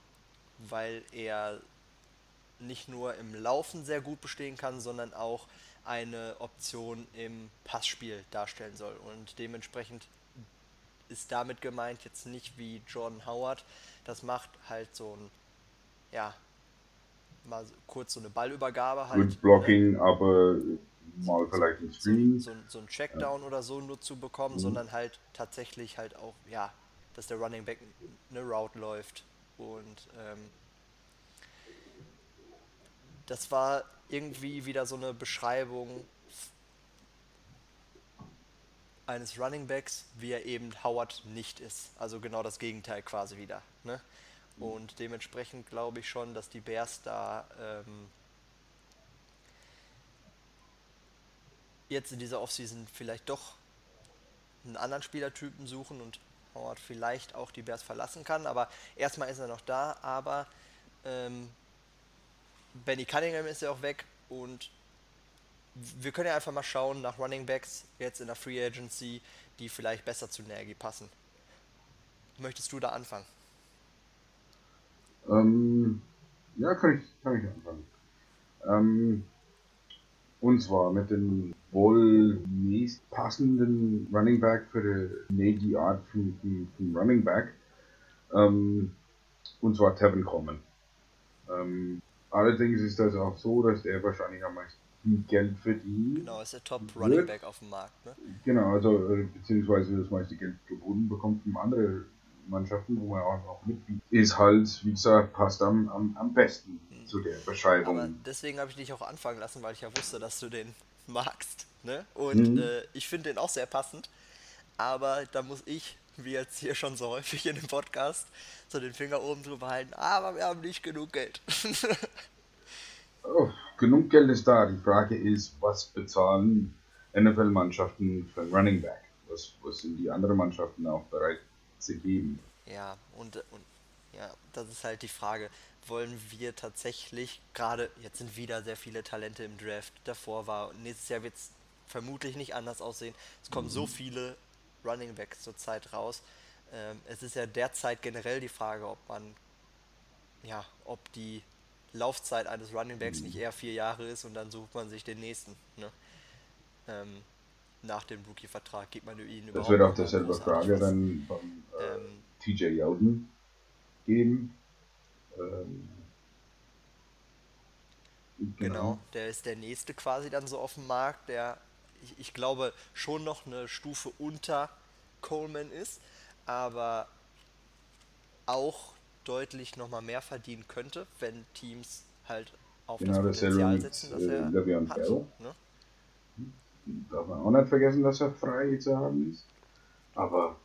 weil 0.57 1.03
er 1.11 1.59
nicht 2.59 2.87
nur 2.87 3.15
im 3.15 3.35
Laufen 3.35 3.85
sehr 3.85 4.01
gut 4.01 4.21
bestehen 4.21 4.57
kann, 4.57 4.81
sondern 4.81 5.13
auch 5.13 5.47
eine 5.85 6.35
Option 6.39 7.07
im 7.13 7.49
Passspiel 7.63 8.23
darstellen 8.31 8.75
soll. 8.75 8.95
Und 8.97 9.37
dementsprechend 9.39 10.07
ist 11.09 11.31
damit 11.31 11.61
gemeint 11.61 12.03
jetzt 12.03 12.25
nicht 12.25 12.57
wie 12.57 12.81
Jordan 12.87 13.25
Howard 13.25 13.63
das 14.05 14.23
macht, 14.23 14.49
halt 14.69 14.95
so 14.95 15.15
ein, 15.15 15.31
ja, 16.11 16.33
mal 17.45 17.65
kurz 17.87 18.13
so 18.13 18.19
eine 18.19 18.29
Ballübergabe 18.29 19.09
halt. 19.09 19.29
Good 19.29 19.41
Blocking, 19.41 19.99
aber 19.99 20.57
mal 21.17 21.47
vielleicht 21.49 21.81
ein 21.81 21.91
so, 21.91 21.99
Screen. 21.99 22.39
so, 22.39 22.51
so 22.67 22.79
ein 22.79 22.87
Checkdown 22.87 23.43
oder 23.43 23.61
so 23.63 23.79
nur 23.81 24.01
zu 24.01 24.15
bekommen, 24.15 24.55
Mhm. 24.55 24.59
sondern 24.59 24.91
halt 24.91 25.19
tatsächlich 25.33 25.97
halt 25.97 26.15
auch, 26.15 26.33
ja, 26.49 26.73
dass 27.15 27.27
der 27.27 27.37
Running 27.37 27.65
Back 27.65 27.79
eine 28.31 28.41
Route 28.41 28.77
läuft. 28.79 29.23
Und 29.57 30.07
ähm, 30.19 30.39
das 33.27 33.51
war 33.51 33.83
irgendwie 34.09 34.65
wieder 34.65 34.85
so 34.85 34.95
eine 34.95 35.13
Beschreibung 35.13 36.05
eines 39.07 39.39
Running 39.39 39.67
Backs, 39.67 40.05
wie 40.17 40.31
er 40.31 40.45
eben 40.45 40.71
Howard 40.83 41.23
nicht 41.25 41.59
ist. 41.59 41.89
Also 41.97 42.19
genau 42.19 42.43
das 42.43 42.59
Gegenteil 42.59 43.01
quasi 43.01 43.37
wieder. 43.37 43.61
Ne? 43.83 44.01
Und 44.57 44.99
dementsprechend 44.99 45.69
glaube 45.69 45.99
ich 45.99 46.09
schon, 46.09 46.33
dass 46.33 46.49
die 46.49 46.61
Bears 46.61 47.01
da 47.03 47.45
ähm, 47.59 48.07
jetzt 51.89 52.11
in 52.11 52.19
dieser 52.19 52.41
Offseason 52.41 52.87
vielleicht 52.91 53.29
doch 53.29 53.53
einen 54.65 54.77
anderen 54.77 55.03
Spielertypen 55.03 55.67
suchen 55.67 56.01
und 56.01 56.19
Howard 56.55 56.79
vielleicht 56.79 57.35
auch 57.35 57.51
die 57.51 57.61
Bears 57.61 57.83
verlassen 57.83 58.23
kann. 58.23 58.47
Aber 58.47 58.69
erstmal 58.95 59.29
ist 59.29 59.39
er 59.39 59.47
noch 59.47 59.61
da, 59.61 59.97
aber 60.01 60.47
ähm, 61.03 61.49
Benny 62.83 63.05
Cunningham 63.05 63.45
ist 63.45 63.61
ja 63.61 63.69
auch 63.71 63.81
weg 63.81 64.05
und 64.29 64.69
wir 65.99 66.11
können 66.11 66.27
ja 66.27 66.35
einfach 66.35 66.51
mal 66.51 66.63
schauen 66.63 67.01
nach 67.01 67.19
Running 67.19 67.45
Backs 67.45 67.85
jetzt 67.99 68.21
in 68.21 68.27
der 68.27 68.35
Free 68.35 68.63
Agency, 68.63 69.21
die 69.59 69.69
vielleicht 69.69 70.05
besser 70.05 70.29
zu 70.29 70.43
Nagy 70.43 70.73
passen. 70.73 71.09
Möchtest 72.39 72.71
du 72.71 72.79
da 72.79 72.89
anfangen? 72.89 73.25
Ähm, 75.29 76.01
ja, 76.57 76.73
kann 76.75 76.97
ich, 76.97 77.23
kann 77.23 77.39
ich 77.39 77.47
anfangen. 77.49 77.85
Ähm, 78.67 79.23
und 80.41 80.59
zwar 80.61 80.91
mit 80.91 81.09
dem 81.09 81.53
wohl 81.71 82.41
nächst 82.47 83.09
passenden 83.09 84.07
Running 84.13 84.39
Back 84.39 84.67
für 84.71 85.09
die 85.29 85.33
Nagy 85.33 85.75
Art 85.75 86.05
von, 86.11 86.37
von, 86.41 86.67
von 86.77 86.97
Running 86.97 87.23
Back. 87.23 87.53
Ähm, 88.33 88.91
und 89.61 89.75
zwar 89.75 89.95
Tevin 89.95 90.23
Coleman. 90.23 90.59
Ähm, 91.49 92.01
allerdings 92.35 92.81
ist 92.81 92.99
das 92.99 93.15
auch 93.15 93.37
so, 93.37 93.63
dass 93.63 93.85
er 93.85 94.03
wahrscheinlich 94.03 94.43
am 94.43 94.55
meisten 94.55 95.25
Geld 95.27 95.57
verdient. 95.59 96.15
Genau, 96.19 96.41
ist 96.41 96.53
der 96.53 96.63
Top 96.63 96.81
Running 96.95 97.25
Back 97.25 97.43
auf 97.43 97.59
dem 97.59 97.69
Markt. 97.69 98.05
Ne? 98.05 98.15
Genau, 98.43 98.73
also 98.73 99.13
äh, 99.13 99.23
beziehungsweise 99.23 99.97
das 99.97 100.09
meiste 100.09 100.35
Geld 100.35 100.55
geboten 100.67 101.07
bekommt 101.07 101.43
von 101.43 101.55
anderen 101.57 102.05
Mannschaften, 102.47 102.99
wo 102.99 103.13
man 103.13 103.21
auch 103.21 103.45
noch 103.45 103.65
mitbietet. 103.65 104.03
Ist 104.09 104.37
halt, 104.37 104.67
wie 104.83 104.91
gesagt, 104.91 105.33
passt 105.33 105.61
am, 105.61 105.89
am, 105.89 106.17
am 106.19 106.33
besten 106.33 106.79
hm. 106.89 107.07
zu 107.07 107.19
der 107.21 107.37
Beschreibung. 107.45 107.99
Aber 107.99 108.09
deswegen 108.25 108.59
habe 108.59 108.69
ich 108.71 108.75
dich 108.75 108.93
auch 108.93 109.01
anfangen 109.01 109.39
lassen, 109.39 109.61
weil 109.61 109.73
ich 109.73 109.81
ja 109.81 109.95
wusste, 109.95 110.19
dass 110.19 110.39
du 110.39 110.49
den 110.49 110.73
magst. 111.07 111.67
Ne? 111.83 112.03
Und 112.15 112.53
mhm. 112.53 112.57
äh, 112.57 112.81
ich 112.93 113.07
finde 113.07 113.29
den 113.29 113.37
auch 113.37 113.49
sehr 113.49 113.67
passend. 113.67 114.09
Aber 114.77 115.23
da 115.31 115.41
muss 115.41 115.61
ich, 115.65 115.97
wie 116.17 116.31
jetzt 116.31 116.59
hier 116.59 116.75
schon 116.75 116.95
so 116.97 117.09
häufig 117.09 117.45
in 117.45 117.55
dem 117.55 117.67
Podcast, 117.67 118.27
so 118.67 118.79
den 118.79 118.93
Finger 118.93 119.21
oben 119.21 119.43
drüber 119.43 119.67
halten. 119.67 119.93
Aber 119.93 120.35
wir 120.35 120.45
haben 120.45 120.61
nicht 120.61 120.83
genug 120.83 121.13
Geld. 121.13 121.41
oh, 123.23 123.49
genug 123.77 124.09
Geld 124.09 124.29
ist 124.29 124.47
da. 124.47 124.65
Die 124.65 124.77
Frage 124.77 125.17
ist, 125.17 125.55
was 125.59 125.85
bezahlen 125.85 126.73
NFL-Mannschaften 127.13 128.29
für 128.33 128.41
Running 128.49 128.81
Back? 128.81 129.03
Was, 129.27 129.53
was 129.61 129.79
sind 129.79 129.97
die 129.97 130.09
anderen 130.09 130.37
Mannschaften 130.37 130.85
auch 130.87 131.03
bereit 131.05 131.39
zu 131.79 131.97
geben? 131.97 132.39
Ja, 132.65 132.97
und, 133.17 133.37
und 133.51 133.63
ja, 134.13 134.33
das 134.53 134.69
ist 134.69 134.83
halt 134.83 135.01
die 135.01 135.07
Frage. 135.07 135.49
Wollen 135.87 136.19
wir 136.31 136.55
tatsächlich, 136.55 137.41
gerade 137.53 137.89
jetzt 138.01 138.17
sind 138.17 138.37
wieder 138.37 138.63
sehr 138.63 138.75
viele 138.75 139.03
Talente 139.03 139.43
im 139.43 139.57
Draft, 139.57 139.93
davor 140.03 140.47
war, 140.47 140.73
nächstes 140.73 141.09
Jahr 141.09 141.21
wird 141.21 141.35
es 141.35 141.51
vermutlich 141.87 142.35
nicht 142.35 142.55
anders 142.55 142.81
aussehen. 142.81 143.13
Es 143.43 143.51
kommen 143.51 143.67
mhm. 143.67 143.71
so 143.71 143.87
viele 143.87 144.35
Running 144.85 145.15
Backs 145.15 145.41
zurzeit 145.41 145.91
raus. 145.93 146.21
Ähm, 146.73 146.99
es 147.07 147.23
ist 147.23 147.35
ja 147.35 147.45
derzeit 147.45 148.01
generell 148.01 148.39
die 148.39 148.49
Frage, 148.49 148.87
ob 148.87 148.97
man, 149.07 149.35
ja, 150.43 150.65
ob 150.85 151.11
die 151.13 151.41
Laufzeit 151.93 152.47
eines 152.47 152.73
Running 152.73 152.99
Backs 152.99 153.21
nicht 153.21 153.35
eher 153.35 153.51
vier 153.51 153.73
Jahre 153.73 154.07
ist 154.07 154.25
und 154.25 154.33
dann 154.33 154.51
sucht 154.51 154.73
man 154.75 154.89
sich 154.89 155.03
den 155.03 155.19
nächsten. 155.19 155.55
Ne? 155.77 155.91
Ähm, 156.87 157.21
nach 157.81 158.03
dem 158.03 158.23
Rookie-Vertrag 158.27 158.89
geht 158.91 159.05
man 159.05 159.17
ihn 159.19 159.47
überhaupt 159.47 159.69
Das 159.69 159.69
wird 159.69 159.81
auch 159.81 159.95
dasselbe 159.95 160.33
Frage 160.33 160.77
dann 160.77 161.25
beim 161.27 161.63
äh, 161.79 161.95
ähm, 161.95 162.23
TJ 162.39 162.65
Yoden 162.79 163.29
geben. 164.05 164.55
Ähm, 165.37 165.89
genau. 168.37 168.55
genau. 168.57 168.99
der 169.13 169.29
ist 169.29 169.45
der 169.45 169.55
nächste 169.55 169.93
quasi 169.93 170.29
dann 170.29 170.47
so 170.47 170.59
auf 170.59 170.73
dem 170.73 170.87
Markt, 170.87 171.29
der 171.29 171.57
ich, 172.05 172.19
ich 172.19 172.33
glaube 172.33 172.73
schon 172.93 173.23
noch 173.23 173.45
eine 173.45 173.67
Stufe 173.67 174.11
unter 174.19 174.69
Coleman 175.21 175.71
ist, 175.71 175.99
aber 176.45 177.07
auch 178.45 178.93
deutlich 179.23 179.75
nochmal 179.75 180.01
mehr 180.01 180.21
verdienen 180.21 180.67
könnte, 180.67 181.07
wenn 181.19 181.45
Teams 181.53 182.03
halt 182.27 182.51
auf 182.87 182.99
genau, 182.99 183.21
das 183.23 183.39
Potenzial 183.39 183.81
setzen, 183.81 184.11
dass 184.11 184.23
er 184.23 184.47
Le'Veon 184.49 184.87
hat. 184.89 184.97
Bell. 184.97 185.25
Ne? 185.39 185.55
Darf 187.09 187.27
man 187.27 187.39
auch 187.39 187.51
nicht 187.51 187.67
vergessen, 187.67 188.03
dass 188.03 188.21
er 188.21 188.31
frei 188.31 188.77
zu 188.77 188.95
haben 188.95 189.31
ist. 189.31 189.43
Aber. 190.13 190.55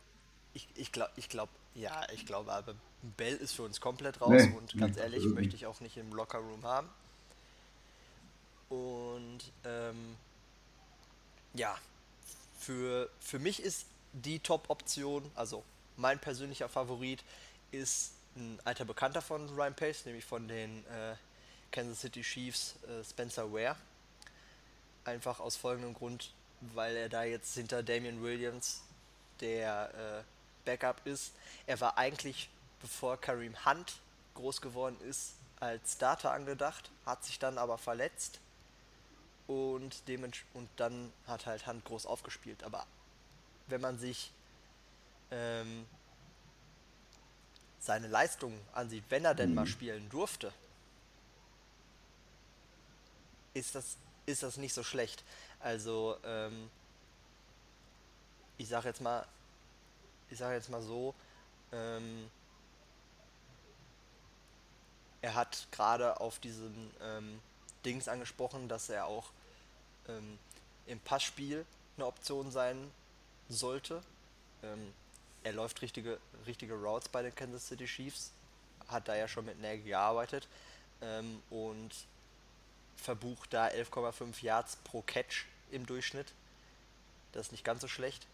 Ich, 0.53 0.67
ich 0.75 0.91
glaube, 0.91 1.11
ich 1.15 1.29
glaub, 1.29 1.49
ja, 1.73 2.05
ich 2.13 2.25
glaube, 2.25 2.51
aber 2.51 2.75
Bell 3.17 3.35
ist 3.37 3.53
für 3.53 3.63
uns 3.63 3.81
komplett 3.81 4.21
raus 4.21 4.29
nee, 4.29 4.55
und 4.55 4.77
ganz 4.77 4.97
nee, 4.97 5.01
ehrlich, 5.01 5.25
möchte 5.25 5.55
ich 5.55 5.65
auch 5.65 5.79
nicht 5.79 5.97
im 5.97 6.13
Lockerroom 6.13 6.63
haben. 6.63 6.89
Und 8.69 9.39
ähm, 9.65 10.15
ja, 11.53 11.77
für, 12.59 13.09
für 13.19 13.39
mich 13.39 13.61
ist 13.61 13.85
die 14.13 14.39
Top-Option, 14.39 15.29
also 15.35 15.63
mein 15.97 16.19
persönlicher 16.19 16.69
Favorit, 16.69 17.23
ist 17.71 18.13
ein 18.35 18.59
alter 18.63 18.85
Bekannter 18.85 19.21
von 19.21 19.49
Ryan 19.49 19.75
Pace, 19.75 20.05
nämlich 20.05 20.25
von 20.25 20.47
den 20.47 20.85
äh, 20.87 21.15
Kansas 21.71 22.01
City 22.01 22.21
Chiefs, 22.21 22.75
äh, 22.83 23.03
Spencer 23.03 23.51
Ware. 23.51 23.75
Einfach 25.05 25.39
aus 25.39 25.55
folgendem 25.55 25.93
Grund, 25.93 26.31
weil 26.61 26.95
er 26.95 27.09
da 27.09 27.23
jetzt 27.23 27.55
hinter 27.55 27.81
Damian 27.83 28.21
Williams 28.21 28.81
der 29.39 30.23
äh, 30.23 30.23
Backup 30.65 31.01
ist. 31.05 31.33
Er 31.65 31.79
war 31.81 31.97
eigentlich, 31.97 32.49
bevor 32.81 33.19
Kareem 33.19 33.65
Hunt 33.65 33.95
groß 34.35 34.61
geworden 34.61 34.97
ist, 35.09 35.33
als 35.59 35.93
Starter 35.93 36.31
angedacht, 36.31 36.89
hat 37.05 37.23
sich 37.23 37.39
dann 37.39 37.57
aber 37.57 37.77
verletzt 37.77 38.39
und, 39.51 40.03
und 40.53 40.69
dann 40.77 41.11
hat 41.27 41.45
halt 41.45 41.67
Hunt 41.67 41.85
groß 41.85 42.05
aufgespielt. 42.05 42.63
Aber 42.63 42.85
wenn 43.67 43.81
man 43.81 43.97
sich 43.97 44.31
ähm, 45.31 45.85
seine 47.79 48.07
Leistungen 48.07 48.59
ansieht, 48.73 49.03
wenn 49.09 49.25
er 49.25 49.35
denn 49.35 49.49
mhm. 49.49 49.55
mal 49.55 49.67
spielen 49.67 50.09
durfte, 50.09 50.53
ist 53.53 53.75
das, 53.75 53.97
ist 54.25 54.43
das 54.43 54.57
nicht 54.57 54.73
so 54.73 54.83
schlecht. 54.83 55.23
Also, 55.59 56.17
ähm, 56.23 56.69
ich 58.57 58.67
sage 58.69 58.87
jetzt 58.87 59.01
mal, 59.01 59.25
ich 60.29 60.37
sage 60.37 60.55
jetzt 60.55 60.69
mal 60.69 60.81
so, 60.81 61.13
ähm, 61.71 62.29
er 65.21 65.35
hat 65.35 65.67
gerade 65.71 66.19
auf 66.19 66.39
diesen 66.39 66.91
ähm, 67.01 67.41
Dings 67.85 68.07
angesprochen, 68.07 68.67
dass 68.67 68.89
er 68.89 69.05
auch 69.05 69.31
ähm, 70.17 70.37
im 70.87 70.99
Passspiel 70.99 71.65
eine 71.97 72.05
Option 72.05 72.51
sein 72.51 72.91
sollte. 73.49 74.01
Ähm, 74.63 74.93
er 75.43 75.53
läuft 75.53 75.81
richtige, 75.81 76.19
richtige 76.45 76.73
Routes 76.75 77.09
bei 77.09 77.21
den 77.21 77.33
Kansas 77.33 77.67
City 77.67 77.85
Chiefs, 77.85 78.31
hat 78.87 79.07
da 79.07 79.15
ja 79.15 79.27
schon 79.27 79.45
mit 79.45 79.59
Nagy 79.59 79.83
gearbeitet 79.83 80.47
ähm, 81.01 81.41
und 81.49 81.91
verbucht 82.95 83.53
da 83.53 83.67
11,5 83.67 84.43
Yards 84.43 84.77
pro 84.83 85.01
Catch 85.01 85.45
im 85.71 85.85
Durchschnitt. 85.85 86.33
Das 87.31 87.47
ist 87.47 87.51
nicht 87.51 87.63
ganz 87.63 87.81
so 87.81 87.87
schlecht. 87.87 88.27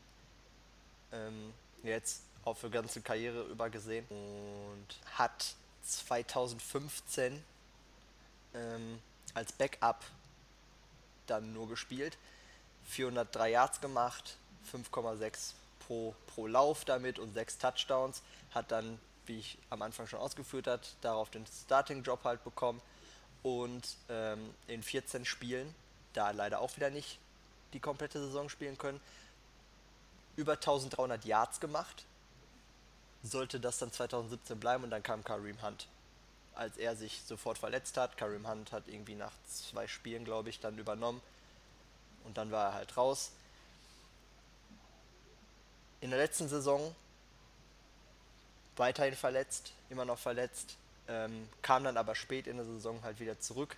Ähm, 1.11 1.53
jetzt 1.83 2.21
auch 2.43 2.57
für 2.57 2.69
ganze 2.69 3.01
Karriere 3.01 3.43
über 3.43 3.69
gesehen 3.69 4.05
und 4.09 5.17
hat 5.17 5.55
2015 5.83 7.43
ähm, 8.53 8.99
als 9.33 9.51
Backup 9.51 10.03
dann 11.27 11.53
nur 11.53 11.67
gespielt, 11.67 12.17
403 12.85 13.49
Yards 13.51 13.81
gemacht, 13.81 14.37
5,6 14.71 15.53
pro, 15.79 16.15
pro 16.27 16.47
Lauf 16.47 16.85
damit 16.85 17.19
und 17.19 17.33
6 17.33 17.57
Touchdowns, 17.57 18.21
hat 18.51 18.71
dann, 18.71 18.99
wie 19.25 19.39
ich 19.39 19.57
am 19.69 19.81
Anfang 19.81 20.07
schon 20.07 20.19
ausgeführt 20.19 20.67
hat, 20.67 20.95
darauf 21.01 21.29
den 21.29 21.45
Starting-Job 21.45 22.23
halt 22.23 22.43
bekommen 22.43 22.81
und 23.43 23.95
ähm, 24.09 24.53
in 24.67 24.83
14 24.83 25.25
Spielen, 25.25 25.73
da 26.13 26.31
leider 26.31 26.59
auch 26.61 26.75
wieder 26.75 26.89
nicht 26.89 27.19
die 27.73 27.79
komplette 27.79 28.19
Saison 28.19 28.49
spielen 28.49 28.77
können, 28.77 28.99
über 30.35 30.53
1300 30.53 31.25
Yards 31.25 31.59
gemacht. 31.59 32.05
Sollte 33.23 33.59
das 33.59 33.79
dann 33.79 33.91
2017 33.91 34.59
bleiben 34.59 34.83
und 34.83 34.91
dann 34.91 35.03
kam 35.03 35.23
Kareem 35.23 35.61
Hunt. 35.61 35.87
Als 36.57 36.77
er 36.77 36.95
sich 36.95 37.21
sofort 37.21 37.57
verletzt 37.57 37.97
hat, 37.97 38.17
Kareem 38.17 38.47
Hunt 38.49 38.71
hat 38.71 38.87
irgendwie 38.87 39.13
nach 39.13 39.33
zwei 39.47 39.87
Spielen, 39.87 40.25
glaube 40.25 40.49
ich, 40.49 40.59
dann 40.59 40.77
übernommen 40.77 41.21
und 42.25 42.37
dann 42.37 42.51
war 42.51 42.69
er 42.69 42.73
halt 42.73 42.97
raus. 42.97 43.31
In 46.01 46.09
der 46.09 46.19
letzten 46.19 46.49
Saison 46.49 46.95
weiterhin 48.75 49.15
verletzt, 49.15 49.71
immer 49.89 50.03
noch 50.03 50.17
verletzt, 50.17 50.75
ähm, 51.07 51.47
kam 51.61 51.83
dann 51.83 51.95
aber 51.95 52.15
spät 52.15 52.47
in 52.47 52.57
der 52.57 52.65
Saison 52.65 53.01
halt 53.03 53.19
wieder 53.19 53.39
zurück 53.39 53.77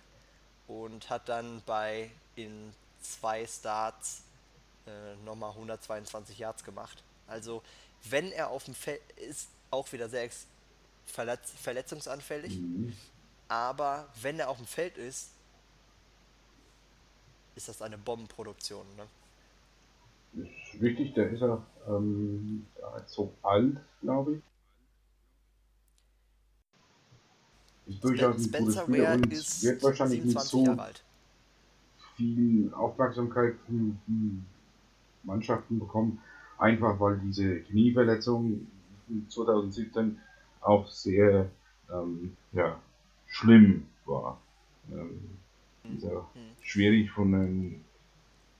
und 0.66 1.10
hat 1.10 1.28
dann 1.28 1.62
bei 1.66 2.10
in 2.34 2.74
zwei 3.02 3.46
Starts 3.46 4.22
äh, 4.86 5.16
nochmal 5.24 5.50
122 5.50 6.38
Yards 6.38 6.64
gemacht. 6.64 7.02
Also 7.26 7.62
wenn 8.04 8.32
er 8.32 8.48
auf 8.48 8.64
dem 8.64 8.74
Feld 8.74 9.02
ist, 9.16 9.48
auch 9.70 9.92
wieder 9.92 10.08
sehr 10.08 10.24
verletz 11.10 11.52
verletzungsanfällig, 11.52 12.58
mhm. 12.58 12.92
aber 13.48 14.08
wenn 14.22 14.38
er 14.38 14.48
auf 14.48 14.58
dem 14.58 14.66
Feld 14.66 14.96
ist, 14.98 15.30
ist 17.54 17.68
das 17.68 17.82
eine 17.82 17.98
Bombenproduktion. 17.98 18.86
Ne? 18.96 20.44
Ist 20.44 20.80
wichtig, 20.80 21.14
der 21.14 21.30
ist 21.30 21.40
ja 21.40 21.62
ähm, 21.88 22.66
so 23.06 23.34
alt, 23.42 23.76
glaube 24.00 24.36
ich. 24.36 24.42
Ist 27.94 28.04
durchaus 28.04 28.36
ein 28.36 28.44
Spencer 28.44 28.86
gutes 28.86 28.94
Spieler 28.94 29.14
und 29.14 29.62
wird 29.62 29.82
wahrscheinlich 29.82 30.24
nicht 30.24 30.40
so 30.40 30.76
viel 32.16 32.72
Aufmerksamkeit 32.74 33.56
von 33.66 34.46
Mannschaften 35.24 35.78
bekommen, 35.78 36.22
einfach 36.58 37.00
weil 37.00 37.18
diese 37.18 37.60
Knieverletzung 37.62 38.66
2017 39.28 40.20
auch 40.60 40.88
sehr 40.88 41.50
ähm, 41.92 42.36
ja, 42.52 42.80
schlimm 43.26 43.86
war. 44.04 44.40
Ähm, 44.90 45.38
ist 45.94 46.04
ja 46.04 46.26
schwierig 46.62 47.10
von 47.10 47.34
einem 47.34 47.84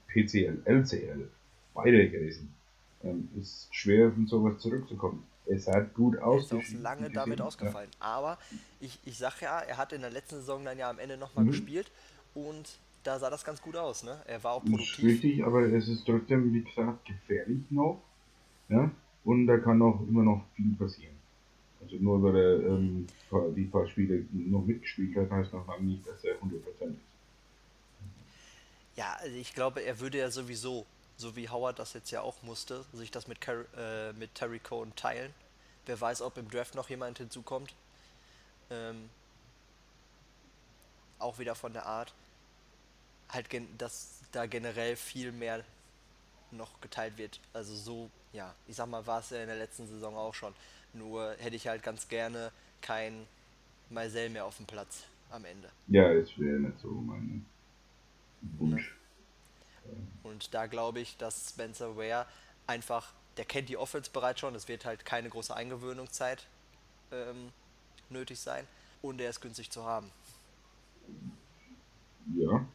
PCL, 0.08 0.62
LCL, 0.64 1.28
beide 1.74 2.10
gewesen. 2.10 2.54
Ähm, 3.02 3.28
ist 3.38 3.68
schwer 3.74 4.12
von 4.12 4.26
sowas 4.26 4.58
zurückzukommen. 4.60 5.24
Es 5.46 5.66
hat 5.66 5.94
gut 5.94 6.18
Er 6.18 6.24
aus. 6.26 6.44
ist 6.44 6.52
auch 6.52 6.68
lange 6.68 7.10
damit 7.10 7.40
ausgefallen. 7.40 7.90
Aber 7.98 8.38
ich, 8.80 8.98
ich 9.04 9.18
sag 9.18 9.40
ja, 9.40 9.60
er 9.60 9.76
hat 9.76 9.92
in 9.92 10.00
der 10.02 10.10
letzten 10.10 10.36
Saison 10.36 10.64
dann 10.64 10.78
ja 10.78 10.88
am 10.90 10.98
Ende 10.98 11.16
nochmal 11.16 11.44
Mhm. 11.44 11.50
gespielt 11.50 11.90
und 12.34 12.78
da 13.02 13.18
sah 13.18 13.30
das 13.30 13.44
ganz 13.44 13.60
gut 13.62 13.76
aus, 13.76 14.02
ne? 14.02 14.22
Er 14.26 14.42
war 14.44 14.52
auch 14.52 14.64
Ja, 14.64 14.72
ist 14.72 14.78
produktiv. 14.78 15.02
richtig, 15.02 15.44
aber 15.44 15.62
es 15.72 15.86
ist 15.88 16.04
trotzdem, 16.06 16.52
wie 16.54 16.62
gesagt, 16.64 17.04
gefährlich 17.04 17.70
noch. 17.70 18.02
Ja? 18.68 18.90
Und 19.24 19.46
da 19.48 19.58
kann 19.58 19.82
auch 19.82 20.00
immer 20.08 20.24
noch 20.24 20.46
viel 20.56 20.74
passieren. 20.76 21.19
Also 21.82 21.96
nur 21.96 22.22
weil 22.22 22.36
er 22.36 22.66
ähm, 22.66 23.06
die 23.56 23.64
paar 23.64 23.86
Spiele 23.86 24.26
noch 24.32 24.64
mitgespielt 24.64 25.16
hat, 25.16 25.30
heißt 25.30 25.52
noch 25.52 25.66
lange 25.66 25.84
nicht, 25.84 26.06
dass 26.06 26.22
er 26.24 26.36
100% 26.36 26.54
ist. 26.56 27.10
Ja, 28.96 29.16
also 29.20 29.34
ich 29.36 29.54
glaube, 29.54 29.80
er 29.80 29.98
würde 30.00 30.18
ja 30.18 30.30
sowieso, 30.30 30.84
so 31.16 31.36
wie 31.36 31.48
Howard 31.48 31.78
das 31.78 31.94
jetzt 31.94 32.10
ja 32.10 32.20
auch 32.20 32.42
musste, 32.42 32.84
sich 32.92 33.10
das 33.10 33.28
mit, 33.28 33.40
Car 33.40 33.64
äh, 33.76 34.12
mit 34.12 34.34
Terry 34.34 34.58
Cohen 34.58 34.94
teilen. 34.94 35.32
Wer 35.86 36.00
weiß, 36.00 36.22
ob 36.22 36.36
im 36.36 36.50
Draft 36.50 36.74
noch 36.74 36.90
jemand 36.90 37.18
hinzukommt. 37.18 37.74
Ähm, 38.70 39.08
auch 41.18 41.38
wieder 41.38 41.54
von 41.54 41.72
der 41.72 41.86
Art. 41.86 42.12
Halt, 43.28 43.46
dass 43.78 44.20
da 44.32 44.46
generell 44.46 44.96
viel 44.96 45.32
mehr 45.32 45.64
noch 46.52 46.80
geteilt 46.80 47.18
wird. 47.18 47.40
Also 47.52 47.74
so, 47.74 48.10
ja, 48.32 48.54
ich 48.66 48.76
sag 48.76 48.88
mal, 48.88 49.06
war 49.06 49.20
es 49.20 49.30
ja 49.30 49.40
in 49.40 49.48
der 49.48 49.56
letzten 49.56 49.86
Saison 49.86 50.16
auch 50.16 50.34
schon. 50.34 50.54
Nur 50.92 51.34
hätte 51.38 51.56
ich 51.56 51.68
halt 51.68 51.82
ganz 51.82 52.08
gerne 52.08 52.52
kein 52.80 53.26
Maisel 53.90 54.30
mehr 54.30 54.44
auf 54.44 54.56
dem 54.56 54.66
Platz 54.66 55.04
am 55.30 55.44
Ende. 55.44 55.68
Ja, 55.88 56.12
das 56.12 56.38
wäre 56.38 56.58
nicht 56.58 56.78
so 56.80 56.88
mein 56.88 57.44
Wunsch. 58.58 58.94
Und 60.22 60.54
da 60.54 60.66
glaube 60.66 61.00
ich, 61.00 61.16
dass 61.16 61.50
Spencer 61.50 61.96
Ware 61.96 62.26
einfach, 62.66 63.12
der 63.36 63.44
kennt 63.44 63.68
die 63.68 63.76
Offense 63.76 64.10
bereits 64.10 64.40
schon, 64.40 64.54
es 64.54 64.68
wird 64.68 64.84
halt 64.84 65.04
keine 65.04 65.28
große 65.28 65.54
Eingewöhnungszeit 65.54 66.46
ähm, 67.12 67.50
nötig 68.08 68.38
sein 68.38 68.66
und 69.02 69.20
er 69.20 69.30
ist 69.30 69.40
günstig 69.40 69.70
zu 69.70 69.84
haben. 69.84 70.10
Ja, 72.34 72.66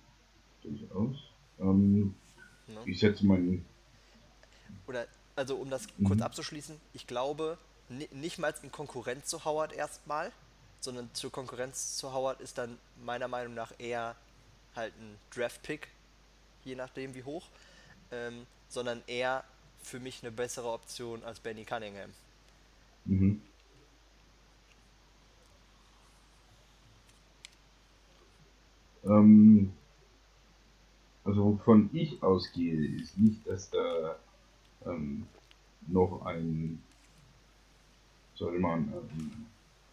durchaus. 0.61 1.15
Ähm, 1.59 2.15
Ne? 2.67 2.81
ich 2.85 2.99
setze 2.99 3.25
meinen. 3.25 3.65
Oder, 4.87 5.07
also 5.35 5.55
um 5.55 5.69
das 5.69 5.87
Mhm. 5.97 6.05
kurz 6.05 6.21
abzuschließen, 6.21 6.79
ich 6.93 7.07
glaube, 7.07 7.57
ni 7.89 8.07
nicht 8.11 8.39
mal 8.39 8.53
in 8.63 8.71
Konkurrenz 8.71 9.27
zu 9.27 9.45
Howard 9.45 9.73
erstmal, 9.73 10.31
sondern 10.79 11.09
zur 11.13 11.31
Konkurrenz 11.31 11.97
zu 11.97 12.13
Howard 12.13 12.41
ist 12.41 12.57
dann 12.57 12.77
meiner 13.03 13.27
Meinung 13.27 13.53
nach 13.53 13.71
eher 13.79 14.15
halt 14.75 14.93
ein 14.99 15.17
Draft-Pick, 15.35 15.87
je 16.63 16.75
nachdem 16.75 17.13
wie 17.15 17.23
hoch, 17.23 17.47
ähm, 18.11 18.45
sondern 18.69 19.03
eher 19.07 19.43
für 19.81 19.99
mich 19.99 20.21
eine 20.23 20.31
bessere 20.31 20.71
Option 20.71 21.23
als 21.23 21.39
Benny 21.39 21.63
Cunningham. 21.65 22.11
Mhm. 23.05 23.41
Ähm, 29.05 29.71
also 31.25 31.43
wovon 31.43 31.89
ich 31.91 32.21
ausgehe, 32.21 33.01
ist 33.01 33.17
nicht, 33.17 33.45
dass 33.47 33.69
da 33.71 34.15
ähm, 34.85 35.25
noch 35.87 36.21
ein, 36.25 36.81
soll 38.35 38.59
man, 38.59 38.93
ähm, 38.93 39.31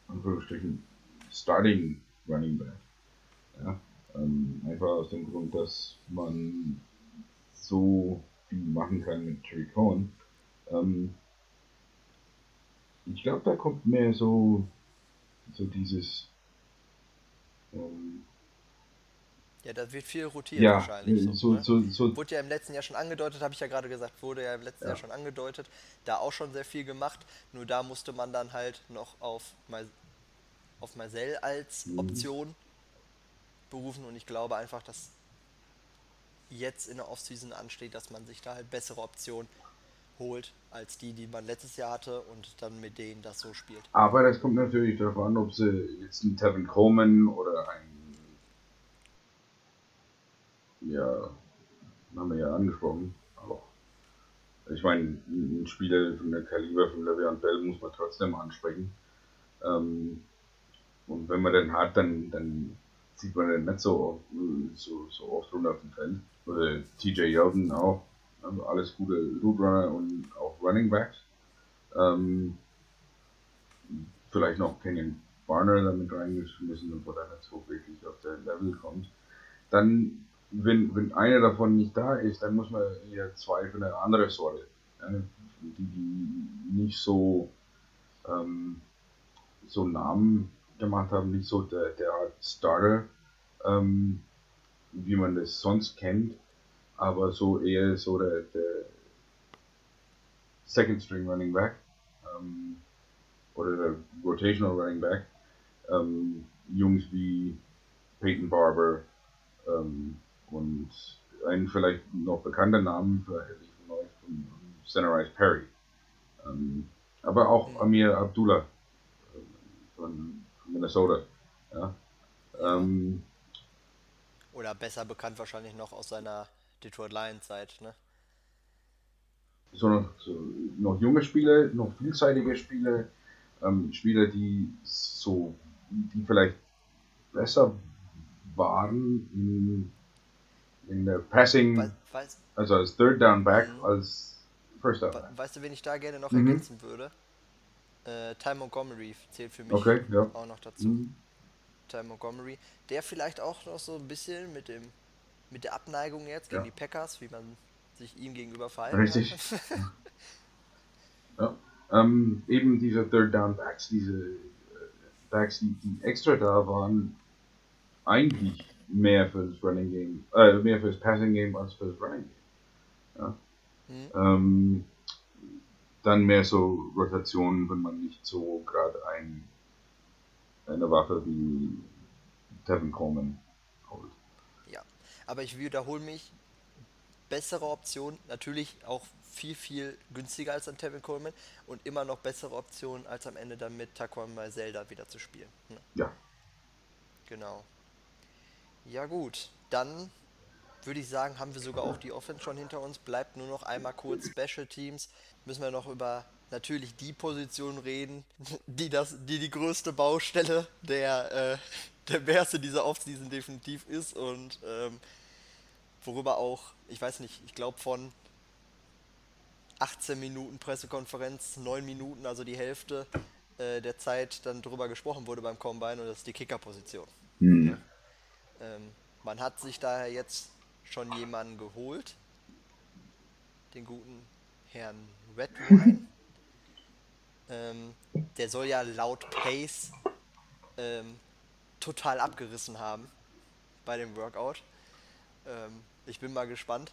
Anführungsstrichen, 0.09 0.83
Starting 1.30 2.01
Running 2.28 2.59
Back. 2.59 2.76
Ja? 3.64 3.80
Ähm, 4.14 4.61
einfach 4.68 4.89
aus 4.89 5.11
dem 5.11 5.30
Grund, 5.30 5.55
dass 5.55 5.97
man 6.09 6.80
so 7.55 8.22
viel 8.49 8.59
machen 8.59 9.03
kann 9.03 9.24
mit 9.24 9.43
Terry 9.45 9.66
Cohen. 9.72 10.12
Ähm, 10.70 11.14
ich 13.07 13.22
glaube, 13.22 13.43
da 13.45 13.57
kommt 13.57 13.87
mehr 13.87 14.12
so, 14.12 14.66
so 15.55 15.64
dieses, 15.64 16.28
ähm, 17.72 18.22
Ja, 19.64 19.72
da 19.72 19.90
wird 19.92 20.04
viel 20.04 20.24
rotiert 20.26 20.62
ja, 20.62 20.74
wahrscheinlich. 20.74 21.22
so, 21.24 21.32
So, 21.34 21.56
so, 21.58 21.80
ne? 21.80 21.90
so, 21.90 22.16
Wurde 22.16 22.34
ja 22.34 22.40
im 22.40 22.48
letzten 22.48 22.74
Jahr 22.74 22.82
schon 22.82 22.96
angedeutet, 22.96 23.40
habe 23.42 23.54
ich 23.54 23.60
ja 23.60 23.68
gerade 23.68 23.88
gesagt, 23.88 24.22
wurde 24.22 24.42
ja 24.44 24.54
im 24.54 24.62
letzten 24.62 24.84
Ja. 24.84 24.88
Jahr 24.88 24.96
schon 24.96 25.10
angedeutet. 25.12 25.66
Da 26.04 26.16
auch 26.18 26.32
schon 26.32 26.52
sehr 26.52 26.64
viel 26.64 26.84
gemacht. 26.84 27.20
Nur 27.52 27.64
da 27.66 27.82
musste 27.82 28.12
man 28.12 28.32
dann 28.32 28.52
halt 28.52 28.80
noch 28.88 29.20
auf, 29.20 29.44
Mar 29.68 29.84
auf 30.80 30.96
Marcel 30.96 31.36
als 31.38 31.86
Mhm. 31.86 31.98
Option 31.98 32.54
berufen. 33.70 34.04
Und 34.04 34.16
ich 34.16 34.26
glaube 34.26 34.56
einfach, 34.56 34.82
dass 34.82 35.10
jetzt 36.50 36.88
in 36.88 36.98
der 36.98 37.08
Offseason 37.10 37.52
ansteht, 37.52 37.94
dass 37.94 38.10
man 38.10 38.26
sich 38.26 38.40
da 38.40 38.54
halt 38.54 38.70
bessere 38.70 39.00
Optionen 39.00 39.48
holt, 40.18 40.52
als 40.70 40.98
die, 40.98 41.12
die 41.12 41.26
man 41.26 41.46
letztes 41.46 41.76
Jahr 41.76 41.92
hatte 41.92 42.20
und 42.22 42.48
dann 42.60 42.80
mit 42.80 42.98
denen 42.98 43.22
das 43.22 43.40
so 43.40 43.54
spielt. 43.54 43.88
aber 43.92 44.22
das 44.22 44.40
kommt 44.40 44.54
natürlich 44.54 44.98
darauf 44.98 45.18
an, 45.26 45.36
ob 45.36 45.52
sie 45.52 45.68
jetzt 46.02 46.22
einen 46.24 46.36
Tevin 46.36 46.66
Coleman 46.66 47.28
oder 47.28 47.68
einen, 47.68 47.91
ja, 50.87 51.30
haben 52.16 52.30
wir 52.30 52.39
ja 52.39 52.55
angesprochen, 52.55 53.14
auch. 53.37 53.62
Ich 54.72 54.83
meine, 54.83 55.18
ein 55.28 55.66
Spieler 55.66 56.16
von 56.16 56.30
der 56.30 56.43
Kaliber 56.45 56.91
von 56.91 57.05
Le'Veon 57.05 57.37
Bell 57.37 57.62
muss 57.62 57.80
man 57.80 57.93
trotzdem 57.93 58.35
ansprechen. 58.35 58.93
Ähm, 59.64 60.22
und 61.07 61.28
wenn 61.28 61.43
man 61.43 61.53
den 61.53 61.72
hat, 61.72 61.97
dann, 61.97 62.30
dann 62.30 62.76
sieht 63.16 63.35
man 63.35 63.49
den 63.49 63.64
nicht 63.64 63.80
so, 63.80 64.20
so, 64.74 65.09
so 65.11 65.33
oft 65.33 65.53
runter 65.53 65.70
auf 65.70 65.80
dem 65.80 65.93
Feld. 65.93 66.16
Oder 66.47 66.83
TJ 66.99 67.22
Yeldon 67.22 67.70
auch. 67.72 68.03
Also 68.43 68.66
alles 68.66 68.97
gute 68.97 69.30
Roadrunner 69.43 69.93
und 69.93 70.28
auch 70.39 70.57
Running 70.61 70.91
Backs. 70.91 71.16
Ähm, 71.97 72.57
vielleicht 74.30 74.59
noch 74.59 74.80
Kenyon 74.83 75.20
Barner 75.47 75.83
damit 75.83 76.11
reingeschmissen, 76.12 76.93
obwohl 76.95 77.16
er 77.18 77.28
nicht 77.28 77.45
so 77.45 77.62
wirklich 77.68 78.05
auf 78.07 78.18
der 78.22 78.39
Level 78.39 78.72
kommt. 78.80 79.09
Dann, 79.70 80.26
wenn, 80.53 80.94
wenn 80.94 81.12
einer 81.12 81.40
davon 81.40 81.76
nicht 81.76 81.96
da 81.96 82.16
ist, 82.16 82.42
dann 82.42 82.55
muss 82.55 82.70
man 82.70 82.82
eher 83.11 83.34
zwei 83.34 83.68
von 83.68 83.80
der 83.80 83.96
anderen 83.98 84.30
Sorte, 84.30 84.66
die, 85.61 85.72
die 85.78 86.80
nicht 86.82 86.98
so, 86.98 87.50
ähm, 88.28 88.80
so 89.66 89.86
Namen 89.86 90.50
gemacht 90.78 91.11
haben, 91.11 91.30
nicht 91.36 91.48
so 91.48 91.62
der, 91.62 91.90
der 91.90 92.11
Art 92.12 92.32
Starter, 92.40 93.05
ähm, 93.64 94.22
wie 94.92 95.16
man 95.16 95.34
das 95.36 95.61
sonst 95.61 95.96
kennt, 95.96 96.34
aber 96.96 97.32
so 97.32 97.61
eher 97.61 97.96
so 97.96 98.18
der, 98.18 98.42
der 98.55 98.84
Second 100.66 101.03
String 101.03 101.28
Running 101.28 101.53
Back 101.53 101.76
ähm, 102.36 102.76
oder 103.55 103.76
der 103.76 103.94
Rotational 104.24 104.78
Running 104.78 105.00
Back. 105.00 105.26
Ähm, 105.90 106.44
Jungs 106.68 107.05
wie 107.11 107.57
Peyton 108.20 108.48
Barber 108.48 109.00
ähm, 109.66 110.16
und 110.53 110.90
ein 111.48 111.66
vielleicht 111.68 112.03
noch 112.14 112.42
bekannter 112.42 112.80
Namen 112.80 113.24
für 113.26 113.44
von 113.86 113.96
euch 113.96 114.07
von 114.92 115.20
Ice 115.20 115.30
Perry. 115.36 115.64
Ähm, 116.46 116.88
aber 117.22 117.48
auch 117.48 117.80
Amir 117.80 118.16
Abdullah 118.16 118.59
äh, 118.59 119.38
von 119.96 120.44
Minnesota. 120.66 121.22
Ja. 121.72 121.94
Ähm, 122.61 123.22
Oder 124.53 124.74
besser 124.74 125.05
bekannt 125.05 125.38
wahrscheinlich 125.38 125.74
noch 125.74 125.92
aus 125.92 126.09
seiner 126.09 126.46
Detroit 126.82 127.12
Lions 127.12 127.46
Zeit, 127.46 127.78
ne? 127.80 127.94
so 129.72 129.88
noch, 129.88 130.11
so 130.18 130.38
noch 130.78 131.00
junge 131.00 131.22
Spieler, 131.22 131.68
noch 131.72 131.92
vielseitige 131.98 132.55
Spieler, 132.57 133.09
ähm, 133.62 133.92
Spieler, 133.92 134.26
die 134.26 134.72
so, 134.82 135.55
die 135.90 136.22
vielleicht 136.26 136.57
besser 137.32 137.74
waren 138.55 139.28
in, 139.32 139.92
in 140.89 141.05
der 141.07 141.18
Passing, 141.18 141.76
Wei- 141.76 141.91
Weißt, 142.12 142.39
also 142.57 142.74
als 142.76 142.97
Third 142.97 143.20
Down 143.20 143.45
Back, 143.45 143.68
Mhm. 143.68 143.85
als 143.85 144.37
First 144.80 145.03
Down 145.03 145.14
we- 145.14 145.20
Back. 145.20 145.30
weißt 145.39 145.57
du, 145.57 145.62
wen 145.62 145.72
ich 145.72 145.83
da 145.83 145.97
gerne 145.99 146.18
noch 146.20 146.30
Mhm. 146.30 146.47
ergänzen 146.47 146.80
würde? 146.83 147.11
Äh, 148.05 148.35
Ty 148.35 148.55
Montgomery 148.57 149.14
zählt 149.30 149.53
für 149.53 149.62
mich 149.64 149.72
Okay, 149.72 150.03
ja. 150.11 150.28
auch 150.33 150.47
noch 150.47 150.59
dazu. 150.61 150.89
Mhm. 150.89 151.14
Ty 151.89 152.03
Montgomery, 152.03 152.59
der 152.89 153.03
vielleicht 153.03 153.41
auch 153.41 153.64
noch 153.66 153.78
so 153.78 153.95
ein 153.97 154.09
bisschen 154.09 154.53
mit 154.53 154.68
dem 154.68 154.83
mit 155.51 155.64
der 155.64 155.74
Abneigung 155.74 156.26
jetzt 156.26 156.49
gegen 156.49 156.62
Ja. 156.64 156.64
die 156.64 156.70
Packers, 156.70 157.20
wie 157.20 157.28
man 157.28 157.43
sich 157.99 158.16
ihm 158.16 158.33
gegenüber 158.33 158.70
verhalten 158.70 158.97
Richtig. 158.97 159.35
Ja. 161.39 161.55
Ähm, 161.93 162.43
eben 162.49 162.78
diese 162.78 163.09
Third 163.09 163.35
Down 163.35 163.55
Backs, 163.57 163.89
diese 163.89 164.12
äh, 164.14 164.37
Backs, 165.30 165.59
die, 165.61 165.74
die 165.85 166.03
extra 166.05 166.37
da 166.37 166.66
waren, 166.66 167.14
eigentlich 168.05 168.66
mehr 168.93 169.30
fürs 169.30 169.62
Running 169.62 169.90
Game, 169.90 170.24
äh, 170.34 170.53
mehr 170.55 170.80
fürs 170.80 170.99
Passing 171.01 171.32
Game 171.34 171.57
als 171.57 171.72
fürs 171.74 172.01
Running 172.01 172.24
Game. 172.24 173.18
Ja. 173.18 173.36
Mhm. 173.88 174.11
Ähm, 174.14 174.84
dann 176.03 176.24
mehr 176.24 176.45
so 176.45 176.90
Rotationen, 176.97 177.68
wenn 177.70 177.80
man 177.80 178.01
nicht 178.03 178.24
so 178.24 178.62
gerade 178.66 178.99
ein, 179.14 179.45
eine 180.66 180.90
Waffe 180.90 181.24
wie 181.26 181.78
Tevin 182.66 182.93
Coleman 182.93 183.38
holt. 183.90 184.11
Ja, 184.66 184.82
aber 185.26 185.43
ich 185.43 185.59
wiederhole 185.59 186.03
mich. 186.03 186.32
Bessere 187.28 187.64
Option, 187.64 188.18
natürlich 188.28 188.76
auch 188.86 189.07
viel, 189.32 189.55
viel 189.55 189.97
günstiger 190.12 190.53
als 190.53 190.68
an 190.68 190.76
Tevin 190.76 191.01
Coleman 191.01 191.32
und 191.66 191.80
immer 191.86 192.05
noch 192.05 192.18
bessere 192.18 192.55
Option, 192.55 193.07
als 193.07 193.26
am 193.26 193.36
Ende 193.36 193.57
dann 193.57 193.74
mit 193.74 193.95
Taquan 193.95 194.36
Zelda 194.51 194.88
wieder 194.90 195.09
zu 195.09 195.18
spielen. 195.18 195.49
Ne? 195.70 195.78
Ja. 195.95 196.12
Genau. 197.26 197.64
Ja 198.87 199.07
gut, 199.07 199.51
dann 199.70 200.11
würde 200.85 201.01
ich 201.01 201.09
sagen, 201.09 201.39
haben 201.39 201.55
wir 201.55 201.61
sogar 201.61 201.85
auch 201.85 201.97
die 201.97 202.12
Offense 202.12 202.43
schon 202.43 202.57
hinter 202.57 202.80
uns. 202.80 202.99
Bleibt 202.99 203.37
nur 203.37 203.47
noch 203.47 203.62
einmal 203.62 203.93
kurz 203.93 204.26
Special 204.26 204.66
Teams. 204.66 205.09
Müssen 205.45 205.62
wir 205.62 205.70
noch 205.70 205.87
über 205.87 206.24
natürlich 206.51 206.95
die 206.97 207.12
Position 207.12 207.78
reden, 207.78 208.24
die 208.66 208.89
das, 208.89 209.16
die 209.26 209.39
die 209.39 209.51
größte 209.51 209.93
Baustelle 209.93 210.66
der, 210.83 211.33
äh, 211.33 211.59
der 212.12 212.20
Bears 212.20 212.51
dieser 212.51 212.85
Offseason 212.85 213.30
definitiv 213.30 213.89
ist 213.89 214.14
und 214.14 214.59
ähm, 214.64 215.01
worüber 216.05 216.37
auch, 216.37 216.74
ich 216.89 217.01
weiß 217.01 217.20
nicht, 217.20 217.43
ich 217.47 217.55
glaube 217.55 217.78
von 217.78 218.12
18 219.78 220.20
Minuten 220.20 220.59
Pressekonferenz, 220.59 221.57
9 221.57 221.85
Minuten, 221.85 222.26
also 222.26 222.45
die 222.45 222.57
Hälfte 222.57 223.07
äh, 223.59 223.80
der 223.80 223.99
Zeit 223.99 224.45
dann 224.45 224.62
drüber 224.62 224.89
gesprochen 224.89 225.26
wurde 225.26 225.43
beim 225.43 225.59
Combine 225.59 226.03
und 226.03 226.07
das 226.07 226.18
ist 226.18 226.26
die 226.26 226.33
Kicker-Position. 226.33 227.07
Hm. 227.41 227.78
Ähm, 228.62 228.92
man 229.24 229.40
hat 229.40 229.60
sich 229.60 229.80
daher 229.80 230.10
jetzt 230.10 230.50
schon 230.84 231.12
jemanden 231.12 231.58
geholt, 231.58 232.14
den 233.74 233.84
guten 233.84 234.24
Herrn 234.70 235.08
Redwine. 235.36 236.06
Ähm, 237.48 237.94
der 238.36 238.48
soll 238.48 238.66
ja 238.66 238.82
laut 238.82 239.28
Pace 239.30 239.90
ähm, 240.78 241.18
total 241.80 242.20
abgerissen 242.20 242.78
haben 242.78 243.10
bei 243.84 243.96
dem 243.96 244.14
Workout. 244.16 244.62
Ähm, 245.46 245.82
ich 246.06 246.20
bin 246.20 246.32
mal 246.32 246.46
gespannt. 246.46 246.92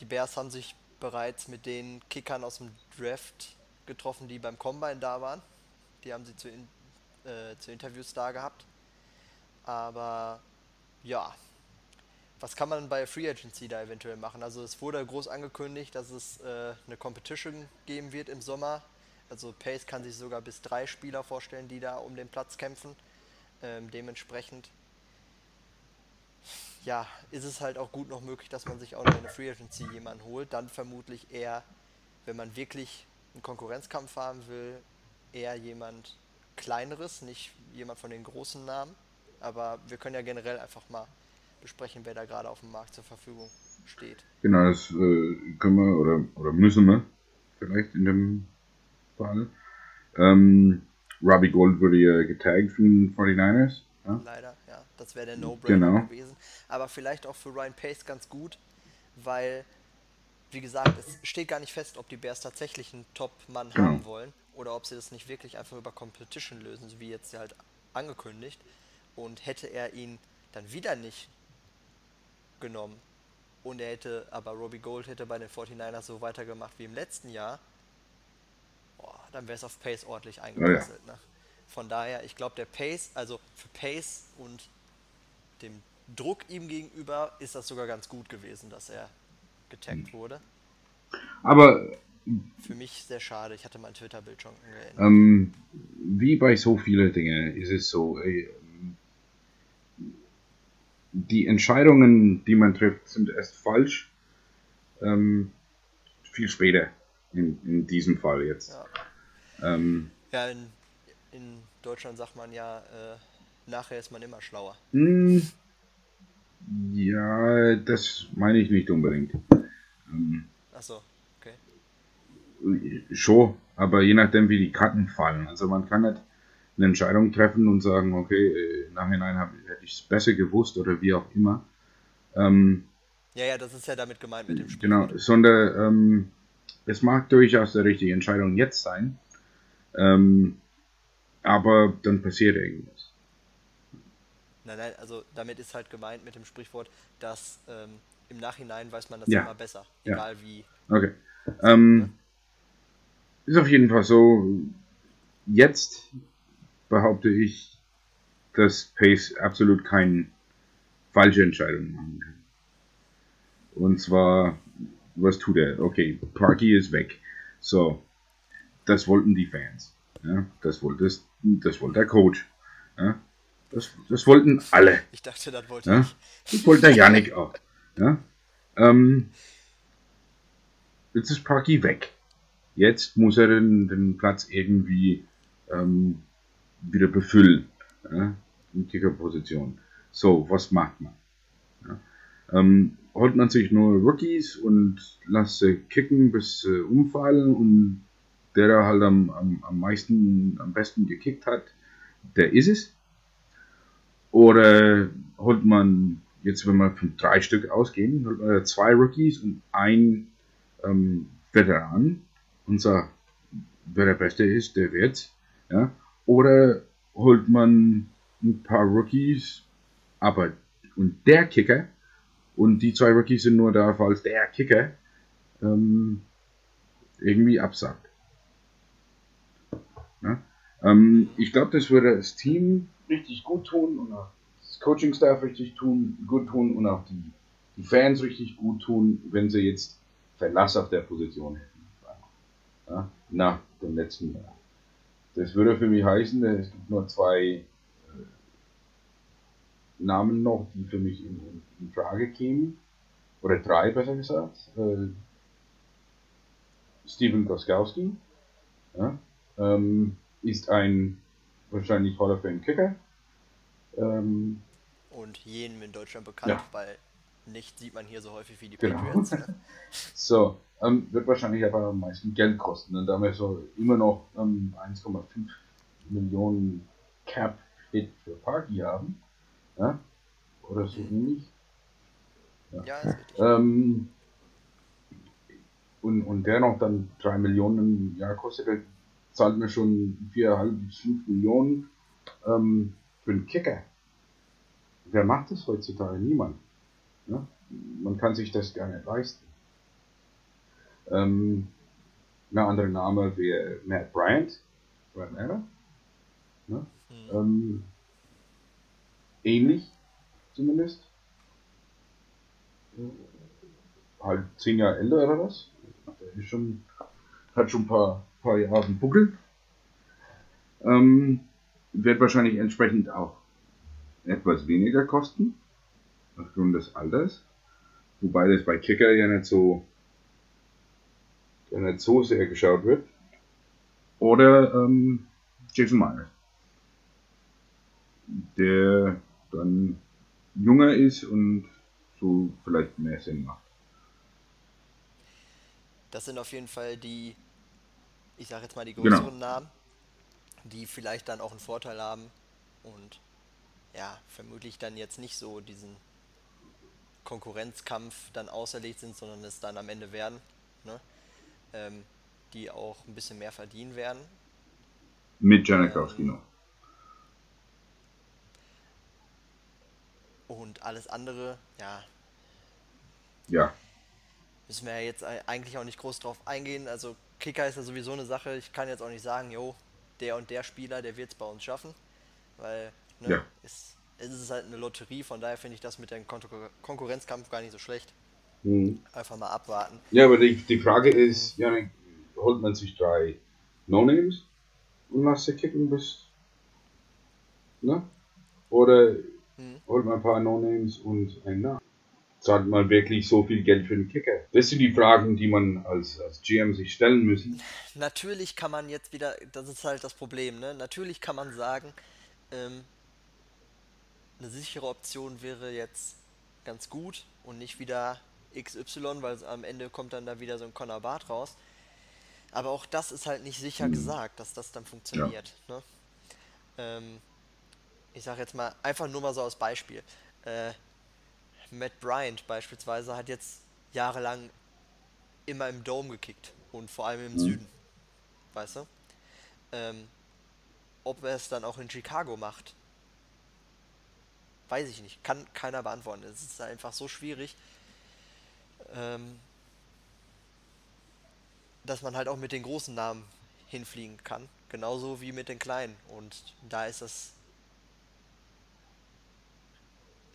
Die 0.00 0.04
Bears 0.04 0.36
haben 0.36 0.50
sich 0.50 0.74
bereits 1.00 1.48
mit 1.48 1.66
den 1.66 2.00
Kickern 2.08 2.44
aus 2.44 2.58
dem 2.58 2.74
Draft 2.96 3.56
getroffen, 3.86 4.28
die 4.28 4.38
beim 4.38 4.58
Combine 4.58 4.96
da 4.96 5.20
waren. 5.20 5.42
Die 6.04 6.12
haben 6.12 6.24
sie 6.24 6.36
zu, 6.36 6.48
in, 6.48 6.68
äh, 7.24 7.56
zu 7.58 7.72
Interviews 7.72 8.14
da 8.14 8.30
gehabt. 8.32 8.64
Aber 9.66 10.40
ja, 11.02 11.34
was 12.40 12.56
kann 12.56 12.68
man 12.68 12.88
bei 12.88 13.06
Free 13.06 13.28
Agency 13.28 13.68
da 13.68 13.82
eventuell 13.82 14.16
machen? 14.16 14.42
Also 14.42 14.62
es 14.62 14.80
wurde 14.80 15.04
groß 15.04 15.28
angekündigt, 15.28 15.94
dass 15.94 16.10
es 16.10 16.40
äh, 16.40 16.74
eine 16.86 16.96
Competition 16.96 17.68
geben 17.84 18.12
wird 18.12 18.28
im 18.28 18.40
Sommer. 18.40 18.82
Also 19.28 19.52
Pace 19.52 19.86
kann 19.86 20.04
sich 20.04 20.16
sogar 20.16 20.40
bis 20.40 20.62
drei 20.62 20.86
Spieler 20.86 21.24
vorstellen, 21.24 21.68
die 21.68 21.80
da 21.80 21.96
um 21.96 22.14
den 22.14 22.28
Platz 22.28 22.56
kämpfen. 22.56 22.94
Ähm, 23.62 23.90
dementsprechend 23.90 24.70
ja, 26.84 27.06
ist 27.32 27.44
es 27.44 27.60
halt 27.60 27.78
auch 27.78 27.90
gut 27.90 28.08
noch 28.08 28.20
möglich, 28.20 28.48
dass 28.48 28.66
man 28.66 28.78
sich 28.78 28.94
auch 28.94 29.04
noch 29.04 29.16
in 29.16 29.22
der 29.22 29.32
Free 29.32 29.50
Agency 29.50 29.84
jemanden 29.92 30.24
holt. 30.24 30.52
Dann 30.52 30.68
vermutlich 30.68 31.32
eher, 31.32 31.64
wenn 32.24 32.36
man 32.36 32.54
wirklich 32.54 33.06
einen 33.34 33.42
Konkurrenzkampf 33.42 34.14
haben 34.14 34.46
will, 34.46 34.80
eher 35.32 35.56
jemand 35.56 36.16
kleineres, 36.54 37.22
nicht 37.22 37.50
jemand 37.74 37.98
von 37.98 38.10
den 38.10 38.22
großen 38.22 38.64
Namen. 38.64 38.94
Aber 39.40 39.78
wir 39.88 39.96
können 39.96 40.14
ja 40.14 40.22
generell 40.22 40.58
einfach 40.58 40.88
mal 40.88 41.06
besprechen, 41.60 42.02
wer 42.04 42.14
da 42.14 42.24
gerade 42.24 42.48
auf 42.48 42.60
dem 42.60 42.70
Markt 42.70 42.94
zur 42.94 43.04
Verfügung 43.04 43.50
steht. 43.86 44.24
Genau, 44.42 44.68
das 44.68 44.90
äh, 44.90 45.54
können 45.58 45.76
wir 45.76 45.98
oder, 45.98 46.24
oder 46.36 46.52
müssen 46.52 46.86
wir 46.86 47.04
vielleicht 47.58 47.94
in 47.94 48.04
dem 48.04 48.46
Fall. 49.16 49.48
Ähm, 50.18 50.82
Robbie 51.22 51.50
Gold 51.50 51.80
wurde 51.80 51.96
ja 51.96 52.22
getaggt 52.22 52.72
von 52.72 52.84
den 52.84 53.14
49ers. 53.16 53.82
Ja? 54.06 54.20
Leider, 54.24 54.56
ja. 54.68 54.82
Das 54.98 55.14
wäre 55.14 55.26
der 55.26 55.36
No-Brainer 55.36 55.78
Genau. 55.78 56.00
gewesen. 56.06 56.36
Aber 56.68 56.88
vielleicht 56.88 57.26
auch 57.26 57.34
für 57.36 57.50
Ryan 57.50 57.74
Pace 57.74 58.04
ganz 58.04 58.28
gut, 58.28 58.58
weil, 59.16 59.64
wie 60.52 60.60
gesagt, 60.60 60.98
es 60.98 61.28
steht 61.28 61.48
gar 61.48 61.60
nicht 61.60 61.72
fest, 61.72 61.96
ob 61.96 62.08
die 62.08 62.16
Bears 62.16 62.40
tatsächlich 62.40 62.92
einen 62.94 63.06
Top-Mann 63.14 63.70
Genau. 63.70 63.84
haben 63.84 64.04
wollen 64.04 64.32
oder 64.54 64.74
ob 64.76 64.86
sie 64.86 64.94
das 64.94 65.10
nicht 65.12 65.28
wirklich 65.28 65.58
einfach 65.58 65.76
über 65.76 65.92
Competition 65.92 66.60
lösen, 66.60 66.88
so 66.88 67.00
wie 67.00 67.10
jetzt 67.10 67.36
halt 67.36 67.54
angekündigt. 67.94 68.60
Und 69.16 69.44
hätte 69.46 69.66
er 69.68 69.94
ihn 69.94 70.18
dann 70.52 70.70
wieder 70.72 70.94
nicht 70.96 71.28
genommen 72.60 73.00
und 73.64 73.80
er 73.80 73.90
hätte, 73.90 74.26
aber 74.30 74.52
Robbie 74.52 74.78
Gold 74.78 75.08
hätte 75.08 75.26
bei 75.26 75.38
den 75.38 75.48
49ers 75.48 76.02
so 76.02 76.20
weitergemacht 76.20 76.72
wie 76.78 76.84
im 76.84 76.94
letzten 76.94 77.30
Jahr, 77.30 77.58
boah, 78.98 79.20
dann 79.32 79.48
wäre 79.48 79.56
es 79.56 79.64
auf 79.64 79.78
Pace 79.80 80.04
ordentlich 80.04 80.40
eingeprasselt. 80.42 81.04
Ne? 81.06 81.18
Von 81.68 81.88
daher, 81.88 82.24
ich 82.24 82.36
glaube, 82.36 82.54
der 82.56 82.66
Pace, 82.66 83.10
also 83.14 83.40
für 83.56 83.68
Pace 83.70 84.24
und 84.38 84.68
dem 85.62 85.82
Druck 86.14 86.48
ihm 86.48 86.68
gegenüber 86.68 87.32
ist 87.40 87.54
das 87.56 87.66
sogar 87.66 87.86
ganz 87.86 88.08
gut 88.08 88.28
gewesen, 88.28 88.70
dass 88.70 88.90
er 88.90 89.10
getaggt 89.70 90.12
wurde. 90.12 90.40
Aber 91.42 91.86
Für 92.60 92.74
mich 92.74 93.04
sehr 93.04 93.20
schade, 93.20 93.54
ich 93.54 93.64
hatte 93.64 93.78
mein 93.78 93.94
Twitter-Bild 93.94 94.42
schon 94.42 94.54
geändert. 94.62 94.94
ähm, 94.98 95.54
wie 95.98 96.36
bei 96.36 96.56
so 96.56 96.76
vielen 96.76 97.12
Dingen 97.12 97.56
ist 97.56 97.70
es 97.70 97.88
so, 97.88 98.18
die 101.16 101.46
Entscheidungen, 101.46 102.44
die 102.44 102.54
man 102.54 102.74
trifft, 102.74 103.08
sind 103.08 103.30
erst 103.30 103.56
falsch. 103.56 104.10
Ähm, 105.02 105.50
viel 106.22 106.48
später 106.48 106.88
in, 107.32 107.58
in 107.64 107.86
diesem 107.86 108.18
Fall 108.18 108.42
jetzt. 108.42 108.76
Ja. 109.60 109.74
Ähm, 109.74 110.10
Ja, 110.32 110.48
in, 110.48 110.58
in 111.32 111.58
Deutschland 111.82 112.18
sagt 112.18 112.36
man 112.36 112.52
ja, 112.52 112.78
äh, 112.78 113.70
nachher 113.70 113.98
ist 113.98 114.10
man 114.12 114.20
immer 114.22 114.40
schlauer. 114.42 114.76
Hm, 114.92 115.42
Ja, 116.92 117.76
das 117.76 118.26
meine 118.34 118.58
ich 118.58 118.70
nicht 118.70 118.90
unbedingt. 118.90 119.32
Ähm, 120.10 120.44
Achso, 120.74 121.02
okay. 121.40 121.54
schon, 123.12 123.54
aber 123.76 124.02
je 124.02 124.14
nachdem, 124.14 124.48
wie 124.50 124.58
die 124.58 124.72
Karten 124.72 125.08
fallen. 125.08 125.46
Also 125.48 125.68
man 125.68 125.88
kann 125.88 126.02
nicht 126.02 126.20
eine 126.76 126.86
Entscheidung 126.86 127.32
treffen 127.32 127.68
und 127.68 127.80
sagen, 127.80 128.12
okay, 128.14 128.48
äh, 128.48 128.90
nachhinein 128.92 129.36
hab, 129.38 129.52
hätte 129.66 129.84
ich 129.84 129.92
es 129.92 130.02
besser 130.02 130.34
gewusst 130.34 130.76
oder 130.78 131.00
wie 131.00 131.14
auch 131.14 131.26
immer. 131.34 131.64
Ähm, 132.34 132.84
Ja, 133.34 133.44
ja, 133.44 133.58
das 133.58 133.74
ist 133.74 133.86
ja 133.86 133.96
damit 133.96 134.20
gemeint 134.20 134.48
mit 134.48 134.58
dem 134.58 134.68
Spiel. 134.68 134.88
Genau, 134.88 135.08
sondern 135.16 135.78
ähm, 135.78 136.30
es 136.84 137.02
mag 137.02 137.28
durchaus 137.30 137.72
die 137.72 137.78
richtige 137.80 138.12
Entscheidung 138.12 138.56
jetzt 138.56 138.82
sein, 138.82 139.18
ähm, 139.96 140.58
aber 141.42 141.94
dann 142.02 142.22
passiert 142.22 142.56
irgendwas. 142.56 143.10
Nein, 144.64 144.78
nein, 144.78 144.92
also 144.98 145.22
damit 145.34 145.58
ist 145.58 145.74
halt 145.74 145.88
gemeint 145.90 146.24
mit 146.24 146.34
dem 146.34 146.44
Sprichwort, 146.44 146.90
dass 147.20 147.58
ähm, 147.68 147.90
im 148.28 148.38
Nachhinein 148.38 148.90
weiß 148.90 149.10
man 149.10 149.20
das 149.20 149.28
Ja. 149.28 149.42
immer 149.42 149.54
besser. 149.54 149.84
Ja. 150.04 150.14
Egal 150.14 150.36
wie. 150.42 150.64
Okay. 150.88 151.12
Ähm, 151.62 152.12
ist 153.46 153.56
auf 153.56 153.68
jeden 153.68 153.88
Fall 153.88 154.02
so, 154.02 154.44
jetzt 155.46 156.02
behaupte 156.88 157.28
ich, 157.28 157.78
dass 158.54 158.84
Pace 158.96 159.36
absolut 159.36 159.84
keine 159.84 160.26
falsche 161.12 161.42
Entscheidung 161.42 161.92
machen 161.92 162.20
kann. 162.20 162.34
Und 163.74 164.00
zwar, 164.00 164.58
was 165.14 165.38
tut 165.38 165.56
er? 165.56 165.78
Okay, 165.80 166.18
Parky 166.34 166.76
ist 166.76 166.92
weg. 166.92 167.18
So, 167.60 168.02
das 168.86 169.06
wollten 169.08 169.34
die 169.34 169.46
Fans. 169.46 169.94
Ja, 170.22 170.46
das, 170.62 170.82
wollte, 170.82 171.04
das, 171.04 171.24
das 171.42 171.80
wollte 171.80 172.00
der 172.00 172.06
Coach. 172.06 172.46
Ja, 172.98 173.18
das, 173.70 173.90
das 174.08 174.26
wollten 174.26 174.62
alle. 174.70 175.00
Ich 175.12 175.22
dachte, 175.22 175.50
das 175.50 175.68
wollte 175.68 175.90
Ja? 175.90 176.00
ich. 176.00 176.16
Das 176.52 176.66
wollte 176.66 176.82
der 176.82 176.92
Janik 176.96 177.32
auch. 177.32 177.54
Ja? 177.98 178.18
Ähm, 178.76 179.28
jetzt 181.14 181.30
ist 181.30 181.44
Parky 181.44 181.82
weg. 181.82 182.12
Jetzt 182.74 183.16
muss 183.16 183.38
er 183.38 183.48
den, 183.48 183.88
den 183.88 184.16
Platz 184.18 184.48
irgendwie 184.50 185.24
ähm, 185.70 186.22
wieder 186.90 187.08
befüllen. 187.08 187.66
Ja? 188.10 188.34
In 188.74 188.88
Kickerposition. 188.88 189.78
So, 190.10 190.46
was 190.48 190.72
macht 190.72 191.00
man? 191.00 191.12
Ja? 191.86 192.00
Ähm, 192.58 192.96
holt 193.14 193.34
man 193.34 193.48
sich 193.48 193.72
nur 193.72 194.00
Rookies 194.00 194.56
und 194.56 195.00
lässt 195.26 195.58
sie 195.58 195.76
kicken, 195.88 196.32
bis 196.32 196.60
sie 196.60 196.80
umfallen 196.80 197.54
und 197.54 198.02
der 198.54 198.68
da 198.68 198.84
halt 198.84 199.02
am, 199.02 199.30
am, 199.30 199.62
am 199.62 199.80
meisten, 199.80 200.56
am 200.60 200.72
besten 200.72 201.06
gekickt 201.06 201.46
hat, 201.46 201.64
der 202.36 202.52
ist 202.52 202.68
es. 202.68 202.94
Oder 204.30 205.08
holt 205.38 205.64
man, 205.64 206.22
jetzt 206.42 206.66
wenn 206.66 206.76
wir 206.76 206.90
von 206.92 207.16
drei 207.16 207.40
Stück 207.40 207.70
ausgehen, 207.70 208.26
holt 208.26 208.40
man 208.40 208.64
zwei 208.64 208.92
Rookies 208.94 209.38
und 209.38 209.62
ein 209.72 210.28
ähm, 210.84 211.26
Veteran 211.52 212.22
sagt, 212.76 213.10
wer 213.86 214.06
der 214.06 214.14
Beste 214.14 214.44
ist, 214.44 214.76
der 214.76 214.92
wird's. 214.92 215.34
Ja? 215.70 215.92
Oder 216.26 216.82
holt 217.14 217.48
man 217.48 218.08
ein 218.42 218.62
paar 218.62 218.84
Rookies, 218.84 219.62
aber 220.20 220.52
und 220.96 221.26
der 221.26 221.46
Kicker 221.46 221.88
und 222.56 222.80
die 222.80 222.92
zwei 222.92 223.10
Rookies 223.10 223.42
sind 223.44 223.56
nur 223.56 223.72
da, 223.72 223.94
falls 223.94 224.22
der 224.22 224.46
Kicker 224.48 224.92
ähm, 225.62 226.22
irgendwie 227.18 227.60
absagt. 227.60 228.08
Ja? 230.22 230.42
Ähm, 230.82 231.28
ich 231.36 231.52
glaube, 231.52 231.70
das 231.72 231.90
würde 231.90 232.16
das 232.16 232.36
Team 232.36 232.88
richtig 233.08 233.44
gut 233.44 233.66
tun 233.66 233.98
und 233.98 234.12
auch 234.12 234.28
das 234.60 234.80
Coaching-Staff 234.80 235.42
richtig 235.42 235.74
tun, 235.74 236.18
gut 236.26 236.48
tun 236.48 236.76
und 236.76 236.86
auch 236.86 237.04
die, 237.06 237.32
die 237.76 237.82
Fans 237.82 238.22
richtig 238.22 238.56
gut 238.56 238.82
tun, 238.82 239.22
wenn 239.30 239.50
sie 239.50 239.60
jetzt 239.60 240.00
Verlass 240.38 240.76
auf 240.76 240.88
der 240.90 241.00
Position 241.00 241.56
hätten. 241.56 241.80
Ja? 242.88 243.10
Nach 243.30 243.60
dem 243.80 243.96
letzten 243.96 244.34
Jahr. 244.34 244.55
Das 245.36 245.54
würde 245.54 245.76
für 245.78 245.86
mich 245.86 246.02
heißen, 246.02 246.42
es 246.44 246.72
gibt 246.72 246.88
nur 246.90 247.06
zwei 247.08 247.38
äh, 247.38 247.64
Namen 249.98 250.42
noch, 250.42 250.66
die 250.72 250.84
für 250.84 250.98
mich 250.98 251.24
in, 251.24 251.62
in, 251.78 251.92
Frage 251.92 252.32
kämen. 252.32 252.78
Oder 253.42 253.58
drei, 253.58 253.90
besser 253.90 254.16
gesagt. 254.16 254.56
Äh, 254.76 255.08
Steven 257.06 257.44
Goskowski 257.44 258.10
ja, 258.94 259.18
ähm, 259.58 260.16
ist 260.42 260.70
ein 260.70 261.18
wahrscheinlich 261.70 262.18
Hall 262.18 262.32
of 262.32 262.40
Fame 262.40 262.62
Kicker. 262.62 262.94
Ähm, 263.96 264.62
und 265.10 265.38
jenem 265.38 265.82
in 265.82 265.92
Deutschland 265.92 266.26
bekannt, 266.26 266.52
Ja. 266.52 266.64
weil 266.72 266.96
nicht 267.46 267.78
sieht 267.78 267.94
man 267.94 268.06
hier 268.06 268.20
so 268.20 268.32
häufig 268.32 268.60
wie 268.60 268.68
die 268.68 268.76
Genau. 268.76 268.96
Patriots. 268.98 269.30
Ne? 269.32 269.54
So, 270.14 270.56
ähm, 270.82 271.06
wird 271.12 271.26
wahrscheinlich 271.26 271.64
aber 271.64 271.86
am 271.88 272.00
meisten 272.00 272.34
Geld 272.34 272.58
kosten. 272.58 272.96
Und 272.96 273.06
da 273.06 273.18
wir 273.20 273.32
so 273.32 273.62
immer 273.76 273.96
noch 273.96 274.26
ähm, 274.36 274.74
1,5 274.84 275.24
Millionen 276.10 276.86
Cap-Hit 277.24 278.10
für 278.24 278.32
Parky 278.36 278.76
haben, 278.78 279.20
ja, 279.78 279.98
oder 280.62 280.86
so 280.88 281.00
ähnlich, 281.00 281.44
Ja, 282.72 282.98
richtig. 282.98 283.38
ähm, 283.38 284.08
und, 286.02 286.22
und 286.22 286.44
der 286.44 286.60
noch 286.60 286.78
dann 286.78 287.10
3 287.20 287.38
Millionen 287.38 287.78
im 287.78 288.18
Jahr 288.18 288.34
kostet, 288.36 288.66
der 288.66 288.78
zahlt 289.32 289.56
mir 289.58 289.68
schon 289.68 290.30
4,5 290.34 290.70
bis 290.86 290.98
5 290.98 291.28
Millionen 291.28 291.90
ähm, 292.46 292.94
für 293.24 293.30
einen 293.32 293.46
Kicker. 293.46 293.82
Wer 295.06 295.24
macht 295.24 295.50
das 295.50 295.66
heutzutage? 295.66 296.18
Niemand. 296.18 296.56
Ja? 297.26 297.46
Man 298.02 298.18
kann 298.18 298.34
sich 298.34 298.52
das 298.52 298.74
gar 298.74 298.88
nicht 298.88 299.04
leisten. 299.04 299.44
Ähm, 301.10 301.68
ein 302.52 302.58
anderer 302.58 302.88
Name 302.88 303.36
wäre 303.36 303.80
Matt 303.86 304.12
Bryant. 304.12 304.60
Now. 305.14 305.62
Ne? 306.68 306.86
Hm. 307.08 307.30
Ähm, 307.32 307.84
ähnlich 309.44 309.90
zumindest. 310.54 311.02
Halt 314.20 314.44
zehn 314.58 314.78
Jahre 314.78 314.98
älter 314.98 315.24
oder 315.24 315.38
was. 315.38 315.70
Der 316.20 316.42
ist 316.42 316.48
schon, 316.48 316.82
hat 317.54 317.70
schon 317.70 317.82
ein 317.82 317.86
paar, 317.86 318.24
paar 318.42 318.58
Jahre 318.58 318.88
Buckel. 318.90 319.36
Ähm, 320.82 321.40
wird 321.92 322.20
wahrscheinlich 322.20 322.56
entsprechend 322.58 323.08
auch 323.08 323.36
etwas 324.24 324.66
weniger 324.66 325.04
kosten, 325.04 325.54
aufgrund 326.36 326.74
des 326.76 326.94
Alters. 326.94 327.44
Wobei 328.20 328.48
das 328.48 328.64
bei 328.64 328.78
Kicker 328.78 329.12
ja 329.12 329.26
nicht 329.26 329.44
so, 329.46 329.84
ja 331.70 331.78
nicht 331.80 332.00
so 332.00 332.22
sehr 332.22 332.46
geschaut 332.46 332.84
wird. 332.84 333.06
Oder 334.18 334.74
ähm, 334.74 335.26
Jason 335.74 335.98
Myers, 335.98 336.28
der 338.56 339.20
dann 339.52 339.98
jünger 340.54 340.94
ist 340.94 341.24
und 341.24 341.68
so 342.18 342.50
vielleicht 342.64 342.98
mehr 342.98 343.20
Sinn 343.20 343.44
macht. 343.44 343.62
Das 346.10 346.24
sind 346.24 346.38
auf 346.38 346.52
jeden 346.52 346.68
Fall 346.68 346.96
die, 346.96 347.36
ich 348.38 348.48
sag 348.48 348.62
jetzt 348.62 348.74
mal 348.76 348.84
die 348.86 348.94
Genau. 349.02 349.18
größeren 349.18 349.38
Namen, 349.38 349.68
die 350.64 350.86
vielleicht 350.86 351.28
dann 351.28 351.40
auch 351.40 351.50
einen 351.50 351.60
Vorteil 351.60 352.00
haben 352.00 352.30
und 352.82 353.20
ja, 353.94 354.18
vermutlich 354.28 354.78
dann 354.78 354.96
jetzt 354.96 355.18
nicht 355.18 355.36
so 355.36 355.60
diesen 355.60 355.96
Konkurrenzkampf 357.26 358.32
dann 358.32 358.48
auserlegt 358.48 359.00
sind, 359.00 359.16
sondern 359.18 359.44
es 359.44 359.60
dann 359.60 359.78
am 359.78 359.90
Ende 359.90 360.12
werden, 360.12 360.40
ne? 360.84 361.00
ähm, 361.74 362.06
die 362.54 362.70
auch 362.70 363.06
ein 363.06 363.14
bisschen 363.14 363.38
mehr 363.38 363.52
verdienen 363.52 363.96
werden. 363.96 364.20
Mit 365.40 365.66
Janikowski 365.66 366.22
Ähm, 366.22 366.26
noch. 366.26 366.42
Und 370.48 370.82
alles 370.82 371.06
andere, 371.06 371.58
ja, 371.78 372.04
Ja, 373.48 373.74
müssen 374.68 374.86
wir 374.86 374.94
ja 374.94 375.00
jetzt 375.00 375.24
ei- 375.24 375.42
eigentlich 375.46 375.78
auch 375.78 375.84
nicht 375.84 375.98
groß 375.98 376.18
drauf 376.20 376.38
eingehen. 376.44 376.88
Also 376.88 377.16
Kicker 377.38 377.66
ist 377.66 377.76
ja 377.76 377.82
sowieso 377.82 378.12
eine 378.12 378.26
Sache. 378.26 378.56
Ich 378.56 378.72
kann 378.72 378.88
jetzt 378.88 379.02
auch 379.02 379.08
nicht 379.08 379.22
sagen, 379.22 379.50
jo, 379.50 379.74
der 380.20 380.36
und 380.36 380.50
der 380.50 380.62
Spieler, 380.62 381.02
der 381.02 381.16
wird 381.16 381.32
es 381.32 381.38
bei 381.38 381.46
uns 381.46 381.62
schaffen. 381.64 381.94
Weil, 382.58 382.92
ne, 383.20 383.28
Ja. 383.30 383.44
ist, 383.62 383.95
es 384.18 384.28
ist 384.32 384.50
halt 384.50 384.66
eine 384.66 384.76
Lotterie, 384.76 385.22
von 385.22 385.40
daher 385.40 385.56
finde 385.56 385.74
ich 385.74 385.80
das 385.80 385.98
mit 385.98 386.10
dem 386.10 386.26
Konkur 386.26 386.70
Konkurrenzkampf 386.82 387.50
gar 387.50 387.60
nicht 387.60 387.72
so 387.72 387.78
schlecht. 387.78 388.12
Mhm. 388.62 389.00
Einfach 389.12 389.36
mal 389.36 389.48
abwarten. 389.48 389.98
ja 390.10 390.24
aber 390.24 390.38
die, 390.38 390.56
die 390.56 390.78
Frage 390.80 391.10
ist, 391.10 391.56
Janik, 391.58 391.90
holt 392.36 392.60
man 392.60 392.74
sich 392.74 392.96
drei 392.96 393.36
No-Names 393.86 394.42
und 395.10 395.24
lässt 395.24 395.44
sie 395.44 395.54
kicken 395.54 395.88
bis. 395.90 396.24
Ne? 397.82 398.02
Oder 398.70 399.14
Mhm. 399.58 399.80
holt 399.86 400.04
man 400.04 400.14
ein 400.16 400.22
paar 400.22 400.40
No-Names 400.40 400.98
und 400.98 401.40
einen 401.46 401.62
Namen? 401.62 401.80
Zahlt 402.40 402.66
man 402.66 402.90
wirklich 402.90 403.26
so 403.28 403.42
viel 403.42 403.62
Geld 403.62 403.86
für 403.86 403.94
einen 403.94 404.08
Kicker? 404.08 404.32
Das 404.52 404.68
sind 404.68 404.78
die 404.80 404.92
Fragen, 404.92 405.36
die 405.36 405.48
man 405.48 405.84
als, 405.86 406.20
als 406.20 406.42
GM 406.42 406.74
sich 406.74 406.92
stellen 406.92 407.24
müssen. 407.24 407.60
Natürlich 407.94 408.54
kann 408.54 408.70
man 408.70 408.88
jetzt 408.88 409.12
wieder, 409.12 409.34
das 409.52 409.68
ist 409.68 409.82
halt 409.84 410.04
das 410.04 410.12
Problem, 410.14 410.60
ne? 410.60 410.74
Natürlich 410.74 411.20
kann 411.20 411.34
man 411.36 411.54
sagen, 411.56 411.92
ähm, 412.52 412.82
eine 414.38 414.50
sichere 414.50 414.86
Option 414.86 415.40
wäre 415.42 415.70
jetzt 415.70 416.16
ganz 416.64 416.90
gut 416.90 417.24
und 417.44 417.58
nicht 417.58 417.78
wieder 417.78 418.20
XY, 418.54 419.22
weil 419.22 419.44
am 419.44 419.64
Ende 419.64 419.90
kommt 419.90 420.12
dann 420.12 420.26
da 420.26 420.40
wieder 420.40 420.58
so 420.58 420.64
ein 420.64 420.74
Conor 420.74 421.00
Bart 421.00 421.28
raus. 421.28 421.56
Aber 422.52 422.70
auch 422.70 422.86
das 422.86 423.12
ist 423.12 423.26
halt 423.26 423.44
nicht 423.44 423.58
sicher 423.60 423.88
gesagt, 423.88 424.40
dass 424.40 424.52
das 424.52 424.72
dann 424.72 424.84
funktioniert. 424.84 425.52
Ne? 425.68 425.82
Ähm, 426.78 427.20
ich 428.14 428.24
sag 428.24 428.38
jetzt 428.38 428.54
mal, 428.54 428.74
einfach 428.82 429.08
nur 429.08 429.20
mal 429.20 429.34
so 429.34 429.42
als 429.42 429.56
Beispiel. 429.56 430.02
Äh, 430.44 430.72
Matt 431.70 431.98
Bryant 432.00 432.46
beispielsweise 432.46 433.16
hat 433.16 433.28
jetzt 433.28 433.60
jahrelang 433.92 434.50
immer 435.46 435.68
im 435.68 435.82
Dome 435.84 436.10
gekickt 436.10 436.52
und 436.72 436.90
vor 436.90 437.06
allem 437.06 437.26
im 437.26 437.38
Süden. 437.38 437.68
Weißt 438.54 438.76
du? 438.76 438.86
Ähm, 439.72 440.08
ob 441.04 441.22
er 441.24 441.36
es 441.36 441.48
dann 441.48 441.64
auch 441.64 441.78
in 441.78 441.90
Chicago 441.90 442.36
macht, 442.36 442.74
weiß 444.68 444.88
ich 444.88 445.02
nicht. 445.02 445.22
Kann 445.24 445.46
keiner 445.54 445.82
beantworten. 445.82 446.24
Es 446.24 446.42
ist 446.42 446.60
einfach 446.60 446.92
so 446.92 447.08
schwierig, 447.08 447.54
ähm, 448.94 449.38
dass 451.84 452.02
man 452.02 452.16
halt 452.16 452.28
auch 452.28 452.36
mit 452.36 452.52
den 452.52 452.62
großen 452.62 452.94
Namen 452.94 453.24
hinfliegen 453.68 454.22
kann. 454.24 454.48
Genauso 454.68 455.20
wie 455.20 455.32
mit 455.32 455.48
den 455.48 455.58
kleinen. 455.58 455.96
Und 456.08 456.36
da 456.68 456.86
ist 456.86 457.02
das. 457.02 457.30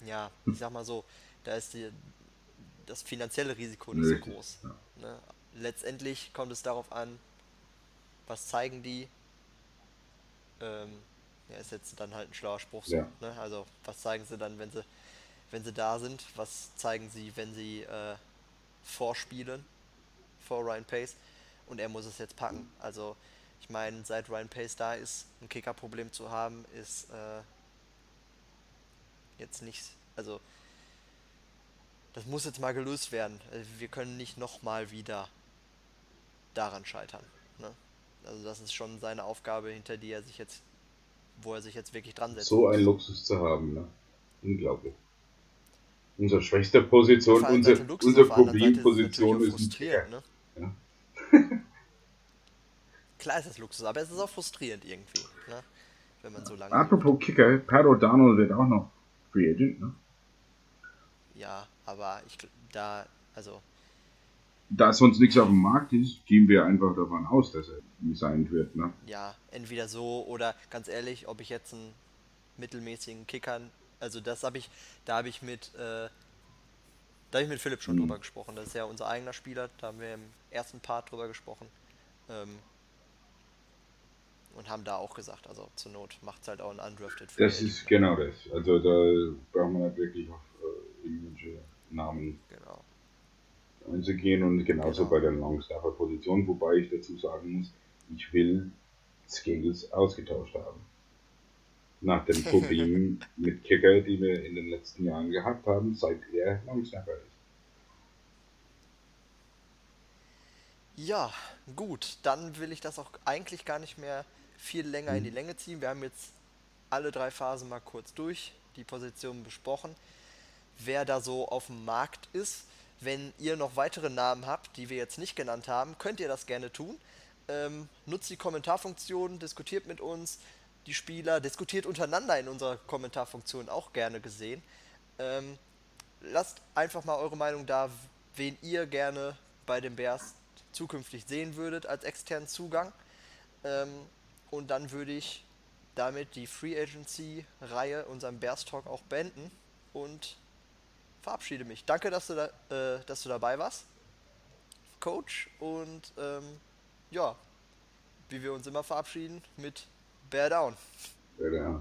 Ja, 0.06 0.32
ich 0.46 0.58
sag 0.58 0.72
mal 0.72 0.84
so, 0.86 1.04
da 1.44 1.56
ist 1.56 1.74
die, 1.74 1.92
das 2.88 3.02
finanzielle 3.04 3.56
Risiko 3.56 3.94
nicht 3.94 4.06
so 4.08 4.14
Richtig, 4.16 4.34
groß. 4.34 4.58
ja. 4.64 4.76
Ne? 5.02 5.20
Letztendlich 5.56 6.34
kommt 6.34 6.52
es 6.52 6.64
darauf 6.64 6.92
an, 6.92 7.20
was 8.28 8.48
zeigen 8.48 8.82
die. 8.82 9.08
Ähm, 10.62 11.02
ja, 11.50 11.58
ist 11.58 11.72
jetzt 11.72 12.00
dann 12.00 12.14
halt 12.14 12.30
ein 12.30 12.34
schlauer 12.34 12.60
Spruch 12.60 12.86
so. 12.86 12.96
Ja. 12.96 13.08
Ne? 13.20 13.36
Also, 13.40 13.66
was 13.86 14.02
zeigen 14.02 14.26
sie 14.26 14.38
dann, 14.38 14.58
wenn 14.60 14.72
sie, 14.72 14.84
wenn 15.52 15.64
sie 15.64 15.74
da 15.74 16.00
sind? 16.00 16.24
Was 16.36 16.76
zeigen 16.76 17.10
sie, 17.10 17.36
wenn 17.36 17.54
sie 17.54 17.84
äh, 17.84 18.16
vorspielen 18.84 19.66
vor 20.48 20.64
Ryan 20.64 20.86
Pace? 20.86 21.16
Und 21.68 21.80
er 21.80 21.90
muss 21.90 22.06
es 22.06 22.18
jetzt 22.18 22.36
packen. 22.36 22.70
Also, 22.80 23.16
ich 23.62 23.70
meine, 23.70 24.04
seit 24.06 24.30
Ryan 24.30 24.50
Pace 24.50 24.76
da 24.76 24.94
ist, 24.94 25.26
ein 25.42 25.50
Kicker-Problem 25.50 26.12
zu 26.12 26.30
haben, 26.32 26.66
ist 26.74 27.10
äh, 27.12 27.42
jetzt 29.38 29.62
nicht. 29.62 29.84
Also, 30.16 30.42
das 32.14 32.26
muss 32.26 32.46
jetzt 32.46 32.60
mal 32.60 32.74
gelöst 32.74 33.12
werden. 33.12 33.40
Also, 33.52 33.66
Wir 33.78 33.88
können 33.88 34.18
nicht 34.18 34.38
nochmal 34.38 34.92
wieder 34.92 35.30
daran 36.54 36.86
scheitern. 36.86 37.24
Ne? 37.60 37.72
Also 38.26 38.44
das 38.44 38.60
ist 38.60 38.74
schon 38.74 39.00
seine 39.00 39.24
Aufgabe, 39.24 39.72
hinter 39.72 39.98
die 39.98 40.12
er 40.12 40.24
sich 40.24 40.38
jetzt, 40.38 40.62
wo 41.42 41.54
er 41.54 41.62
sich 41.62 41.74
jetzt 41.74 41.94
wirklich 41.94 42.14
dran 42.14 42.34
setzt. 42.34 42.48
So 42.48 42.68
einen 42.68 42.84
Luxus 42.84 43.24
zu 43.26 43.40
haben, 43.40 43.74
ne? 43.74 43.88
Unglaublich. 44.42 44.94
Unsere 46.18 46.42
schwächste 46.42 46.82
Position, 46.82 47.44
unsere, 47.44 47.82
unsere 47.84 48.26
ist 48.26 48.30
Problemposition 48.30 49.42
ist 49.42 49.48
ein 49.48 49.52
frustrierend, 49.52 50.10
ne? 50.12 50.24
Ja. 50.60 51.40
Klar 53.20 53.40
ist 53.40 53.48
es 53.48 53.58
Luxus, 53.58 53.86
aber 53.86 54.02
es 54.02 54.12
ist 54.12 54.20
auch 54.20 54.30
frustrierend 54.30 54.84
irgendwie. 54.86 55.22
Ne? 55.48 55.64
wenn 56.22 56.34
man 56.34 56.46
so 56.46 56.56
lange. 56.56 56.74
Apropos 56.74 57.20
Kicker, 57.20 57.58
Pat 57.58 57.86
O'Donnell 57.86 58.38
wird 58.38 58.52
auch 58.52 58.66
noch 58.66 58.92
Free 59.32 59.52
Agent, 59.52 59.80
ne? 59.80 59.94
Ja, 61.36 61.68
aber 61.86 62.22
ich 62.28 62.38
da, 62.72 63.06
also 63.34 63.62
Da 64.74 64.94
sonst 64.94 65.20
nichts 65.20 65.38
auf 65.38 65.48
dem 65.50 65.62
Markt 65.62 65.92
ist, 65.92 66.26
gehen 66.26 66.48
wir 66.48 66.64
einfach 66.66 66.96
davon 66.96 67.26
aus, 67.28 67.52
dass 67.52 67.68
er 67.68 67.80
sein 68.14 68.50
wird, 68.50 68.74
ne? 68.76 68.94
ja, 69.06 69.36
entweder 69.52 69.88
so 69.88 70.26
oder 70.26 70.56
ganz 70.70 70.88
ehrlich, 70.88 71.28
ob 71.28 71.42
ich 71.42 71.50
jetzt 71.50 71.74
einen 71.74 71.94
mittelmäßigen 72.58 73.28
Kickern, 73.28 73.70
also 74.00 74.22
das 74.22 74.44
habe 74.44 74.58
ich, 74.58 74.70
da 75.06 75.18
habe 75.18 75.28
ich 75.30 75.42
mit, 75.42 75.72
äh, 75.76 76.08
da 77.30 77.38
habe 77.38 77.44
ich 77.44 77.50
mit 77.50 77.60
Philipp 77.60 77.82
schon 77.82 77.96
Mhm. 77.98 78.02
drüber 78.02 78.20
gesprochen. 78.20 78.56
Das 78.56 78.68
ist 78.68 78.74
ja 78.74 78.86
unser 78.86 79.08
eigener 79.08 79.34
Spieler, 79.34 79.70
da 79.80 79.88
haben 79.88 80.00
wir 80.00 80.14
im 80.14 80.24
ersten 80.52 80.80
Part 80.80 81.12
drüber 81.12 81.28
gesprochen. 81.28 81.68
Ähm, 82.30 82.58
und 84.56 84.70
haben 84.70 84.84
da 84.84 84.98
auch 84.98 85.14
gesagt, 85.14 85.48
also 85.48 85.70
zur 85.76 85.92
Not 85.94 86.18
macht 86.24 86.42
es 86.42 86.48
halt 86.48 86.62
auch 86.62 86.72
ein 86.72 86.80
undrafted 86.80 87.32
Free 87.32 87.44
Das 87.44 87.62
ist 87.62 87.88
genau 87.88 88.16
das. 88.16 88.34
Also 88.54 88.80
da 88.80 89.36
braucht 89.54 89.72
man 89.72 89.84
nicht 89.84 89.98
wirklich 89.98 90.30
auf 90.30 90.42
äh, 90.62 91.08
irgendwelche 91.08 91.60
Namen 91.90 92.40
Genau. 92.50 92.84
Einzugehen 93.92 94.44
und 94.44 94.66
genauso 94.66 95.04
Genau. 95.04 95.10
bei 95.16 95.20
der 95.20 95.32
Longstaffer-Position, 95.32 96.48
wobei 96.48 96.76
ich 96.76 96.90
dazu 96.90 97.18
sagen 97.18 97.60
muss, 97.60 97.72
ich 98.16 98.32
will 98.34 98.72
Scales 99.28 99.92
ausgetauscht 99.92 100.56
haben. 100.56 100.82
Nach 102.02 102.26
den 102.26 102.44
Problemen 102.44 103.24
mit 103.38 103.64
Kicker, 103.64 104.02
die 104.02 104.20
wir 104.20 104.44
in 104.46 104.56
den 104.56 104.70
letzten 104.70 105.06
Jahren 105.06 105.30
gehabt 105.32 105.66
haben, 105.68 105.94
seit 105.96 106.20
er 106.34 106.62
Longstaffer 106.66 107.14
ist. 107.14 107.32
Ja, 110.98 111.32
gut, 111.76 112.18
dann 112.24 112.58
will 112.60 112.72
ich 112.72 112.82
das 112.82 113.00
auch 113.00 113.10
eigentlich 113.26 113.66
gar 113.66 113.80
nicht 113.80 113.98
mehr 113.98 114.26
viel 114.58 114.86
länger 114.86 115.16
in 115.16 115.24
die 115.24 115.30
Länge 115.30 115.56
ziehen. 115.56 115.82
Wir 115.82 115.90
haben 115.90 116.04
jetzt 116.04 116.32
alle 116.90 117.12
drei 117.12 117.32
Phasen 117.32 117.70
mal 117.70 117.80
kurz 117.80 118.14
durch, 118.14 118.52
die 118.76 118.84
Positionen 118.84 119.44
besprochen, 119.44 119.96
wer 120.80 121.06
da 121.06 121.22
so 121.22 121.48
auf 121.48 121.68
dem 121.68 121.86
Markt 121.86 122.28
ist. 122.34 122.66
Wenn 123.02 123.34
ihr 123.40 123.58
noch 123.58 123.76
weitere 123.76 124.10
Namen 124.10 124.46
habt, 124.46 124.78
die 124.78 124.90
wir 124.90 124.98
jetzt 124.98 125.18
nicht 125.18 125.36
genannt 125.36 125.68
haben, 125.68 125.98
könnt 125.98 126.20
ihr 126.20 126.28
das 126.28 126.46
gerne 126.46 126.72
tun. 126.72 127.00
Ähm, 127.48 127.90
nutzt 128.06 128.30
die 128.30 128.38
Kommentarfunktion, 128.38 129.40
diskutiert 129.40 129.88
mit 129.88 130.00
uns, 130.00 130.40
die 130.86 130.94
Spieler, 130.94 131.42
diskutiert 131.42 131.86
untereinander 131.86 132.40
in 132.40 132.48
unserer 132.48 132.78
Kommentarfunktion 132.78 133.70
auch 133.70 133.92
gerne 133.92 134.22
gesehen. 134.22 134.62
Ähm, 135.20 135.58
lasst 136.22 136.62
einfach 136.76 137.04
mal 137.04 137.18
eure 137.18 137.36
Meinung 137.36 137.66
da, 137.66 137.90
wen 138.36 138.58
ihr 138.62 138.86
gerne 138.86 139.36
bei 139.66 139.82
den 139.82 139.96
Bears 139.96 140.36
zukünftig 140.72 141.26
sehen 141.28 141.56
würdet 141.56 141.88
als 141.88 142.04
externen 142.04 142.48
Zugang. 142.48 142.94
Ähm, 143.64 143.90
und 144.52 144.70
dann 144.70 144.92
würde 144.92 145.12
ich 145.12 145.44
damit 145.96 146.36
die 146.36 146.48
Free 146.48 146.80
Agency 146.80 147.46
Reihe, 147.62 148.06
unseren 148.06 148.40
Bears 148.40 148.66
Talk 148.66 148.88
auch 148.88 149.02
beenden 149.04 149.52
und 149.94 150.38
verabschiede 151.22 151.64
mich. 151.64 151.86
Danke, 151.86 152.10
dass 152.10 152.28
du, 152.28 152.36
da, 152.36 152.46
äh, 152.96 153.04
dass 153.06 153.24
du 153.24 153.30
dabei 153.30 153.58
warst, 153.58 153.86
Coach. 155.00 155.50
Und 155.60 156.12
ähm, 156.18 156.60
ja, 157.10 157.36
wie 158.30 158.42
wir 158.42 158.54
uns 158.54 158.68
immer 158.68 158.84
verabschieden 158.84 159.42
mit 159.58 159.86
Bear 160.30 160.50
Down. 160.50 160.76
Bear 161.38 161.52
down. 161.52 161.80